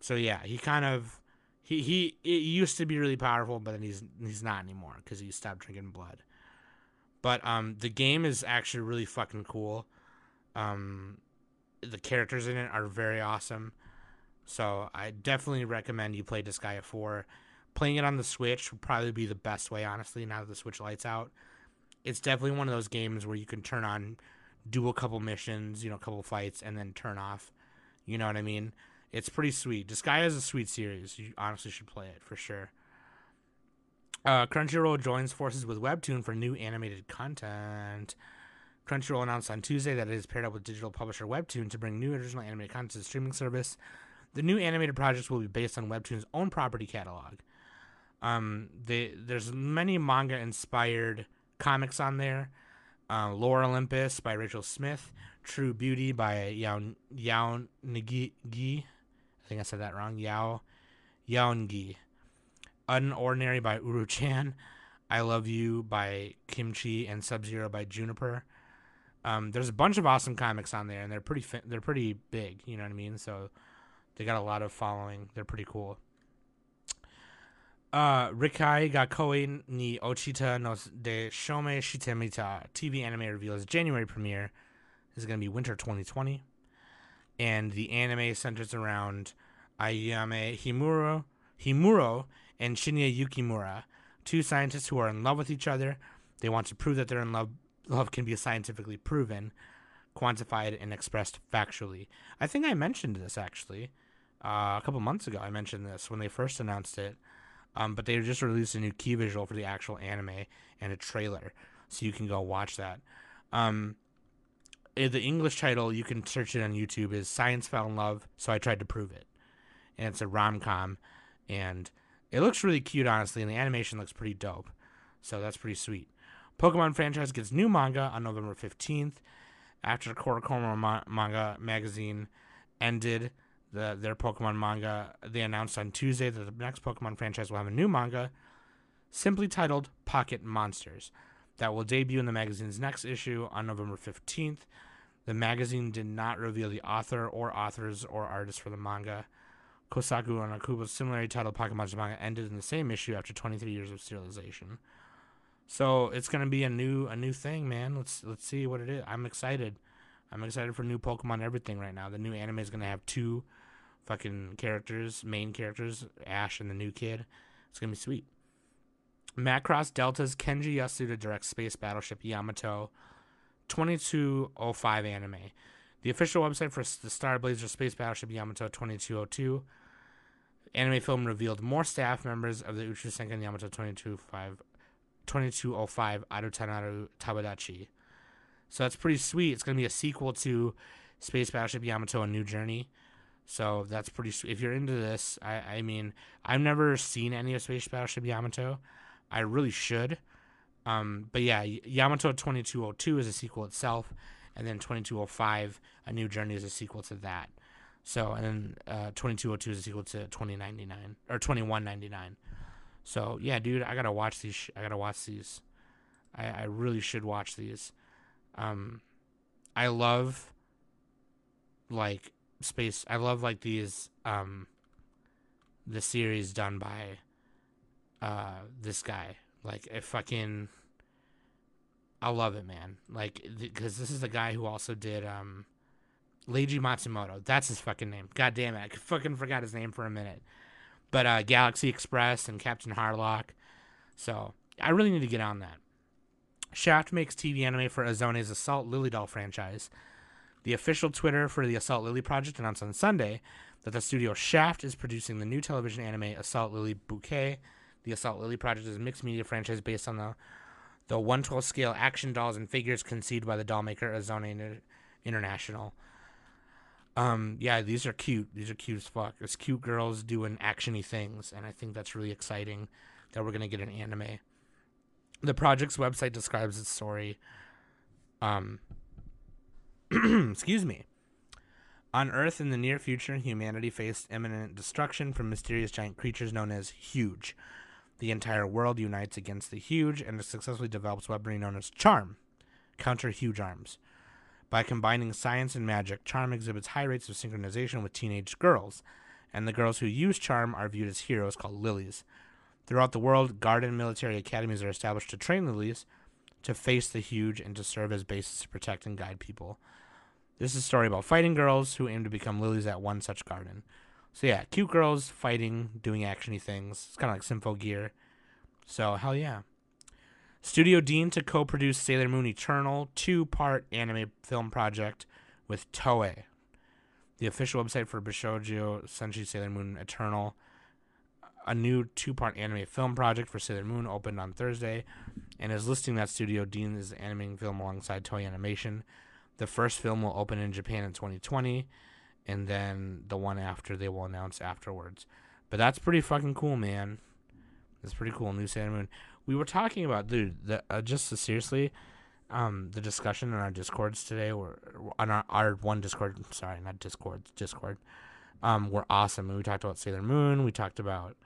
so 0.00 0.14
yeah, 0.14 0.40
he 0.44 0.58
kind 0.58 0.84
of 0.84 1.20
he 1.62 1.82
he 1.82 2.16
it 2.22 2.42
used 2.42 2.76
to 2.78 2.86
be 2.86 2.98
really 2.98 3.16
powerful, 3.16 3.58
but 3.58 3.72
then 3.72 3.82
he's 3.82 4.04
he's 4.20 4.42
not 4.42 4.62
anymore 4.62 4.94
because 5.02 5.18
he 5.18 5.32
stopped 5.32 5.60
drinking 5.60 5.90
blood. 5.90 6.22
But 7.22 7.44
um, 7.44 7.74
the 7.80 7.88
game 7.88 8.24
is 8.24 8.44
actually 8.46 8.80
really 8.80 9.04
fucking 9.04 9.44
cool. 9.44 9.86
Um, 10.54 11.18
the 11.80 11.98
characters 11.98 12.46
in 12.46 12.56
it 12.56 12.70
are 12.72 12.86
very 12.86 13.20
awesome. 13.20 13.72
So 14.44 14.90
I 14.94 15.10
definitely 15.10 15.64
recommend 15.64 16.14
you 16.14 16.22
play 16.22 16.42
Disgaea 16.42 16.82
4. 16.82 17.26
Playing 17.74 17.96
it 17.96 18.04
on 18.04 18.16
the 18.16 18.24
Switch 18.24 18.70
would 18.70 18.80
probably 18.80 19.10
be 19.10 19.26
the 19.26 19.34
best 19.34 19.72
way, 19.72 19.84
honestly, 19.84 20.24
now 20.24 20.40
that 20.40 20.48
the 20.48 20.54
Switch 20.54 20.80
Lite's 20.80 21.04
out. 21.04 21.32
It's 22.06 22.20
definitely 22.20 22.56
one 22.56 22.68
of 22.68 22.74
those 22.74 22.88
games 22.88 23.26
where 23.26 23.36
you 23.36 23.44
can 23.44 23.62
turn 23.62 23.84
on 23.84 24.16
do 24.68 24.88
a 24.88 24.94
couple 24.94 25.20
missions, 25.20 25.82
you 25.84 25.90
know, 25.90 25.96
a 25.96 25.98
couple 25.98 26.22
fights, 26.22 26.62
and 26.62 26.78
then 26.78 26.92
turn 26.92 27.18
off. 27.18 27.52
You 28.04 28.16
know 28.16 28.26
what 28.26 28.36
I 28.36 28.42
mean? 28.42 28.72
It's 29.12 29.28
pretty 29.28 29.50
sweet. 29.50 29.88
Disgaea 29.88 30.24
is 30.24 30.36
a 30.36 30.40
sweet 30.40 30.68
series. 30.68 31.18
You 31.18 31.32
honestly 31.36 31.70
should 31.70 31.86
play 31.86 32.06
it 32.06 32.22
for 32.22 32.36
sure. 32.36 32.70
Uh, 34.24 34.46
Crunchyroll 34.46 35.00
joins 35.00 35.32
forces 35.32 35.66
with 35.66 35.80
Webtoon 35.80 36.24
for 36.24 36.34
new 36.34 36.54
animated 36.54 37.08
content. 37.08 38.14
Crunchyroll 38.86 39.22
announced 39.22 39.50
on 39.50 39.62
Tuesday 39.62 39.94
that 39.94 40.08
it 40.08 40.14
has 40.14 40.26
paired 40.26 40.44
up 40.44 40.52
with 40.52 40.64
digital 40.64 40.90
publisher 40.90 41.26
Webtoon 41.26 41.68
to 41.70 41.78
bring 41.78 41.98
new 41.98 42.14
original 42.14 42.42
animated 42.42 42.72
content 42.72 42.92
to 42.92 42.98
the 42.98 43.04
streaming 43.04 43.32
service. 43.32 43.76
The 44.34 44.42
new 44.42 44.58
animated 44.58 44.94
projects 44.94 45.30
will 45.30 45.40
be 45.40 45.46
based 45.46 45.78
on 45.78 45.88
Webtoon's 45.88 46.26
own 46.34 46.50
property 46.50 46.86
catalog. 46.86 47.34
Um, 48.22 48.68
they, 48.84 49.12
there's 49.16 49.52
many 49.52 49.98
manga 49.98 50.36
inspired 50.36 51.26
comics 51.58 52.00
on 52.00 52.16
there 52.16 52.50
uh, 53.08 53.32
Lore 53.32 53.62
Olympus 53.62 54.20
by 54.20 54.32
Rachel 54.32 54.62
Smith, 54.62 55.12
True 55.44 55.72
Beauty 55.72 56.12
by 56.12 56.48
Yao 56.48 56.80
Yao 57.10 57.62
Ngi. 57.86 58.32
I 58.82 59.48
think 59.48 59.60
I 59.60 59.62
said 59.62 59.80
that 59.80 59.94
wrong. 59.94 60.18
Yao 60.18 60.62
Yao 61.26 61.54
Ngi. 61.54 61.96
Unordinary 62.88 63.62
by 63.62 63.76
Uru 63.76 64.06
Chan. 64.06 64.54
I 65.08 65.20
Love 65.20 65.46
Yoo 65.46 65.84
by 65.84 66.34
Quimchee 66.48 67.08
and 67.08 67.22
Sub 67.22 67.46
Zero 67.46 67.68
by 67.68 67.84
Junepurr. 67.84 68.42
Um, 69.24 69.52
there's 69.52 69.68
a 69.68 69.72
bunch 69.72 69.98
of 69.98 70.06
awesome 70.06 70.34
comics 70.34 70.74
on 70.74 70.88
there, 70.88 71.02
and 71.02 71.10
they're 71.10 71.20
pretty 71.20 71.44
they're 71.64 71.80
pretty 71.80 72.14
big. 72.30 72.62
You 72.64 72.76
know 72.76 72.82
what 72.82 72.90
I 72.90 72.94
mean? 72.94 73.18
So 73.18 73.50
they 74.16 74.24
got 74.24 74.36
a 74.36 74.42
lot 74.44 74.62
of 74.62 74.72
following. 74.72 75.28
They're 75.34 75.44
pretty 75.44 75.66
cool. 75.66 75.98
Uh, 77.92 78.30
Rikai 78.30 78.90
ga 78.90 79.06
Koi 79.06 79.60
ni 79.68 79.98
Ochita 80.00 80.60
no 80.60 80.74
de 81.00 81.30
Shome 81.30 81.78
Shitemita 81.78 82.64
TV 82.74 83.02
anime 83.02 83.28
reveals 83.28 83.64
January 83.64 84.04
premiere 84.04 84.50
is 85.14 85.24
going 85.24 85.38
to 85.38 85.44
be 85.44 85.48
winter 85.48 85.76
2020. 85.76 86.44
And 87.38 87.72
the 87.72 87.90
anime 87.90 88.34
centers 88.34 88.74
around 88.74 89.34
Ayame 89.80 90.58
Himuro, 90.58 91.24
Himuro 91.62 92.24
and 92.58 92.76
Shinya 92.76 93.14
Yukimura, 93.14 93.84
two 94.24 94.42
scientists 94.42 94.88
who 94.88 94.98
are 94.98 95.08
in 95.08 95.22
love 95.22 95.38
with 95.38 95.50
each 95.50 95.68
other. 95.68 95.98
They 96.40 96.48
want 96.48 96.66
to 96.68 96.74
prove 96.74 96.96
that 96.96 97.08
they're 97.08 97.20
in 97.20 97.32
love. 97.32 97.50
Love 97.88 98.10
can 98.10 98.24
be 98.24 98.34
scientifically 98.34 98.96
proven, 98.96 99.52
quantified, 100.16 100.76
and 100.80 100.92
expressed 100.92 101.38
factually. 101.52 102.08
I 102.40 102.48
think 102.48 102.66
I 102.66 102.74
mentioned 102.74 103.16
this 103.16 103.38
actually 103.38 103.90
uh, 104.44 104.78
a 104.78 104.82
couple 104.84 104.98
months 105.00 105.28
ago. 105.28 105.38
I 105.40 105.50
mentioned 105.50 105.86
this 105.86 106.10
when 106.10 106.18
they 106.18 106.28
first 106.28 106.58
announced 106.58 106.98
it 106.98 107.16
um, 107.76 107.94
but 107.94 108.06
they 108.06 108.18
just 108.20 108.42
released 108.42 108.74
a 108.74 108.80
new 108.80 108.92
key 108.92 109.14
visual 109.14 109.46
for 109.46 109.54
the 109.54 109.64
actual 109.64 109.98
anime 109.98 110.46
and 110.80 110.92
a 110.92 110.96
trailer, 110.96 111.52
so 111.88 112.06
you 112.06 112.12
can 112.12 112.26
go 112.26 112.40
watch 112.40 112.76
that. 112.76 113.00
Um, 113.52 113.96
the 114.94 115.20
English 115.20 115.60
title 115.60 115.92
you 115.92 116.04
can 116.04 116.26
search 116.26 116.56
it 116.56 116.62
on 116.62 116.72
YouTube 116.72 117.12
is 117.12 117.28
Science 117.28 117.68
Fell 117.68 117.86
in 117.86 117.96
Love, 117.96 118.26
so 118.36 118.52
I 118.52 118.58
tried 118.58 118.78
to 118.78 118.84
prove 118.84 119.12
it, 119.12 119.26
and 119.98 120.08
it's 120.08 120.22
a 120.22 120.26
rom 120.26 120.58
com, 120.58 120.98
and 121.48 121.90
it 122.32 122.40
looks 122.40 122.64
really 122.64 122.80
cute 122.80 123.06
honestly, 123.06 123.42
and 123.42 123.50
the 123.50 123.56
animation 123.56 123.98
looks 123.98 124.12
pretty 124.12 124.34
dope, 124.34 124.70
so 125.20 125.40
that's 125.40 125.56
pretty 125.56 125.76
sweet. 125.76 126.08
Pokemon 126.58 126.96
franchise 126.96 127.32
gets 127.32 127.52
new 127.52 127.68
manga 127.68 128.10
on 128.14 128.22
November 128.22 128.54
fifteenth, 128.54 129.20
after 129.84 130.08
the 130.08 130.16
CoroCoro 130.16 130.76
ma- 130.76 131.02
manga 131.06 131.56
magazine 131.60 132.28
ended 132.80 133.30
the, 133.76 133.96
their 134.00 134.16
Pokemon 134.16 134.56
manga. 134.56 135.14
They 135.24 135.42
announced 135.42 135.78
on 135.78 135.92
Tuesday 135.92 136.30
that 136.30 136.44
the 136.44 136.64
next 136.64 136.82
Pokemon 136.82 137.18
franchise 137.18 137.50
will 137.50 137.58
have 137.58 137.66
a 137.66 137.70
new 137.70 137.86
manga, 137.86 138.30
simply 139.10 139.46
titled 139.46 139.90
Pocket 140.04 140.42
Monsters, 140.42 141.12
that 141.58 141.74
will 141.74 141.84
debut 141.84 142.18
in 142.18 142.26
the 142.26 142.32
magazine's 142.32 142.80
next 142.80 143.04
issue 143.04 143.48
on 143.52 143.66
November 143.66 143.96
15th. 143.96 144.60
The 145.26 145.34
magazine 145.34 145.90
did 145.90 146.06
not 146.06 146.38
reveal 146.38 146.70
the 146.70 146.80
author 146.82 147.26
or 147.28 147.56
authors 147.56 148.04
or 148.04 148.24
artists 148.24 148.60
for 148.60 148.70
the 148.70 148.76
manga. 148.76 149.26
Kosaku 149.90 150.28
Anakubo's 150.28 150.90
similarly 150.90 151.28
titled 151.28 151.54
Pocket 151.54 151.74
Monsters 151.74 151.98
manga 151.98 152.20
ended 152.20 152.50
in 152.50 152.56
the 152.56 152.62
same 152.62 152.90
issue 152.90 153.14
after 153.14 153.32
23 153.32 153.70
years 153.70 153.90
of 153.90 153.98
serialization. 153.98 154.78
So 155.66 156.08
it's 156.08 156.28
gonna 156.28 156.46
be 156.46 156.64
a 156.64 156.70
new 156.70 157.06
a 157.08 157.16
new 157.16 157.32
thing, 157.32 157.68
man. 157.68 157.96
Let's 157.96 158.22
let's 158.24 158.46
see 158.46 158.66
what 158.66 158.80
it 158.80 158.88
is. 158.88 159.04
I'm 159.06 159.26
excited. 159.26 159.76
I'm 160.32 160.42
excited 160.44 160.74
for 160.74 160.82
new 160.82 160.98
Pokemon 160.98 161.42
everything 161.42 161.78
right 161.78 161.94
now. 161.94 162.08
The 162.08 162.18
new 162.18 162.32
anime 162.32 162.60
is 162.60 162.70
gonna 162.70 162.86
have 162.86 163.04
two 163.06 163.42
fucking 164.06 164.54
characters, 164.56 165.24
main 165.24 165.52
characters, 165.52 166.06
Ash 166.26 166.60
and 166.60 166.70
the 166.70 166.74
new 166.74 166.92
kid. 166.92 167.26
It's 167.70 167.78
gonna 167.78 167.90
be 167.90 167.96
sweet. 167.96 168.24
Macross 169.36 169.92
Delta's 169.92 170.34
Kenji 170.34 170.76
Yasuda 170.76 171.18
directs 171.18 171.48
space 171.48 171.76
battleship 171.76 172.20
Yamato 172.22 172.90
2205 173.68 175.04
anime. 175.04 175.36
The 176.02 176.10
official 176.10 176.42
website 176.42 176.72
for 176.72 176.82
the 176.82 177.10
Star 177.10 177.38
Blazer 177.38 177.68
space 177.68 177.94
battleship 177.94 178.30
Yamato 178.30 178.68
2202 178.68 179.62
anime 180.74 181.00
film 181.00 181.24
revealed 181.26 181.60
more 181.60 181.84
staff 181.84 182.24
members 182.24 182.62
of 182.62 182.76
the 182.76 182.82
Uchu 182.84 183.08
Senkan 183.08 183.42
Yamato 183.42 183.68
2205 183.68 184.62
2205 185.26 186.24
Arutanaru 186.30 187.08
Tabadachi 187.18 187.88
So 188.68 188.84
that's 188.84 188.96
pretty 188.96 189.18
sweet. 189.18 189.52
It's 189.52 189.62
gonna 189.62 189.76
be 189.76 189.84
a 189.84 189.90
sequel 189.90 190.32
to 190.34 190.74
Space 191.18 191.50
Battleship 191.50 191.84
Yamato: 191.84 192.22
A 192.22 192.26
New 192.26 192.44
Journey. 192.44 192.88
So 193.46 193.86
that's 193.88 194.08
pretty. 194.08 194.32
If 194.46 194.60
you're 194.60 194.72
into 194.72 194.92
this, 194.92 195.38
I, 195.40 195.54
I 195.76 195.82
mean, 195.82 196.12
I've 196.44 196.60
never 196.60 196.96
seen 196.96 197.32
any 197.32 197.54
of 197.54 197.62
Space 197.62 197.86
Battleship 197.88 198.24
Yamato. 198.24 198.78
I 199.30 199.40
really 199.40 199.70
should. 199.70 200.18
Um, 200.84 201.28
but 201.32 201.42
yeah, 201.42 201.62
Yamato 201.62 202.32
2202 202.32 203.18
is 203.18 203.26
a 203.26 203.32
sequel 203.32 203.64
itself, 203.64 204.12
and 204.54 204.66
then 204.66 204.78
2205, 204.78 205.80
A 206.06 206.12
New 206.12 206.28
Journey, 206.28 206.54
is 206.54 206.64
a 206.64 206.70
sequel 206.70 207.02
to 207.02 207.14
that. 207.16 207.50
So, 208.04 208.32
and 208.32 208.44
then 208.44 208.76
uh, 208.86 209.10
2202 209.14 209.70
is 209.70 209.78
a 209.78 209.82
sequel 209.82 210.04
to 210.04 210.26
2099 210.26 211.16
or 211.28 211.38
2199. 211.38 212.36
So 213.02 213.38
yeah, 213.40 213.58
dude, 213.60 213.82
I 213.82 213.94
gotta 213.94 214.12
watch 214.12 214.40
these. 214.40 214.54
Sh- 214.54 214.70
I 214.76 214.82
gotta 214.82 214.96
watch 214.96 215.24
these. 215.24 215.60
I, 216.34 216.46
I 216.46 216.62
really 216.64 217.00
should 217.00 217.24
watch 217.24 217.56
these. 217.56 217.92
Um, 218.56 219.00
I 219.74 219.88
love 219.88 220.52
like 221.88 222.32
space. 222.60 223.04
I 223.08 223.16
love 223.16 223.42
like 223.42 223.60
these. 223.60 224.10
Um, 224.24 224.66
the 225.86 226.00
series 226.00 226.52
done 226.52 226.78
by 226.78 227.18
uh 228.20 228.58
this 228.80 229.02
guy. 229.02 229.36
Like 229.62 229.88
I 229.94 230.00
fucking. 230.00 230.68
I 232.20 232.30
love 232.30 232.56
it, 232.56 232.66
man. 232.66 232.96
Like 233.08 233.46
because 233.58 233.98
this 233.98 234.10
is 234.10 234.20
the 234.20 234.28
guy 234.28 234.52
who 234.52 234.66
also 234.66 234.94
did 234.94 235.24
um. 235.24 235.66
Leiji 236.48 236.78
Matsumoto. 236.78 237.44
That's 237.44 237.66
his 237.66 237.80
fucking 237.80 238.08
name. 238.08 238.28
God 238.34 238.54
damn 238.54 238.76
it. 238.76 238.78
I 238.92 238.96
fucking 238.96 239.34
forgot 239.34 239.62
his 239.62 239.74
name 239.74 239.90
for 239.90 240.06
a 240.06 240.10
minute 240.10 240.42
but 241.10 241.26
uh, 241.26 241.42
Galaxy 241.42 241.88
Express 241.88 242.48
and 242.48 242.60
Captain 242.60 242.94
Harlock. 242.94 243.50
So 244.16 244.54
I 244.80 244.90
really 244.90 245.10
need 245.10 245.20
to 245.20 245.26
get 245.26 245.40
on 245.40 245.60
that. 245.60 245.76
Shaft 246.72 247.12
makes 247.12 247.34
TV 247.34 247.62
anime 247.62 247.88
for 247.88 248.04
Azone's 248.04 248.50
Assault 248.50 248.86
Lily 248.86 249.10
Doll 249.10 249.26
franchise. 249.26 249.88
The 250.66 250.72
official 250.72 251.10
Twitter 251.10 251.48
for 251.48 251.64
the 251.64 251.76
Assault 251.76 252.02
Lily 252.02 252.22
project 252.22 252.58
announced 252.58 252.82
on 252.82 252.92
Sunday 252.92 253.40
that 253.84 253.92
the 253.92 254.00
studio 254.00 254.34
Shaft 254.34 254.82
is 254.82 254.96
producing 254.96 255.38
the 255.38 255.46
new 255.46 255.60
television 255.60 256.02
anime 256.02 256.24
Assault 256.36 256.72
Lily 256.72 256.94
Bouquet. 256.94 257.58
The 258.02 258.10
Assault 258.10 258.40
Lily 258.40 258.56
project 258.56 258.88
is 258.88 258.96
a 258.96 258.98
mixed 258.98 259.22
media 259.22 259.44
franchise 259.44 259.80
based 259.80 260.08
on 260.08 260.16
the 260.16 260.34
the 261.06 261.20
112 261.20 261.62
scale 261.62 261.94
action 261.96 262.32
dolls 262.32 262.56
and 262.56 262.68
figures 262.68 263.04
conceived 263.04 263.46
by 263.46 263.56
the 263.56 263.62
doll 263.62 263.84
maker 263.84 264.12
Azone 264.12 264.80
International. 265.24 265.94
Um, 267.16 267.58
yeah, 267.60 267.80
these 267.80 268.04
are 268.04 268.12
cute. 268.12 268.48
These 268.52 268.68
are 268.68 268.74
cute 268.74 268.96
as 268.96 269.06
fuck. 269.06 269.36
It's 269.40 269.54
cute 269.54 269.82
girls 269.82 270.24
doing 270.24 270.56
actiony 270.56 271.04
things, 271.04 271.52
and 271.56 271.64
I 271.64 271.70
think 271.70 271.94
that's 271.94 272.16
really 272.16 272.32
exciting 272.32 272.88
that 273.30 273.44
we're 273.44 273.52
gonna 273.52 273.68
get 273.68 273.80
an 273.80 273.90
anime. 273.90 274.40
The 275.44 275.54
project's 275.54 275.96
website 275.96 276.32
describes 276.32 276.80
its 276.80 276.90
story. 276.90 277.38
Um, 278.42 278.80
excuse 280.50 280.84
me. 280.84 281.02
On 282.14 282.30
Earth 282.30 282.60
in 282.60 282.70
the 282.70 282.76
near 282.76 282.98
future, 282.98 283.36
humanity 283.36 283.90
faced 283.90 284.30
imminent 284.30 284.76
destruction 284.76 285.32
from 285.32 285.50
mysterious 285.50 285.90
giant 285.90 286.16
creatures 286.16 286.52
known 286.52 286.70
as 286.70 286.90
Huge. 286.90 287.56
The 288.20 288.30
entire 288.30 288.66
world 288.66 288.98
unites 289.00 289.36
against 289.36 289.70
the 289.70 289.78
Huge 289.78 290.20
and 290.22 290.42
successfully 290.44 290.88
develops 290.88 291.28
weaponry 291.28 291.58
known 291.58 291.76
as 291.76 291.90
Charm, 291.90 292.36
counter 292.98 293.30
Huge 293.30 293.58
arms. 293.58 293.98
By 294.70 294.84
combining 294.84 295.32
science 295.32 295.74
and 295.74 295.86
magic, 295.86 296.24
Charm 296.24 296.52
exhibits 296.52 296.88
high 296.88 297.02
rates 297.02 297.28
of 297.28 297.34
synchronization 297.34 298.02
with 298.02 298.12
teenage 298.12 298.58
girls, 298.60 299.02
and 299.52 299.66
the 299.66 299.72
girls 299.72 299.98
who 299.98 300.06
use 300.06 300.38
Charm 300.38 300.74
are 300.74 300.88
viewed 300.88 301.08
as 301.08 301.20
heroes 301.20 301.56
called 301.56 301.82
lilies. 301.82 302.22
Throughout 302.86 303.10
the 303.10 303.18
world, 303.18 303.58
garden 303.58 303.96
military 303.96 304.36
academies 304.36 304.84
are 304.84 304.88
established 304.88 305.30
to 305.30 305.36
train 305.36 305.66
lilies 305.66 306.06
to 306.62 306.74
face 306.74 307.08
the 307.08 307.20
huge 307.20 307.60
and 307.60 307.76
to 307.76 307.84
serve 307.84 308.12
as 308.12 308.24
bases 308.24 308.60
to 308.60 308.68
protect 308.68 309.06
and 309.06 309.16
guide 309.16 309.38
people. 309.38 309.78
This 310.58 310.72
is 310.72 310.78
a 310.78 310.82
story 310.82 311.06
about 311.06 311.24
fighting 311.24 311.54
girls 311.54 311.96
who 311.96 312.08
aim 312.08 312.24
to 312.24 312.30
become 312.30 312.60
lilies 312.60 312.86
at 312.86 313.00
one 313.00 313.20
such 313.20 313.44
garden. 313.44 313.82
So 314.32 314.46
yeah, 314.46 314.64
cute 314.70 314.90
girls 314.90 315.28
fighting, 315.28 315.90
doing 316.02 316.22
actiony 316.22 316.60
things. 316.60 317.06
It's 317.08 317.16
kind 317.16 317.30
of 317.30 317.36
like 317.36 317.42
Symphogear. 317.42 318.10
So 318.86 319.14
hell 319.14 319.34
yeah. 319.34 319.62
Studio 320.62 321.00
Dean 321.00 321.30
to 321.30 321.42
co 321.42 321.64
produce 321.64 321.96
Sailor 321.96 322.28
Moon 322.28 322.46
Eternal, 322.46 323.08
two 323.14 323.46
part 323.46 323.86
anime 323.92 324.32
film 324.42 324.70
project 324.70 325.24
with 325.68 325.90
Toei. 325.92 326.42
The 327.38 327.46
official 327.46 327.84
website 327.84 328.08
for 328.08 328.20
Bishoujo 328.20 329.06
Senshi 329.06 329.46
Sailor 329.46 329.70
Moon 329.70 329.96
Eternal. 330.00 330.56
A 331.66 331.74
new 331.74 332.04
two 332.14 332.32
part 332.32 332.56
anime 332.56 332.86
film 332.86 333.14
project 333.14 333.48
for 333.48 333.58
Sailor 333.58 333.84
Moon 333.84 334.06
opened 334.06 334.38
on 334.38 334.52
Thursday 334.52 335.04
and 335.58 335.72
is 335.72 335.88
listing 335.88 336.14
that 336.14 336.28
Studio 336.28 336.64
Dean 336.64 336.96
is 336.96 337.12
animating 337.12 337.56
film 337.56 337.80
alongside 337.80 338.24
Toei 338.24 338.46
Animation. 338.46 339.02
The 339.58 339.66
first 339.66 339.98
film 339.98 340.22
will 340.22 340.34
open 340.36 340.58
in 340.58 340.70
Japan 340.70 341.02
in 341.02 341.12
2020, 341.12 341.88
and 342.46 342.68
then 342.68 343.22
the 343.26 343.38
one 343.38 343.58
after 343.58 343.96
they 343.96 344.08
will 344.08 344.24
announce 344.24 344.60
afterwards. 344.60 345.26
But 345.70 345.78
that's 345.78 345.98
pretty 345.98 346.20
fucking 346.20 346.54
cool, 346.54 346.76
man. 346.76 347.18
That's 348.02 348.14
pretty 348.14 348.32
cool. 348.36 348.52
New 348.52 348.66
Sailor 348.66 348.90
Moon 348.90 349.08
we 349.46 349.54
were 349.54 349.64
talking 349.64 350.04
about 350.04 350.26
dude 350.26 350.56
the, 350.64 350.82
uh, 350.90 351.00
just 351.00 351.34
seriously 351.36 351.92
um 352.50 352.90
the 352.92 353.00
discussion 353.00 353.52
in 353.52 353.58
our 353.58 353.70
discords 353.70 354.24
today 354.24 354.52
were 354.52 354.78
on 355.18 355.30
our, 355.30 355.44
our 355.48 355.72
one 355.74 356.00
discord 356.00 356.36
sorry 356.50 356.78
not 356.80 356.98
discord 356.98 357.42
discord 357.56 357.96
um 358.62 358.90
were 358.90 359.06
awesome 359.08 359.54
we 359.54 359.62
talked 359.62 359.84
about 359.84 359.98
sailor 359.98 360.22
moon 360.22 360.64
we 360.64 360.72
talked 360.72 360.98
about 360.98 361.36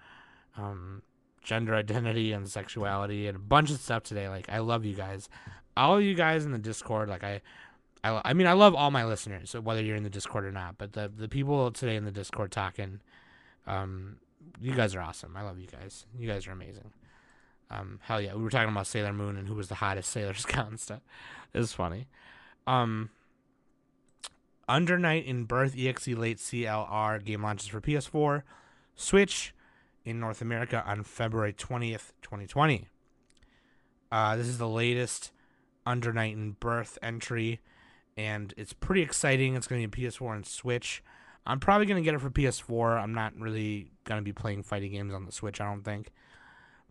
um 0.57 1.03
gender 1.43 1.75
identity 1.75 2.33
and 2.33 2.49
sexuality 2.49 3.27
and 3.27 3.37
a 3.37 3.41
bunch 3.41 3.71
of 3.71 3.81
stuff 3.81 4.03
today. 4.03 4.29
Like 4.29 4.49
i 4.49 4.59
love 4.59 4.85
you 4.85 4.95
guys. 4.95 5.29
All 5.77 5.97
of 5.97 6.03
you 6.03 6.15
guys 6.15 6.45
in 6.45 6.53
the 6.53 6.59
discord 6.59 7.09
like 7.09 7.25
i 7.25 7.41
I, 8.03 8.21
I 8.27 8.33
mean 8.33 8.47
i 8.47 8.53
love 8.53 8.75
all 8.75 8.91
my 8.91 9.05
listeners 9.05 9.51
so 9.51 9.61
whether 9.61 9.83
you're 9.83 9.97
in 9.97 10.03
the 10.03 10.11
discord 10.11 10.45
or 10.45 10.53
not 10.53 10.77
but 10.79 10.95
the 10.95 11.11
the 11.15 11.29
people 11.29 11.71
today 11.71 11.97
in 11.97 12.05
the 12.05 12.11
discord 12.11 12.51
talking 12.51 13.01
um 13.67 14.17
you 14.61 14.75
guys 14.75 14.95
are 14.95 15.01
awesome. 15.01 15.37
I 15.37 15.43
love 15.43 15.59
you 15.59 15.67
guys. 15.67 16.07
You 16.19 16.29
guys 16.29 16.47
are 16.47 16.53
amazing. 16.53 16.93
Um, 17.71 18.01
hell 18.03 18.21
yeah, 18.21 18.35
we 18.35 18.43
were 18.43 18.51
talking 18.51 18.71
about 18.71 18.87
Sailor 18.87 19.13
Moon 19.13 19.37
and 19.37 19.47
who 19.49 19.55
was 19.55 19.69
the 19.69 19.77
hottest 19.77 20.11
Sailor 20.11 20.35
Scout 20.35 20.69
and 20.69 20.81
stuff. 20.81 21.01
It 21.53 21.59
was 21.59 21.73
funny. 21.73 22.09
Um, 22.67 23.11
Under 24.69 24.99
Night 24.99 25.25
in 25.25 25.45
Birth 25.45 25.75
EXE 25.79 26.09
Late 26.09 26.39
CLR 26.39 27.25
game 27.25 27.43
launches 27.43 27.69
for 27.69 27.81
PS4, 27.81 28.43
Switch 28.97 29.55
in 30.05 30.21
North 30.21 30.41
America 30.41 30.83
on 30.87 31.03
February 31.03 31.53
20th, 31.53 32.13
2020. 32.23 32.89
Uh, 34.11 34.37
this 34.37 34.47
is 34.47 34.59
the 34.59 34.69
latest 34.69 35.33
Under 35.87 36.13
Night 36.13 36.35
in 36.35 36.53
Birth 36.53 36.99
entry, 37.03 37.61
and 38.17 38.53
it's 38.57 38.73
pretty 38.73 39.03
exciting. 39.03 39.55
It's 39.55 39.67
going 39.67 39.83
to 39.83 39.89
be 39.89 40.07
a 40.07 40.11
PS4 40.11 40.37
and 40.37 40.47
Switch. 40.47 41.03
I'm 41.47 41.61
probably 41.61 41.87
going 41.87 42.03
to 42.03 42.05
get 42.05 42.15
it 42.15 42.21
for 42.21 42.31
PS4. 42.31 43.03
I'm 43.03 43.15
not 43.15 43.35
really 43.39 43.93
going 44.05 44.19
to 44.19 44.25
be 44.25 44.33
playing 44.33 44.63
fighting 44.63 44.93
games 44.93 45.15
on 45.15 45.25
the 45.25 45.33
Switch, 45.33 45.61
I 45.61 45.65
don't 45.65 45.85
think. 45.85 46.11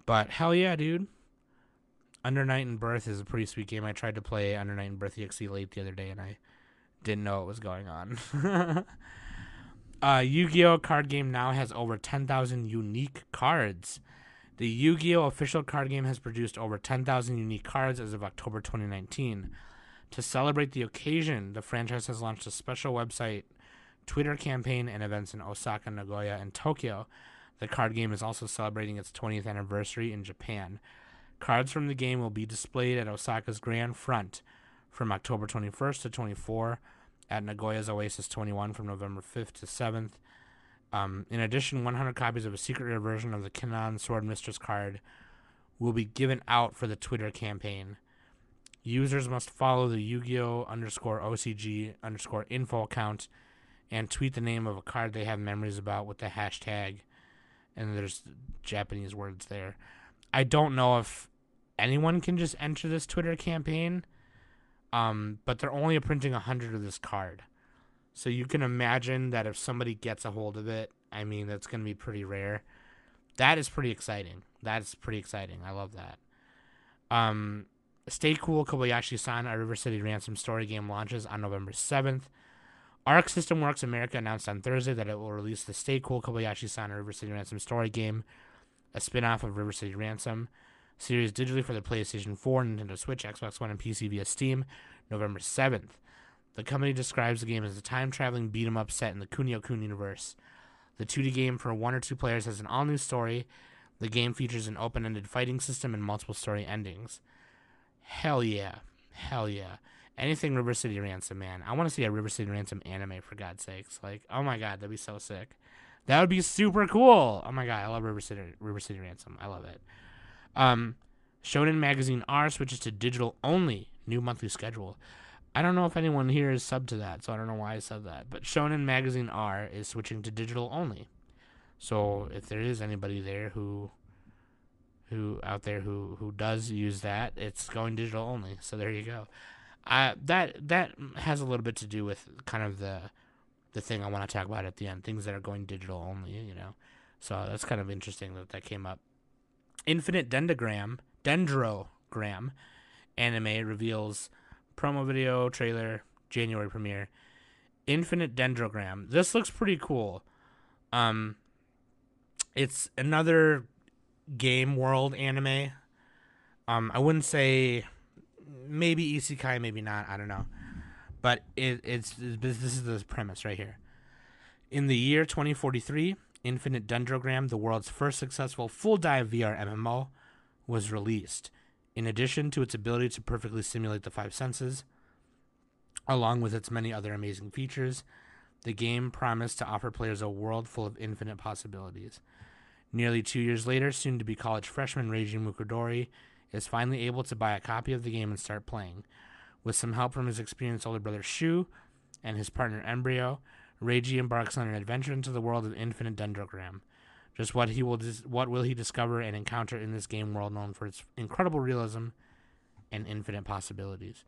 But 0.05 0.29
hell 0.29 0.55
yeah, 0.55 0.75
dude. 0.75 1.07
Under 2.23 2.43
Night 2.45 2.67
in 2.67 2.77
Birth 2.77 3.07
is 3.07 3.19
a 3.19 3.25
pretty 3.25 3.45
sweet 3.45 3.67
game. 3.67 3.85
I 3.85 3.93
tried 3.93 4.15
to 4.15 4.21
play 4.21 4.55
Under 4.55 4.75
Night 4.75 4.87
in 4.87 4.95
Birth 4.95 5.17
EXE 5.17 5.41
late 5.41 5.71
the 5.71 5.81
other 5.81 5.91
day 5.91 6.09
and 6.09 6.19
I 6.19 6.37
didn't 7.03 7.23
know 7.23 7.37
what 7.37 7.47
was 7.47 7.59
going 7.59 7.87
on. 7.87 8.17
uh, 10.01 10.23
Yu 10.25 10.49
Gi 10.49 10.65
Oh! 10.65 10.77
card 10.77 11.09
game 11.09 11.31
now 11.31 11.51
has 11.51 11.71
over 11.71 11.97
10,000 11.97 12.69
unique 12.69 13.23
cards. 13.31 13.99
The 14.57 14.67
Yu 14.67 14.97
Gi 14.97 15.15
Oh! 15.15 15.25
official 15.25 15.63
card 15.63 15.89
game 15.89 16.05
has 16.05 16.19
produced 16.19 16.57
over 16.57 16.77
10,000 16.77 17.37
unique 17.37 17.63
cards 17.63 17.99
as 17.99 18.13
of 18.13 18.23
October 18.23 18.61
2019. 18.61 19.49
To 20.11 20.21
celebrate 20.21 20.71
the 20.71 20.81
occasion, 20.81 21.53
the 21.53 21.61
franchise 21.61 22.07
has 22.07 22.21
launched 22.21 22.47
a 22.47 22.51
special 22.51 22.93
website, 22.93 23.43
Twitter 24.05 24.35
campaign, 24.35 24.89
and 24.89 25.03
events 25.03 25.33
in 25.33 25.41
Osaka, 25.41 25.91
Nagoya, 25.91 26.37
and 26.41 26.53
Tokyo 26.53 27.05
the 27.59 27.67
card 27.67 27.93
game 27.93 28.11
is 28.11 28.23
also 28.23 28.45
celebrating 28.45 28.97
its 28.97 29.11
20th 29.11 29.45
anniversary 29.45 30.11
in 30.11 30.23
Japan. 30.23 30.79
Cards 31.39 31.71
from 31.71 31.87
the 31.87 31.93
game 31.93 32.19
will 32.19 32.29
be 32.29 32.45
displayed 32.45 32.97
at 32.97 33.07
Osaka's 33.07 33.59
Grand 33.59 33.95
Front 33.95 34.41
from 34.89 35.11
October 35.11 35.45
21st 35.45 36.01
to 36.03 36.09
24, 36.09 36.79
at 37.29 37.43
Nagoya's 37.43 37.89
Oasis 37.89 38.27
21 38.27 38.73
from 38.73 38.87
November 38.87 39.21
5th 39.21 39.53
to 39.53 39.65
7th. 39.65 40.11
Um, 40.91 41.25
in 41.29 41.39
addition, 41.39 41.83
100 41.83 42.15
copies 42.15 42.45
of 42.45 42.53
a 42.53 42.57
secret 42.57 42.85
rare 42.85 42.99
version 42.99 43.33
of 43.33 43.43
the 43.43 43.49
Kanan 43.49 43.99
Sword 43.99 44.23
Mistress 44.23 44.57
card 44.57 45.01
will 45.77 45.93
be 45.93 46.05
given 46.05 46.41
out 46.47 46.75
for 46.75 46.87
the 46.87 46.95
Twitter 46.95 47.29
campaign. 47.29 47.97
Users 48.83 49.29
must 49.29 49.49
follow 49.49 49.87
the 49.87 50.01
Yu-Gi-Oh 50.01 50.65
underscore 50.67 51.21
OCG 51.21 51.93
underscore 52.03 52.45
info 52.49 52.83
account 52.83 53.27
and 53.91 54.09
tweet 54.09 54.33
the 54.33 54.41
name 54.41 54.65
of 54.65 54.77
a 54.77 54.81
card 54.81 55.13
they 55.13 55.25
have 55.25 55.39
memories 55.39 55.77
about 55.77 56.05
with 56.05 56.19
the 56.19 56.27
hashtag 56.27 56.99
and 57.75 57.97
there's 57.97 58.23
Japanese 58.63 59.15
words 59.15 59.45
there. 59.45 59.77
I 60.33 60.43
don't 60.43 60.75
know 60.75 60.99
if 60.99 61.29
anyone 61.77 62.21
can 62.21 62.37
just 62.37 62.55
enter 62.59 62.87
this 62.87 63.05
Twitter 63.05 63.35
campaign, 63.35 64.05
um, 64.91 65.39
but 65.45 65.59
they're 65.59 65.71
only 65.71 65.99
printing 65.99 66.33
a 66.33 66.39
hundred 66.39 66.73
of 66.73 66.83
this 66.83 66.97
card, 66.97 67.43
so 68.13 68.29
you 68.29 68.45
can 68.45 68.61
imagine 68.61 69.29
that 69.31 69.47
if 69.47 69.57
somebody 69.57 69.93
gets 69.93 70.25
a 70.25 70.31
hold 70.31 70.57
of 70.57 70.67
it, 70.67 70.91
I 71.11 71.23
mean 71.23 71.47
that's 71.47 71.67
going 71.67 71.81
to 71.81 71.85
be 71.85 71.93
pretty 71.93 72.23
rare. 72.23 72.63
That 73.37 73.57
is 73.57 73.69
pretty 73.69 73.91
exciting. 73.91 74.43
That's 74.61 74.95
pretty 74.95 75.19
exciting. 75.19 75.59
I 75.65 75.71
love 75.71 75.95
that. 75.95 76.19
Um, 77.09 77.65
Stay 78.07 78.35
Cool 78.35 78.65
Kobayashi-san, 78.65 79.47
a 79.47 79.57
River 79.57 79.75
City 79.75 80.01
Ransom 80.01 80.35
story 80.35 80.65
game, 80.65 80.89
launches 80.89 81.25
on 81.25 81.41
November 81.41 81.71
7th. 81.71 82.23
Arc 83.05 83.29
System 83.29 83.61
Works 83.61 83.81
America 83.81 84.17
announced 84.17 84.49
on 84.49 84.61
Thursday 84.61 84.93
that 84.93 85.07
it 85.07 85.17
will 85.17 85.31
release 85.31 85.63
the 85.63 85.73
Stay 85.73 85.99
Cool 85.99 86.21
Kobayashi-san, 86.21 86.91
a 86.91 86.97
River 86.97 87.13
City 87.13 87.31
Ransom 87.31 87.59
story 87.59 87.89
game, 87.89 88.23
a 88.93 88.99
spin-off 88.99 89.43
of 89.43 89.57
River 89.57 89.71
City 89.71 89.95
Ransom 89.95 90.49
series 90.99 91.31
digitally 91.31 91.63
for 91.63 91.73
the 91.73 91.81
PlayStation 91.81 92.37
4, 92.37 92.63
Nintendo 92.63 92.97
Switch, 92.97 93.23
Xbox 93.23 93.59
One, 93.59 93.71
and 93.71 93.79
PC 93.79 94.07
via 94.09 94.25
Steam, 94.25 94.65
November 95.09 95.39
7th. 95.39 95.97
The 96.55 96.63
company 96.63 96.93
describes 96.93 97.39
the 97.41 97.47
game 97.47 97.63
as 97.63 97.77
a 97.77 97.81
time-traveling 97.81 98.49
beat 98.49 98.67
'em 98.67 98.77
up 98.77 98.91
set 98.91 99.13
in 99.13 99.19
the 99.19 99.27
Kunio-kun 99.27 99.81
universe. 99.81 100.35
The 100.97 101.05
2D 101.05 101.31
game 101.31 101.57
for 101.57 101.73
one 101.73 101.95
or 101.95 101.99
two 101.99 102.15
players 102.15 102.45
has 102.45 102.59
an 102.59 102.67
all-new 102.67 102.97
story. 102.97 103.47
The 103.99 104.09
game 104.09 104.33
features 104.33 104.67
an 104.67 104.77
open-ended 104.77 105.29
fighting 105.29 105.59
system 105.59 105.93
and 105.93 106.03
multiple 106.03 106.35
story 106.35 106.65
endings. 106.65 107.21
Hell 108.01 108.43
yeah. 108.43 108.79
Hell 109.11 109.47
yeah. 109.47 109.77
Anything 110.17 110.55
River 110.55 110.73
City 110.73 110.99
Ransom, 110.99 111.39
man. 111.39 111.63
I 111.65 111.73
want 111.73 111.87
to 111.87 111.95
see 111.95 112.03
a 112.03 112.11
River 112.11 112.27
City 112.27 112.51
Ransom 112.51 112.81
anime 112.85 113.21
for 113.21 113.35
God's 113.35 113.63
sakes. 113.63 113.99
Like, 114.03 114.23
oh 114.29 114.43
my 114.43 114.57
god, 114.57 114.79
that'd 114.79 114.89
be 114.89 114.97
so 114.97 115.17
sick. 115.17 115.55
That 116.07 116.19
would 116.19 116.29
be 116.29 116.41
super 116.41 116.87
cool. 116.87 117.41
Oh 117.45 117.51
my 117.53 117.65
god, 117.65 117.85
I 117.85 117.87
love 117.87 118.03
River 118.03 118.19
City 118.19 118.41
River 118.59 118.79
City 118.81 118.99
Ransom. 118.99 119.37
I 119.39 119.47
love 119.47 119.63
it. 119.63 119.79
Um, 120.59 120.95
Shonen 121.41 121.75
Magazine 121.75 122.23
R 122.27 122.49
switches 122.49 122.79
to 122.81 122.91
digital 122.91 123.35
only 123.43 123.89
new 124.05 124.19
monthly 124.19 124.49
schedule. 124.49 124.97
I 125.55 125.61
don't 125.61 125.73
know 125.73 125.85
if 125.85 125.95
anyone 125.95 126.29
here 126.29 126.51
is 126.51 126.63
sub 126.63 126.85
to 126.87 126.97
that, 126.97 127.23
so 127.23 127.33
I 127.33 127.37
don't 127.37 127.47
know 127.47 127.55
why 127.55 127.75
I 127.75 127.79
said 127.79 128.03
that. 128.03 128.29
But 128.29 128.43
Shonen 128.43 128.81
Magazine 128.81 129.29
R 129.29 129.69
is 129.71 129.87
switching 129.87 130.21
to 130.23 130.31
digital 130.31 130.69
only. 130.71 131.07
So 131.79 132.27
if 132.33 132.47
there 132.47 132.59
is 132.59 132.81
anybody 132.81 133.21
there 133.21 133.49
who 133.49 133.89
who 135.05 135.39
out 135.43 135.63
there 135.63 135.79
who 135.79 136.17
who 136.19 136.33
does 136.33 136.69
use 136.69 137.01
that, 137.01 137.33
it's 137.37 137.69
going 137.69 137.95
digital 137.95 138.23
only. 138.23 138.57
So 138.59 138.75
there 138.75 138.91
you 138.91 139.03
go. 139.03 139.27
Uh, 139.87 140.15
that 140.25 140.67
that 140.67 140.91
has 141.15 141.39
a 141.39 141.45
little 141.45 141.63
bit 141.63 141.77
to 141.77 141.87
do 141.87 142.03
with 142.03 142.27
kind 142.45 142.65
of 142.65 142.79
the 142.79 142.99
the 143.71 143.81
thing 143.81 144.03
I 144.03 144.09
want 144.09 144.29
to 144.29 144.33
talk 144.37 144.45
about 144.45 144.65
at 144.65 144.75
the 144.75 144.87
end, 144.87 145.05
things 145.05 145.23
that 145.23 145.33
are 145.33 145.39
going 145.39 145.63
digital 145.63 146.05
only, 146.05 146.31
you 146.31 146.53
know. 146.53 146.75
So 147.21 147.45
that's 147.47 147.63
kind 147.63 147.79
of 147.79 147.89
interesting 147.89 148.35
that 148.35 148.49
that 148.49 148.65
came 148.65 148.85
up. 148.85 148.99
Infinite 149.85 150.29
Dendrogram, 150.29 150.99
Dendrogram 151.23 152.51
anime 153.17 153.67
reveals 153.67 154.29
promo 154.77 155.05
video 155.05 155.49
trailer 155.49 156.03
January 156.29 156.69
premiere. 156.69 157.09
Infinite 157.87 158.35
Dendrogram. 158.35 159.09
This 159.09 159.35
looks 159.35 159.49
pretty 159.49 159.77
cool. 159.77 160.23
Um 160.93 161.35
it's 162.55 162.89
another 162.97 163.65
game 164.37 164.75
world 164.75 165.15
anime. 165.15 165.71
Um 166.67 166.91
I 166.93 166.99
wouldn't 166.99 167.25
say 167.25 167.85
maybe 168.67 169.13
isekai, 169.13 169.59
maybe 169.59 169.81
not, 169.81 170.07
I 170.07 170.17
don't 170.17 170.27
know. 170.27 170.45
But 171.21 171.43
it, 171.57 171.81
it's 171.83 172.15
this 172.17 172.63
is 172.63 172.83
the 172.83 173.03
premise 173.05 173.43
right 173.43 173.57
here. 173.57 173.77
In 174.71 174.87
the 174.87 174.95
year 174.95 175.25
2043, 175.25 176.15
Infinite 176.43 176.87
Dendrogram, 176.87 177.49
the 177.49 177.57
world's 177.57 177.89
first 177.89 178.19
successful 178.19 178.67
full 178.67 178.97
dive 178.97 179.29
VR 179.29 179.59
MMO, 179.59 180.07
was 180.67 180.91
released. 180.91 181.51
In 181.95 182.07
addition 182.07 182.49
to 182.51 182.61
its 182.61 182.73
ability 182.73 183.09
to 183.09 183.21
perfectly 183.21 183.61
simulate 183.61 184.03
the 184.03 184.11
five 184.11 184.33
senses, 184.33 184.83
along 186.07 186.41
with 186.41 186.53
its 186.53 186.71
many 186.71 186.93
other 186.93 187.13
amazing 187.13 187.51
features, 187.51 188.03
the 188.63 188.73
game 188.73 189.11
promised 189.11 189.57
to 189.59 189.65
offer 189.65 189.91
players 189.91 190.21
a 190.21 190.29
world 190.29 190.67
full 190.67 190.85
of 190.85 190.97
infinite 190.97 191.37
possibilities. 191.37 192.19
Nearly 192.91 193.21
two 193.21 193.39
years 193.39 193.67
later, 193.67 193.91
soon 193.91 194.17
to 194.19 194.25
be 194.25 194.35
college 194.35 194.67
freshman 194.67 195.09
Reiji 195.09 195.39
Mukudori 195.39 196.07
is 196.51 196.67
finally 196.67 197.05
able 197.05 197.23
to 197.23 197.35
buy 197.35 197.55
a 197.55 197.59
copy 197.59 197.93
of 197.93 198.03
the 198.03 198.11
game 198.11 198.31
and 198.31 198.39
start 198.39 198.65
playing. 198.65 199.03
With 199.63 199.75
some 199.75 199.93
help 199.93 200.13
from 200.13 200.27
his 200.27 200.39
experienced 200.39 200.87
older 200.87 200.99
brother 200.99 201.21
Shu 201.21 201.67
and 202.23 202.37
his 202.37 202.49
partner 202.49 202.81
Embryo, 202.81 203.39
Reiji 203.81 204.17
embarks 204.17 204.57
on 204.57 204.67
an 204.67 204.75
adventure 204.75 205.13
into 205.13 205.31
the 205.31 205.41
world 205.41 205.65
of 205.65 205.73
Infinite 205.73 206.15
Dendrogram. 206.15 206.81
Just 207.35 207.55
what 207.55 207.69
he 207.69 207.83
will 207.83 207.97
dis- 207.97 208.25
what 208.25 208.49
will 208.49 208.63
he 208.63 208.73
discover 208.73 209.21
and 209.21 209.35
encounter 209.35 209.77
in 209.77 209.91
this 209.91 210.07
game 210.07 210.33
world 210.33 210.53
known 210.53 210.73
for 210.73 210.85
its 210.85 211.03
incredible 211.15 211.59
realism 211.59 212.07
and 212.91 213.07
infinite 213.07 213.45
possibilities. 213.45 214.25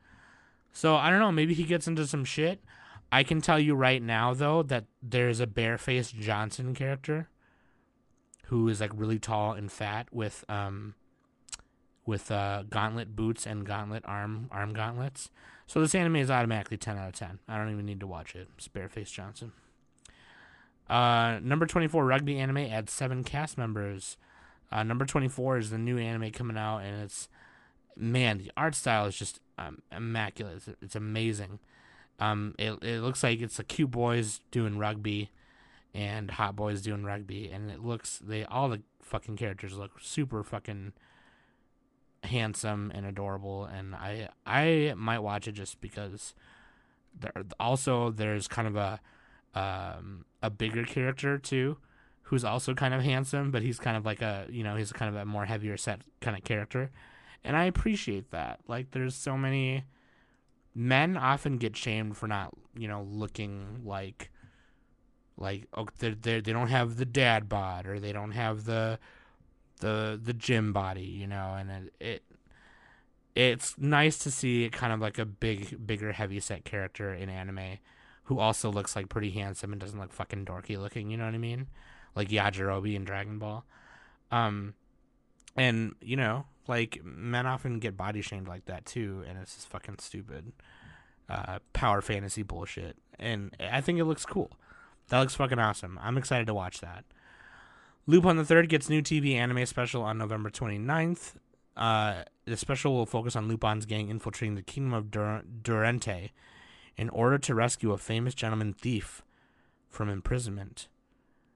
So 0.72 0.96
I 0.96 1.10
don't 1.10 1.20
know, 1.20 1.32
maybe 1.32 1.54
he 1.54 1.64
gets 1.64 1.88
into 1.88 2.08
some 2.08 2.24
shit. 2.24 2.64
I 3.12 3.24
can 3.24 3.42
tell 3.42 3.60
you 3.60 3.76
right 3.76 4.02
now 4.02 4.34
though 4.34 4.64
that 4.64 4.86
there's 5.04 5.42
a 5.42 5.48
barefaced 5.48 6.16
Johnson 6.16 6.74
character 6.74 7.28
who 8.46 8.70
is 8.70 8.80
like 8.80 8.92
really 8.94 9.20
tall 9.20 9.54
and 9.54 9.70
fat 9.70 10.08
with 10.12 10.46
um 10.48 10.96
with 12.06 12.32
uh 12.32 12.64
gauntlet 12.70 13.16
boots 13.16 13.46
and 13.46 13.66
gauntlet 13.66 14.04
arm 14.06 14.48
arm 14.52 14.74
gauntlets. 14.74 15.30
So 15.68 15.80
this 15.80 15.96
anime 15.96 16.18
is 16.18 16.30
automatically 16.30 16.76
10 16.76 16.98
out 16.98 17.08
of 17.08 17.14
10. 17.16 17.40
I 17.48 17.58
don't 17.58 17.72
even 17.72 17.86
need 17.86 18.02
to 18.02 18.08
watch 18.08 18.36
it. 18.36 18.50
It's 18.58 18.68
Barefaced 18.68 19.14
Johnson. 19.14 19.54
Uh, 20.90 21.40
number 21.42 21.66
24 21.66 22.06
rugby 22.06 22.38
anime 22.38 22.58
adds 22.58 22.92
seven 22.92 23.24
cast 23.24 23.58
members. 23.58 24.18
Uh, 24.70 24.84
number 24.84 25.06
24 25.06 25.58
is 25.60 25.70
the 25.70 25.78
new 25.78 25.98
anime 25.98 26.32
coming 26.32 26.58
out, 26.58 26.80
and 26.80 27.02
it's 27.02 27.30
man, 27.96 28.38
the 28.38 28.52
art 28.58 28.76
style 28.76 29.06
is 29.06 29.16
just 29.16 29.40
um, 29.58 29.82
immaculate. 29.92 30.58
It's, 30.58 30.70
it's 30.82 30.96
amazing. 30.96 31.60
Um, 32.20 32.56
it 32.58 32.74
it 32.84 33.02
looks 33.02 33.24
like 33.24 33.42
it's 33.42 33.58
the 33.58 33.64
cute 33.64 33.92
boys 33.92 34.42
doing 34.52 34.78
rugby, 34.78 35.30
and 35.94 36.32
hot 36.32 36.56
boys 36.56 36.82
doing 36.82 37.04
rugby, 37.04 37.50
and 37.50 37.72
it 37.72 37.84
looks 37.84 38.20
they 38.20 38.44
all 38.46 38.70
the 38.70 38.82
fucking 39.02 39.38
characters 39.38 39.74
look 39.74 39.92
super 40.02 40.44
fucking 40.44 40.94
handsome 42.24 42.92
and 42.94 43.06
adorable, 43.06 43.66
and 43.66 43.96
I 43.96 44.30
I 44.46 44.94
might 44.96 45.20
watch 45.20 45.48
it 45.48 45.54
just 45.54 45.82
because. 45.82 46.34
There 47.20 47.44
also 47.60 48.10
there's 48.10 48.48
kind 48.48 48.70
of 48.70 48.78
a 48.78 49.02
um, 49.54 50.24
a 50.42 50.50
bigger 50.50 50.86
character 50.86 51.38
too, 51.38 51.78
who's 52.24 52.46
also 52.46 52.74
kind 52.74 52.94
of 52.94 53.02
handsome, 53.02 53.52
but 53.52 53.62
he's 53.62 53.80
kind 53.80 53.98
of 53.98 54.06
like 54.06 54.22
a 54.22 54.46
you 54.50 54.64
know 54.64 54.76
he's 54.78 54.94
kind 54.94 55.14
of 55.14 55.22
a 55.22 55.26
more 55.26 55.46
heavier 55.46 55.76
set 55.76 56.02
kind 56.22 56.38
of 56.38 56.44
character, 56.44 56.90
and 57.44 57.58
I 57.58 57.66
appreciate 57.66 58.32
that. 58.32 58.62
Like 58.68 58.92
there's 58.92 59.16
so 59.16 59.38
many 59.38 59.84
men 60.74 61.18
often 61.18 61.58
get 61.58 61.76
shamed 61.76 62.16
for 62.16 62.28
not 62.28 62.54
you 62.78 62.88
know 62.88 63.06
looking 63.10 63.82
like 63.84 64.32
like 65.38 65.68
oh, 65.74 65.88
they 66.00 66.12
they 66.12 66.40
they 66.40 66.54
don't 66.54 66.70
have 66.70 66.96
the 66.96 67.06
dad 67.06 67.50
bod 67.50 67.86
or 67.86 68.00
they 68.00 68.14
don't 68.14 68.32
have 68.32 68.64
the 68.64 69.00
the 69.82 70.20
the 70.22 70.34
gym 70.34 70.72
body, 70.72 71.04
you 71.04 71.28
know, 71.28 71.56
and 71.60 71.70
it, 71.70 71.94
it 72.00 72.24
it's 73.36 73.78
nice 73.78 74.18
to 74.20 74.32
see 74.32 74.70
kind 74.70 74.94
of 74.94 75.00
like 75.00 75.18
a 75.20 75.26
big 75.26 75.86
bigger 75.86 76.14
heavy 76.14 76.40
set 76.40 76.64
character 76.64 77.14
in 77.14 77.30
anime 77.30 77.78
who 78.26 78.40
also 78.40 78.72
looks 78.72 78.96
like 78.96 79.10
pretty 79.10 79.32
handsome 79.32 79.72
and 79.72 79.82
doesn't 79.82 80.00
look 80.00 80.14
fucking 80.14 80.46
dorky 80.46 80.78
looking, 80.78 81.10
you 81.10 81.18
know 81.18 81.26
what 81.26 81.34
I 81.34 81.40
mean? 81.40 81.68
Like 82.16 82.30
Yajirobe 82.30 82.96
in 82.96 83.04
Dragon 83.04 83.40
Ball. 83.40 83.66
Um 84.32 84.74
and 85.56 85.96
you 86.02 86.16
know, 86.16 86.46
like 86.68 87.04
men 87.04 87.46
often 87.46 87.80
get 87.80 87.98
body 87.98 88.22
shamed 88.22 88.48
like 88.48 88.66
that 88.66 88.86
too, 88.86 89.24
and 89.28 89.38
it's 89.38 89.56
just 89.56 89.68
fucking 89.68 89.98
stupid. 90.00 90.52
Uh 91.30 91.60
power 91.74 92.02
fantasy 92.02 92.44
bullshit. 92.44 92.98
And 93.20 93.56
I 93.60 93.82
think 93.82 94.00
it 94.00 94.06
looks 94.06 94.26
cool. 94.26 94.52
That 95.10 95.20
looks 95.20 95.36
fucking 95.36 95.60
awesome. 95.60 96.00
I'm 96.02 96.18
excited 96.18 96.48
to 96.48 96.54
watch 96.54 96.80
that. 96.82 97.06
Lupin 98.08 98.38
the 98.38 98.46
Third 98.46 98.68
gets 98.68 98.90
new 98.90 99.02
TV 99.02 99.36
anime 99.36 99.66
special 99.66 100.02
on 100.02 100.18
November 100.18 100.50
29th. 100.50 101.34
Uh, 101.78 102.24
the 102.46 102.58
special 102.58 102.94
will 102.94 103.06
focus 103.06 103.36
on 103.36 103.48
Lupin's 103.48 103.86
gang 103.86 104.10
infiltrating 104.10 104.56
the 104.56 104.62
kingdom 104.62 104.94
of 104.94 105.12
Dur- 105.12 105.44
Durante 105.62 106.32
in 106.98 107.10
order 107.10 107.38
to 107.38 107.56
rescue 107.56 107.92
a 107.92 107.98
famous 107.98 108.34
gentleman 108.34 108.74
thief 108.74 109.22
from 109.88 110.10
imprisonment. 110.10 110.88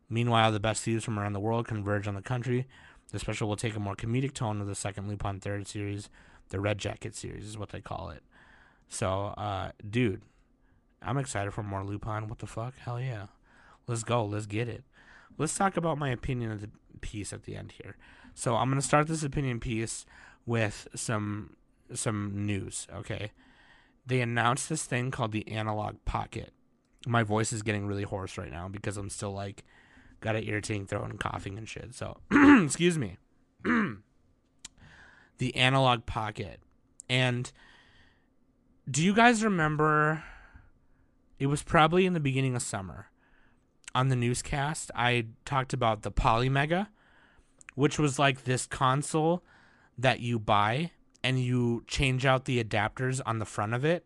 Meanwhile, 0.10 0.52
the 0.52 0.60
best 0.60 0.84
thieves 0.84 1.04
from 1.04 1.20
around 1.20 1.34
the 1.34 1.40
world 1.40 1.68
converge 1.68 2.08
on 2.08 2.16
the 2.16 2.22
country. 2.22 2.68
The 3.12 3.20
special 3.20 3.48
will 3.48 3.56
take 3.56 3.76
a 3.76 3.80
more 3.80 3.96
comedic 3.96 4.34
tone 4.34 4.62
of 4.62 4.68
the 4.68 4.76
second 4.76 5.08
Lupin 5.08 5.40
Third 5.40 5.68
series, 5.68 6.10
the 6.50 6.60
Red 6.60 6.78
Jacket 6.78 7.16
series 7.16 7.46
is 7.46 7.58
what 7.58 7.70
they 7.70 7.82
call 7.82 8.10
it. 8.10 8.24
So, 8.88 9.34
uh, 9.38 9.72
dude, 9.88 10.22
I'm 11.02 11.18
excited 11.18 11.52
for 11.52 11.64
more 11.64 11.84
Lupin. 11.84 12.28
What 12.28 12.40
the 12.40 12.48
fuck? 12.48 12.78
Hell 12.78 13.02
yeah. 13.02 13.28
Let's 13.88 14.04
go. 14.04 14.26
Let's 14.26 14.46
get 14.46 14.68
it. 14.68 14.84
Let's 15.38 15.56
talk 15.58 15.78
about 15.78 15.98
my 15.98 16.10
opinion 16.10 16.52
of 16.52 16.62
the 16.62 16.70
piece 17.02 17.34
at 17.34 17.44
the 17.44 17.56
end 17.56 17.74
here. 17.74 17.98
So 18.34 18.56
I'm 18.56 18.70
gonna 18.70 18.82
start 18.82 19.08
this 19.08 19.24
opinion 19.24 19.60
piece 19.60 20.06
with 20.46 20.88
some 20.96 21.56
some 21.94 22.46
news. 22.46 22.88
Okay, 22.94 23.32
they 24.06 24.22
announced 24.22 24.70
this 24.70 24.84
thing 24.84 25.12
called 25.12 25.32
the 25.32 25.48
Analog 25.50 25.98
Pocket. 26.06 26.54
My 27.08 27.24
voice 27.24 27.54
is 27.54 27.62
getting 27.62 27.86
really 27.86 28.04
hoarse 28.04 28.38
right 28.38 28.52
now 28.52 28.68
because 28.68 28.98
I'm 28.98 29.10
still 29.10 29.32
like 29.32 29.64
got 30.22 30.36
an 30.36 30.44
irritating 30.44 30.88
throat 30.88 31.10
and 31.10 31.20
coughing 31.20 31.58
and 31.58 31.68
shit. 31.68 31.94
So 31.94 32.18
excuse 32.64 32.98
me. 32.98 33.18
the 35.38 35.56
Analog 35.56 36.06
Pocket, 36.06 36.60
and 37.10 37.52
do 38.90 39.04
you 39.04 39.14
guys 39.14 39.44
remember? 39.44 40.24
It 41.38 41.48
was 41.48 41.64
probably 41.64 42.06
in 42.06 42.14
the 42.14 42.22
beginning 42.22 42.56
of 42.56 42.62
summer. 42.62 43.08
On 43.96 44.10
the 44.10 44.16
newscast, 44.16 44.92
I 44.94 45.28
talked 45.46 45.74
about 45.74 46.04
the 46.04 46.12
Polymega 46.12 46.88
which 47.76 48.00
was 48.00 48.18
like 48.18 48.46
this 48.46 48.66
console 48.66 49.44
that 49.98 50.22
you 50.22 50.40
buy 50.40 50.92
and 51.24 51.40
you 51.40 51.84
change 51.88 52.26
out 52.26 52.46
the 52.46 52.64
adapters 52.64 53.22
on 53.26 53.40
the 53.40 53.46
front 53.46 53.74
of 53.74 53.86
it, 53.86 54.06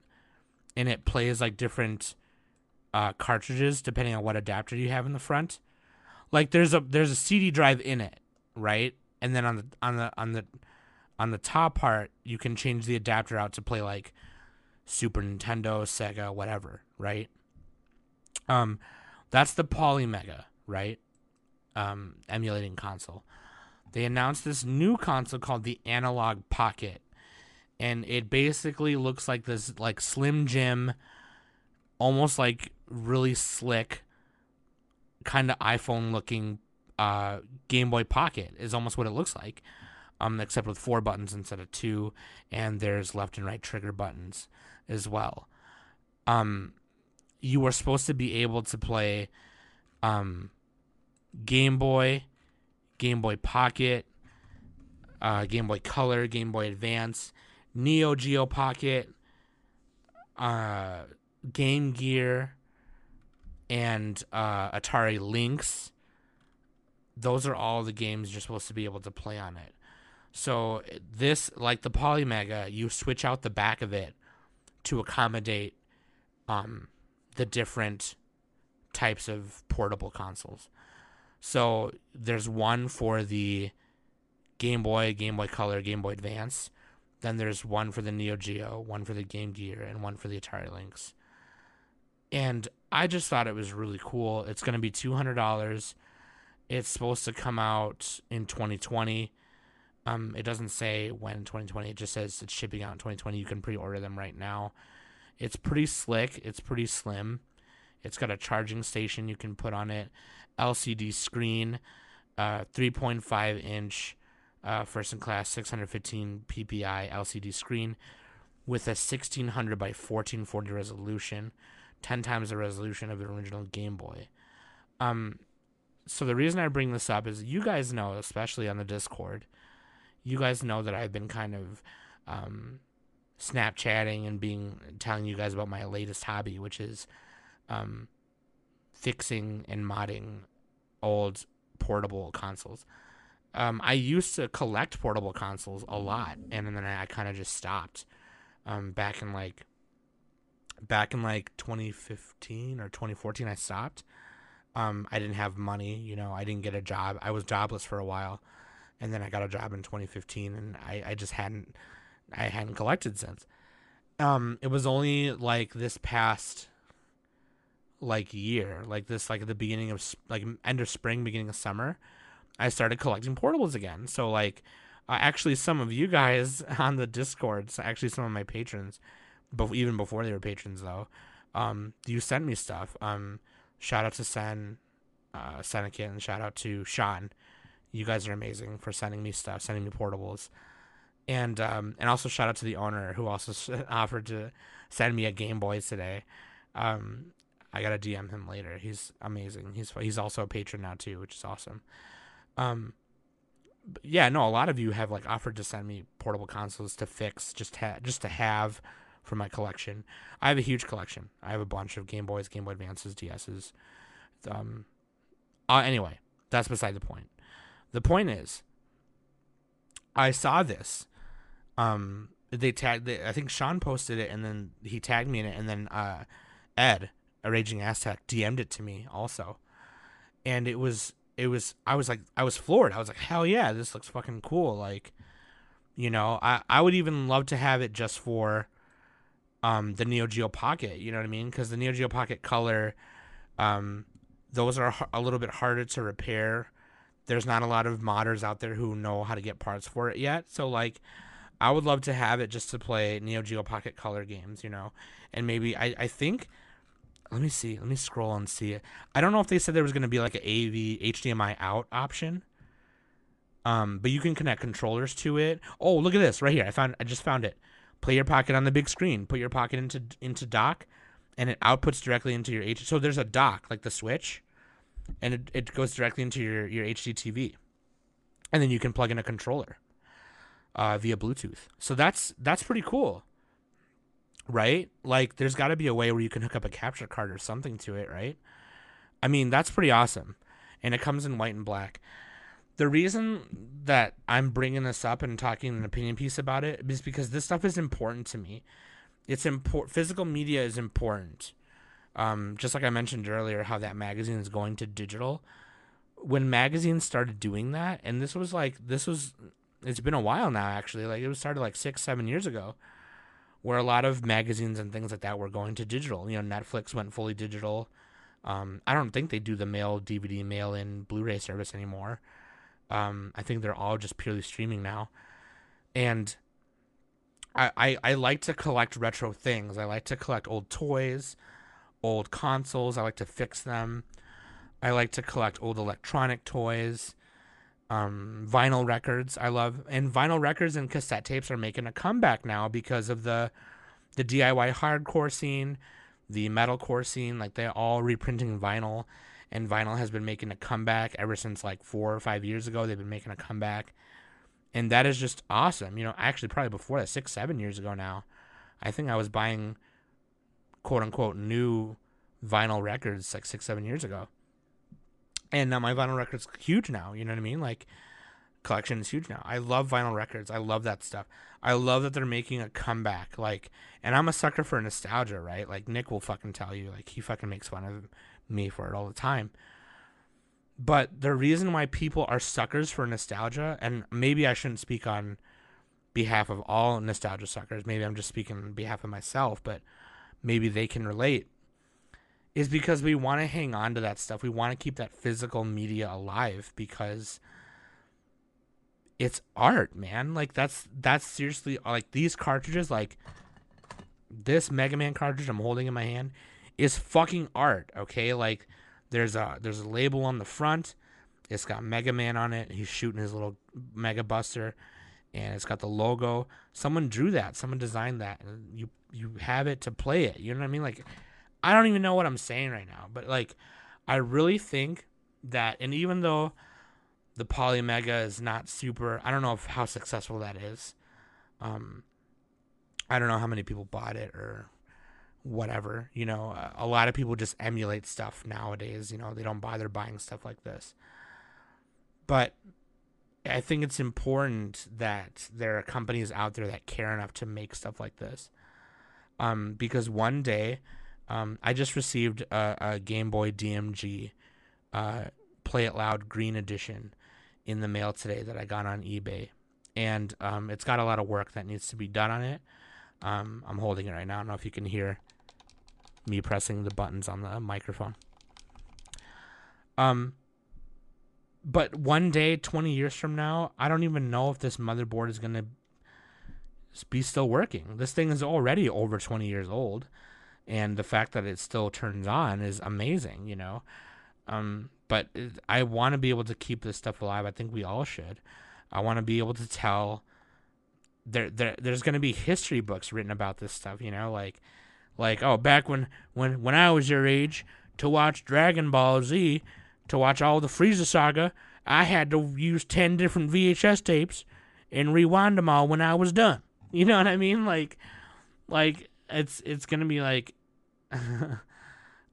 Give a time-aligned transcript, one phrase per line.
[0.75, 2.15] and it plays like different
[2.93, 5.59] uh, cartridges depending on what adapter you have in the front.
[6.31, 8.19] Like there's a there's a CD drive in it,
[8.55, 8.93] right?
[9.21, 10.45] And then on the on the on the
[11.17, 14.13] on the top part, you can change the adapter out to play like
[14.85, 17.27] Super Nintendo, Sega, whatever, right?
[18.47, 18.79] Um,
[19.31, 20.99] that's the Polymega, right?
[21.75, 23.23] Um, emulating console.
[23.91, 27.01] They announced this new console called the Analog Pocket,
[27.79, 30.93] and it basically looks like this like Slim Jim,
[31.97, 34.03] almost like really slick,
[35.23, 36.59] kind of iPhone looking
[36.99, 39.63] uh, Game Boy Pocket is almost what it looks like,
[40.19, 42.13] um, except with four buttons instead of two,
[42.51, 44.47] and there's left and right trigger buttons
[44.87, 45.47] as well.
[46.27, 46.73] Um,
[47.41, 49.29] you were supposed to be able to play
[50.03, 50.49] um,
[51.45, 52.23] Game Boy,
[52.97, 54.05] Game Boy Pocket,
[55.21, 57.33] uh, Game Boy Color, Game Boy Advance,
[57.73, 59.09] Neo Geo Pocket,
[60.37, 61.03] uh,
[61.51, 62.55] Game Gear,
[63.69, 65.91] and uh, Atari Lynx.
[67.15, 69.73] Those are all the games you're supposed to be able to play on it.
[70.31, 70.83] So
[71.15, 74.13] this, like the Polymega, you switch out the back of it
[74.85, 75.75] to accommodate
[76.47, 76.87] um,
[77.39, 78.15] the different
[78.91, 80.67] types of portable consoles.
[81.39, 83.71] So there's one for the
[84.57, 86.69] Game Boy, Game Boy Color, Game Boy Advance.
[87.21, 90.27] Then there's one for the Neo Geo, one for the Game Gear, and one for
[90.27, 91.13] the Atari Lynx.
[92.29, 94.43] And I just thought it was really cool.
[94.43, 95.93] It's going to be $200.
[96.67, 99.31] It's supposed to come out in 2020.
[100.05, 101.91] Um, it doesn't say when 2020.
[101.91, 103.37] It just says it's shipping out in 2020.
[103.37, 104.73] You can pre-order them right now.
[105.39, 106.39] It's pretty slick.
[106.43, 107.39] It's pretty slim.
[108.03, 110.09] It's got a charging station you can put on it,
[110.57, 111.79] LCD screen,
[112.37, 114.17] uh, 3.5 inch
[114.63, 117.95] uh, first in class 615 ppi LCD screen
[118.65, 121.51] with a 1600 by 1440 resolution,
[122.01, 124.27] 10 times the resolution of the original Game Boy.
[124.99, 125.39] Um,
[126.05, 129.45] so the reason I bring this up is you guys know, especially on the Discord,
[130.23, 131.81] you guys know that I've been kind of
[132.27, 132.79] um,
[133.39, 137.07] Snapchatting and being telling you guys about my latest hobby, which is
[137.69, 138.07] um,
[138.93, 140.39] fixing and modding
[141.01, 141.45] old
[141.79, 142.85] portable consoles.
[143.53, 147.35] Um, I used to collect portable consoles a lot, and then I, I kind of
[147.35, 148.05] just stopped.
[148.65, 149.65] Um, back in like,
[150.81, 154.03] back in like 2015 or 2014, I stopped.
[154.75, 157.17] Um, I didn't have money, you know, I didn't get a job.
[157.21, 158.41] I was jobless for a while,
[159.01, 161.75] and then I got a job in 2015, and I, I just hadn't,
[162.35, 163.45] I hadn't collected since.
[164.19, 166.67] Um, it was only like this past
[168.01, 171.55] like year, like this, like at the beginning of like end of spring, beginning of
[171.55, 171.97] summer,
[172.57, 174.07] I started collecting portables again.
[174.07, 174.61] So like,
[175.07, 178.99] uh, actually, some of you guys on the Discords, actually some of my patrons,
[179.51, 181.07] but even before they were patrons though,
[181.55, 182.95] um, you sent me stuff.
[183.01, 183.39] Um,
[183.79, 184.77] shout out to Sen,
[185.33, 187.31] uh, Senekit, and shout out to Sean.
[187.91, 190.49] You guys are amazing for sending me stuff, sending me portables,
[191.29, 194.51] and um, and also shout out to the owner who also offered to
[194.89, 196.23] send me a Game Boy today.
[196.73, 197.27] Um,
[197.71, 198.79] I gotta DM him later.
[198.79, 199.73] He's amazing.
[199.75, 201.81] He's he's also a patron now too, which is awesome.
[202.57, 202.93] Um,
[204.01, 207.05] yeah, no, a lot of you have like offered to send me portable consoles to
[207.05, 208.81] fix, just ha- just to have
[209.21, 210.05] for my collection.
[210.41, 211.29] I have a huge collection.
[211.43, 213.71] I have a bunch of Game Boys, Game Boy Advances, DSs.
[214.49, 214.85] Um,
[215.69, 216.17] uh, anyway,
[216.49, 217.29] that's beside the point.
[217.91, 218.63] The point is,
[220.15, 221.05] I saw this.
[221.79, 223.05] Um, they tagged.
[223.05, 225.87] They, I think Sean posted it, and then he tagged me in it, and then
[225.87, 226.25] uh,
[226.77, 227.09] Ed
[227.41, 229.57] a raging Aztec DM'd it to me also,
[230.45, 232.91] and it was it was I was like I was floored.
[232.91, 234.75] I was like hell yeah, this looks fucking cool.
[234.75, 235.13] Like,
[235.95, 238.67] you know, I I would even love to have it just for
[239.63, 240.99] um the Neo Geo Pocket.
[240.99, 241.49] You know what I mean?
[241.49, 242.93] Because the Neo Geo Pocket Color,
[243.57, 244.05] um,
[244.51, 246.71] those are a little bit harder to repair.
[247.27, 250.09] There's not a lot of modders out there who know how to get parts for
[250.09, 250.51] it yet.
[250.51, 250.99] So like.
[251.61, 254.69] I would love to have it just to play Neo Geo Pocket Color games, you
[254.69, 254.93] know,
[255.33, 256.47] and maybe I, I think
[257.31, 257.77] let me see.
[257.77, 258.81] Let me scroll and see it.
[259.13, 261.55] I don't know if they said there was going to be like an AV HDMI
[261.59, 262.43] out option.
[263.65, 265.59] Um, but you can connect controllers to it.
[265.79, 266.65] Oh, look at this right here.
[266.65, 266.95] I found.
[266.99, 267.57] I just found it.
[268.01, 269.25] Play your pocket on the big screen.
[269.25, 270.87] Put your pocket into into dock,
[271.37, 272.85] and it outputs directly into your H.
[272.85, 274.41] So there's a dock like the Switch,
[275.21, 277.55] and it, it goes directly into your your HD TV,
[278.51, 279.77] and then you can plug in a controller
[280.75, 281.67] uh, via Bluetooth.
[281.77, 283.23] So that's that's pretty cool
[284.51, 284.89] right?
[285.03, 287.31] Like, there's got to be a way where you can hook up a capture card
[287.31, 288.35] or something to it, right?
[289.21, 290.37] I mean, that's pretty awesome.
[290.81, 292.01] And it comes in white and black.
[292.79, 293.41] the reason
[293.83, 297.43] that I'm bringing this up and talking an opinion piece about it is because this
[297.43, 298.63] stuff is important to me.
[299.27, 299.93] It's important.
[299.93, 301.51] Physical media is important.
[302.15, 305.43] Um, just like I mentioned earlier, how that magazine is going to digital.
[306.15, 309.33] When magazines started doing that, and this was like this was,
[309.85, 311.05] it's been a while now actually.
[311.05, 312.75] Like it was started like six, seven years ago,
[313.61, 316.29] where a lot of magazines and things like that were going to digital.
[316.29, 317.89] You know, Netflix went fully digital.
[318.43, 322.21] Um, I don't think they do the mail DVD, mail in Blu-ray service anymore.
[322.89, 325.09] Um, I think they're all just purely streaming now,
[325.93, 326.35] and
[327.55, 329.77] I, I I like to collect retro things.
[329.77, 331.35] I like to collect old toys,
[332.01, 332.97] old consoles.
[332.97, 334.05] I like to fix them.
[334.81, 337.13] I like to collect old electronic toys,
[337.89, 339.37] um, vinyl records.
[339.37, 343.23] I love and vinyl records and cassette tapes are making a comeback now because of
[343.23, 343.51] the
[344.15, 345.77] the DIY hardcore scene,
[346.29, 347.39] the metalcore scene.
[347.39, 349.05] Like they're all reprinting vinyl
[349.51, 352.85] and vinyl has been making a comeback ever since like four or five years ago.
[352.85, 353.93] They've been making a comeback,
[354.73, 355.97] and that is just awesome.
[355.97, 358.25] You know, actually, probably before that, six, seven years ago now,
[358.81, 359.77] I think I was buying
[360.83, 361.97] quote unquote new
[362.45, 364.27] vinyl records like six, seven years ago,
[365.51, 367.13] and now my vinyl records huge now.
[367.13, 367.61] You know what I mean?
[367.61, 367.85] Like
[368.63, 369.41] collection is huge now.
[369.45, 370.51] I love vinyl records.
[370.51, 371.27] I love that stuff.
[371.61, 373.37] I love that they're making a comeback.
[373.37, 373.69] Like,
[374.03, 375.67] and I'm a sucker for nostalgia, right?
[375.67, 378.09] Like Nick will fucking tell you, like he fucking makes fun of
[378.47, 379.51] me for it all the time.
[380.77, 385.37] But the reason why people are suckers for nostalgia, and maybe I shouldn't speak on
[386.13, 389.81] behalf of all nostalgia suckers, maybe I'm just speaking on behalf of myself, but
[390.41, 391.47] maybe they can relate,
[392.59, 394.43] is because we want to hang on to that stuff.
[394.43, 397.39] We want to keep that physical media alive because
[399.17, 400.33] it's art, man.
[400.33, 403.17] Like that's that's seriously like these cartridges, like
[404.29, 406.31] this Mega Man cartridge I'm holding in my hand
[406.77, 408.33] is fucking art, okay?
[408.33, 408.67] Like
[409.09, 410.95] there's a there's a label on the front.
[411.49, 412.73] It's got Mega Man on it.
[412.73, 413.55] He's shooting his little
[413.95, 414.75] Mega Buster
[415.33, 416.45] and it's got the logo.
[416.73, 417.55] Someone drew that.
[417.55, 418.41] Someone designed that.
[418.41, 420.41] And you you have it to play it.
[420.41, 420.83] You know what I mean?
[420.83, 421.05] Like
[421.63, 423.55] I don't even know what I'm saying right now, but like
[424.07, 425.07] I really think
[425.43, 426.53] that and even though
[427.35, 430.95] the Polymega is not super I don't know if, how successful that is.
[431.61, 432.03] Um
[433.09, 434.69] I don't know how many people bought it or
[435.43, 436.09] whatever.
[436.13, 439.11] You know, a lot of people just emulate stuff nowadays.
[439.11, 440.93] You know, they don't bother buying stuff like this.
[442.27, 442.53] But
[443.45, 447.73] I think it's important that there are companies out there that care enough to make
[447.73, 448.51] stuff like this.
[449.39, 450.79] Um, because one day,
[451.29, 454.31] um, I just received a, a Game Boy DMG
[454.93, 455.25] uh,
[455.63, 457.13] Play It Loud Green Edition
[457.65, 459.49] in the mail today that I got on eBay.
[459.95, 462.61] And um, it's got a lot of work that needs to be done on it.
[463.21, 464.35] Um, I'm holding it right now.
[464.35, 465.19] I don't know if you can hear
[466.27, 468.15] me pressing the buttons on the microphone.
[469.97, 470.33] Um,
[471.63, 475.39] but one day, 20 years from now, I don't even know if this motherboard is
[475.39, 475.65] going to
[477.09, 477.97] be still working.
[477.97, 480.07] This thing is already over 20 years old.
[480.69, 483.81] And the fact that it still turns on is amazing, you know?
[484.47, 485.27] Um, but
[485.67, 487.45] I want to be able to keep this stuff alive.
[487.45, 488.39] I think we all should.
[488.91, 490.23] I want to be able to tell
[491.25, 494.61] there, there there's going to be history books written about this stuff, you know, like
[495.17, 497.65] like oh back when when when I was your age
[497.97, 499.61] to watch Dragon Ball Z,
[500.07, 501.51] to watch all the Frieza saga,
[501.85, 504.45] I had to use 10 different VHS tapes
[504.91, 506.61] and rewind them all when I was done.
[506.91, 507.67] You know what I mean?
[507.67, 507.99] Like
[508.67, 510.55] like it's it's going to be like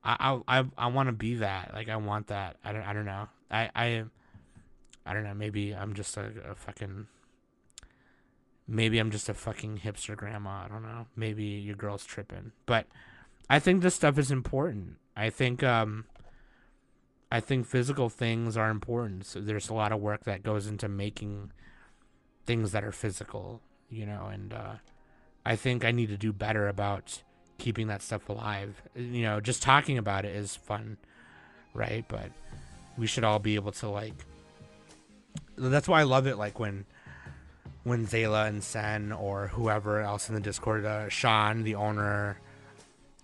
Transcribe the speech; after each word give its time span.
I 0.04 0.40
I 0.46 0.64
I, 0.76 0.86
want 0.88 1.08
to 1.08 1.12
be 1.12 1.36
that. 1.36 1.72
Like 1.74 1.88
I 1.88 1.96
want 1.96 2.28
that. 2.28 2.56
I 2.64 2.72
don't 2.72 2.82
I 2.82 2.92
don't 2.92 3.06
know. 3.06 3.28
I 3.50 3.70
I 3.74 4.04
I 5.04 5.14
don't 5.14 5.24
know. 5.24 5.34
Maybe 5.34 5.72
I'm 5.72 5.94
just 5.94 6.16
a, 6.16 6.30
a 6.50 6.54
fucking 6.54 7.06
Maybe 8.68 8.98
I'm 8.98 9.10
just 9.10 9.28
a 9.28 9.34
fucking 9.34 9.78
hipster 9.84 10.16
grandma. 10.16 10.64
I 10.64 10.68
don't 10.68 10.82
know. 10.82 11.06
Maybe 11.14 11.44
your 11.44 11.76
girl's 11.76 12.04
tripping. 12.04 12.52
But 12.66 12.86
I 13.48 13.60
think 13.60 13.82
this 13.82 13.94
stuff 13.94 14.18
is 14.18 14.30
important. 14.30 14.96
I 15.16 15.30
think 15.30 15.62
um 15.62 16.06
I 17.30 17.40
think 17.40 17.66
physical 17.66 18.08
things 18.08 18.56
are 18.56 18.70
important. 18.70 19.24
So 19.26 19.40
there's 19.40 19.68
a 19.68 19.74
lot 19.74 19.92
of 19.92 20.00
work 20.00 20.24
that 20.24 20.42
goes 20.42 20.66
into 20.66 20.88
making 20.88 21.52
things 22.44 22.72
that 22.72 22.84
are 22.84 22.92
physical, 22.92 23.60
you 23.88 24.04
know, 24.04 24.26
and 24.32 24.52
uh 24.52 24.74
I 25.44 25.54
think 25.54 25.84
I 25.84 25.92
need 25.92 26.08
to 26.08 26.16
do 26.16 26.32
better 26.32 26.66
about 26.66 27.22
keeping 27.58 27.88
that 27.88 28.02
stuff 28.02 28.28
alive. 28.28 28.80
You 28.94 29.22
know, 29.22 29.40
just 29.40 29.62
talking 29.62 29.98
about 29.98 30.24
it 30.24 30.34
is 30.34 30.56
fun, 30.56 30.96
right? 31.74 32.04
But 32.08 32.30
we 32.96 33.06
should 33.06 33.24
all 33.24 33.38
be 33.38 33.54
able 33.54 33.72
to 33.72 33.88
like 33.88 34.14
that's 35.56 35.88
why 35.88 36.00
I 36.00 36.04
love 36.04 36.26
it 36.26 36.36
like 36.36 36.58
when 36.58 36.84
when 37.84 38.06
Zayla 38.06 38.48
and 38.48 38.62
Sen 38.64 39.12
or 39.12 39.46
whoever 39.48 40.00
else 40.00 40.28
in 40.28 40.34
the 40.34 40.40
Discord, 40.40 40.84
uh, 40.84 41.08
Sean, 41.08 41.62
the 41.62 41.76
owner, 41.76 42.36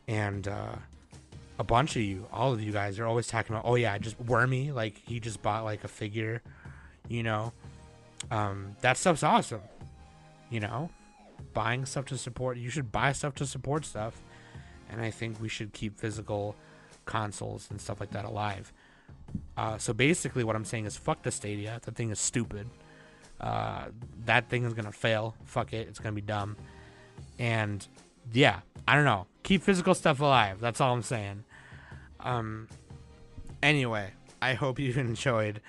and 0.07 0.47
uh, 0.47 0.77
a 1.59 1.65
bunch 1.65 1.97
of 1.97 2.03
you, 2.03 2.29
all 2.33 2.53
of 2.53 2.63
you 2.63 2.71
guys 2.71 3.01
are 3.01 3.07
always 3.07 3.27
talking 3.27 3.57
about, 3.57 3.67
oh 3.67 3.75
yeah, 3.75 3.99
just 3.99 4.21
Wormy, 4.21 4.71
like 4.71 4.99
he 5.05 5.19
just 5.19 5.43
bought 5.43 5.65
like 5.65 5.83
a 5.83 5.89
figure, 5.89 6.43
you 7.09 7.25
know. 7.25 7.53
Um, 8.31 8.77
that 8.83 8.97
stuff's 8.97 9.25
awesome, 9.25 9.63
you 10.49 10.61
know. 10.61 10.91
Buying 11.53 11.85
stuff 11.87 12.07
to 12.07 12.19
support, 12.19 12.57
you 12.57 12.71
should 12.71 12.93
buy 12.93 13.13
stuff 13.13 13.35
to 13.37 13.47
support 13.47 13.85
stuff, 13.85 14.21
and 14.91 15.01
I 15.01 15.11
think 15.11 15.41
we 15.41 15.49
should 15.49 15.73
keep 15.73 15.99
physical 15.99 16.57
consoles 17.05 17.69
and 17.71 17.81
stuff 17.81 18.01
like 18.01 18.11
that 18.13 18.25
alive. 18.25 18.73
Uh, 19.57 19.79
so 19.79 19.93
basically, 19.93 20.45
what 20.45 20.57
I'm 20.57 20.65
saying 20.65 20.87
is, 20.87 20.97
fuck 20.97 21.23
the 21.23 21.31
Stadia. 21.31 21.81
The 21.83 21.91
thing 21.91 22.11
is 22.11 22.19
stupid. 22.19 22.69
Uh, 23.41 23.87
that 24.25 24.49
thing 24.49 24.65
is 24.65 24.73
gonna 24.73 24.93
fail. 24.93 25.35
Fuck 25.45 25.73
it, 25.73 25.89
it's 25.89 25.99
gonna 25.99 26.15
be 26.15 26.21
dumb. 26.21 26.57
And 27.39 27.87
yeah, 28.33 28.61
I 28.87 28.95
don't 28.95 29.05
know. 29.05 29.27
Keep 29.43 29.63
physical 29.63 29.95
stuff 29.95 30.21
alive. 30.21 30.61
That's 30.61 30.81
all 30.81 30.93
I'm 30.93 31.03
saying. 31.03 31.45
Um. 32.21 32.69
Anyway, 33.63 34.11
I 34.41 34.55
hope 34.55 34.79
you 34.79 34.93
enjoyed 34.97 35.61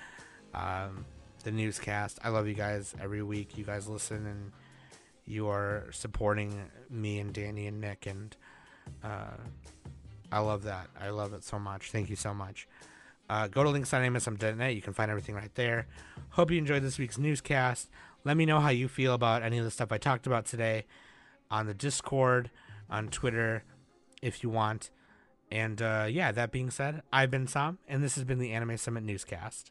um, 0.52 1.04
the 1.44 1.50
newscast. 1.50 2.18
I 2.22 2.30
love 2.30 2.48
you 2.48 2.54
guys 2.54 2.94
every 3.00 3.22
week. 3.22 3.56
You 3.58 3.64
guys 3.64 3.88
listen 3.88 4.26
and 4.26 4.52
you 5.26 5.48
are 5.48 5.86
supporting 5.90 6.70
me 6.90 7.18
and 7.18 7.32
Danny 7.32 7.66
and 7.66 7.80
Nick, 7.80 8.06
and 8.06 8.36
uh, 9.02 9.36
I 10.30 10.40
love 10.40 10.64
that. 10.64 10.88
I 11.00 11.10
love 11.10 11.32
it 11.32 11.44
so 11.44 11.58
much. 11.58 11.90
Thank 11.90 12.10
you 12.10 12.16
so 12.16 12.34
much. 12.34 12.66
Uh, 13.28 13.48
go 13.48 13.62
to 13.62 13.70
links.amsm.net. 13.70 14.74
You 14.74 14.82
can 14.82 14.92
find 14.92 15.10
everything 15.10 15.34
right 15.34 15.54
there. 15.54 15.86
Hope 16.30 16.50
you 16.50 16.58
enjoyed 16.58 16.82
this 16.82 16.98
week's 16.98 17.16
newscast. 17.18 17.88
Let 18.24 18.36
me 18.36 18.44
know 18.46 18.60
how 18.60 18.70
you 18.70 18.88
feel 18.88 19.14
about 19.14 19.42
any 19.42 19.58
of 19.58 19.64
the 19.64 19.70
stuff 19.70 19.92
I 19.92 19.98
talked 19.98 20.26
about 20.26 20.44
today 20.46 20.84
on 21.50 21.66
the 21.66 21.74
Discord, 21.74 22.50
on 22.90 23.08
Twitter, 23.08 23.64
if 24.20 24.42
you 24.42 24.50
want. 24.50 24.90
And 25.50 25.80
uh, 25.80 26.06
yeah, 26.10 26.32
that 26.32 26.50
being 26.50 26.70
said, 26.70 27.02
I've 27.12 27.30
been 27.30 27.46
Sam, 27.46 27.78
and 27.86 28.02
this 28.02 28.14
has 28.16 28.24
been 28.24 28.38
the 28.38 28.52
Anime 28.52 28.76
Summit 28.76 29.04
Newscast. 29.04 29.70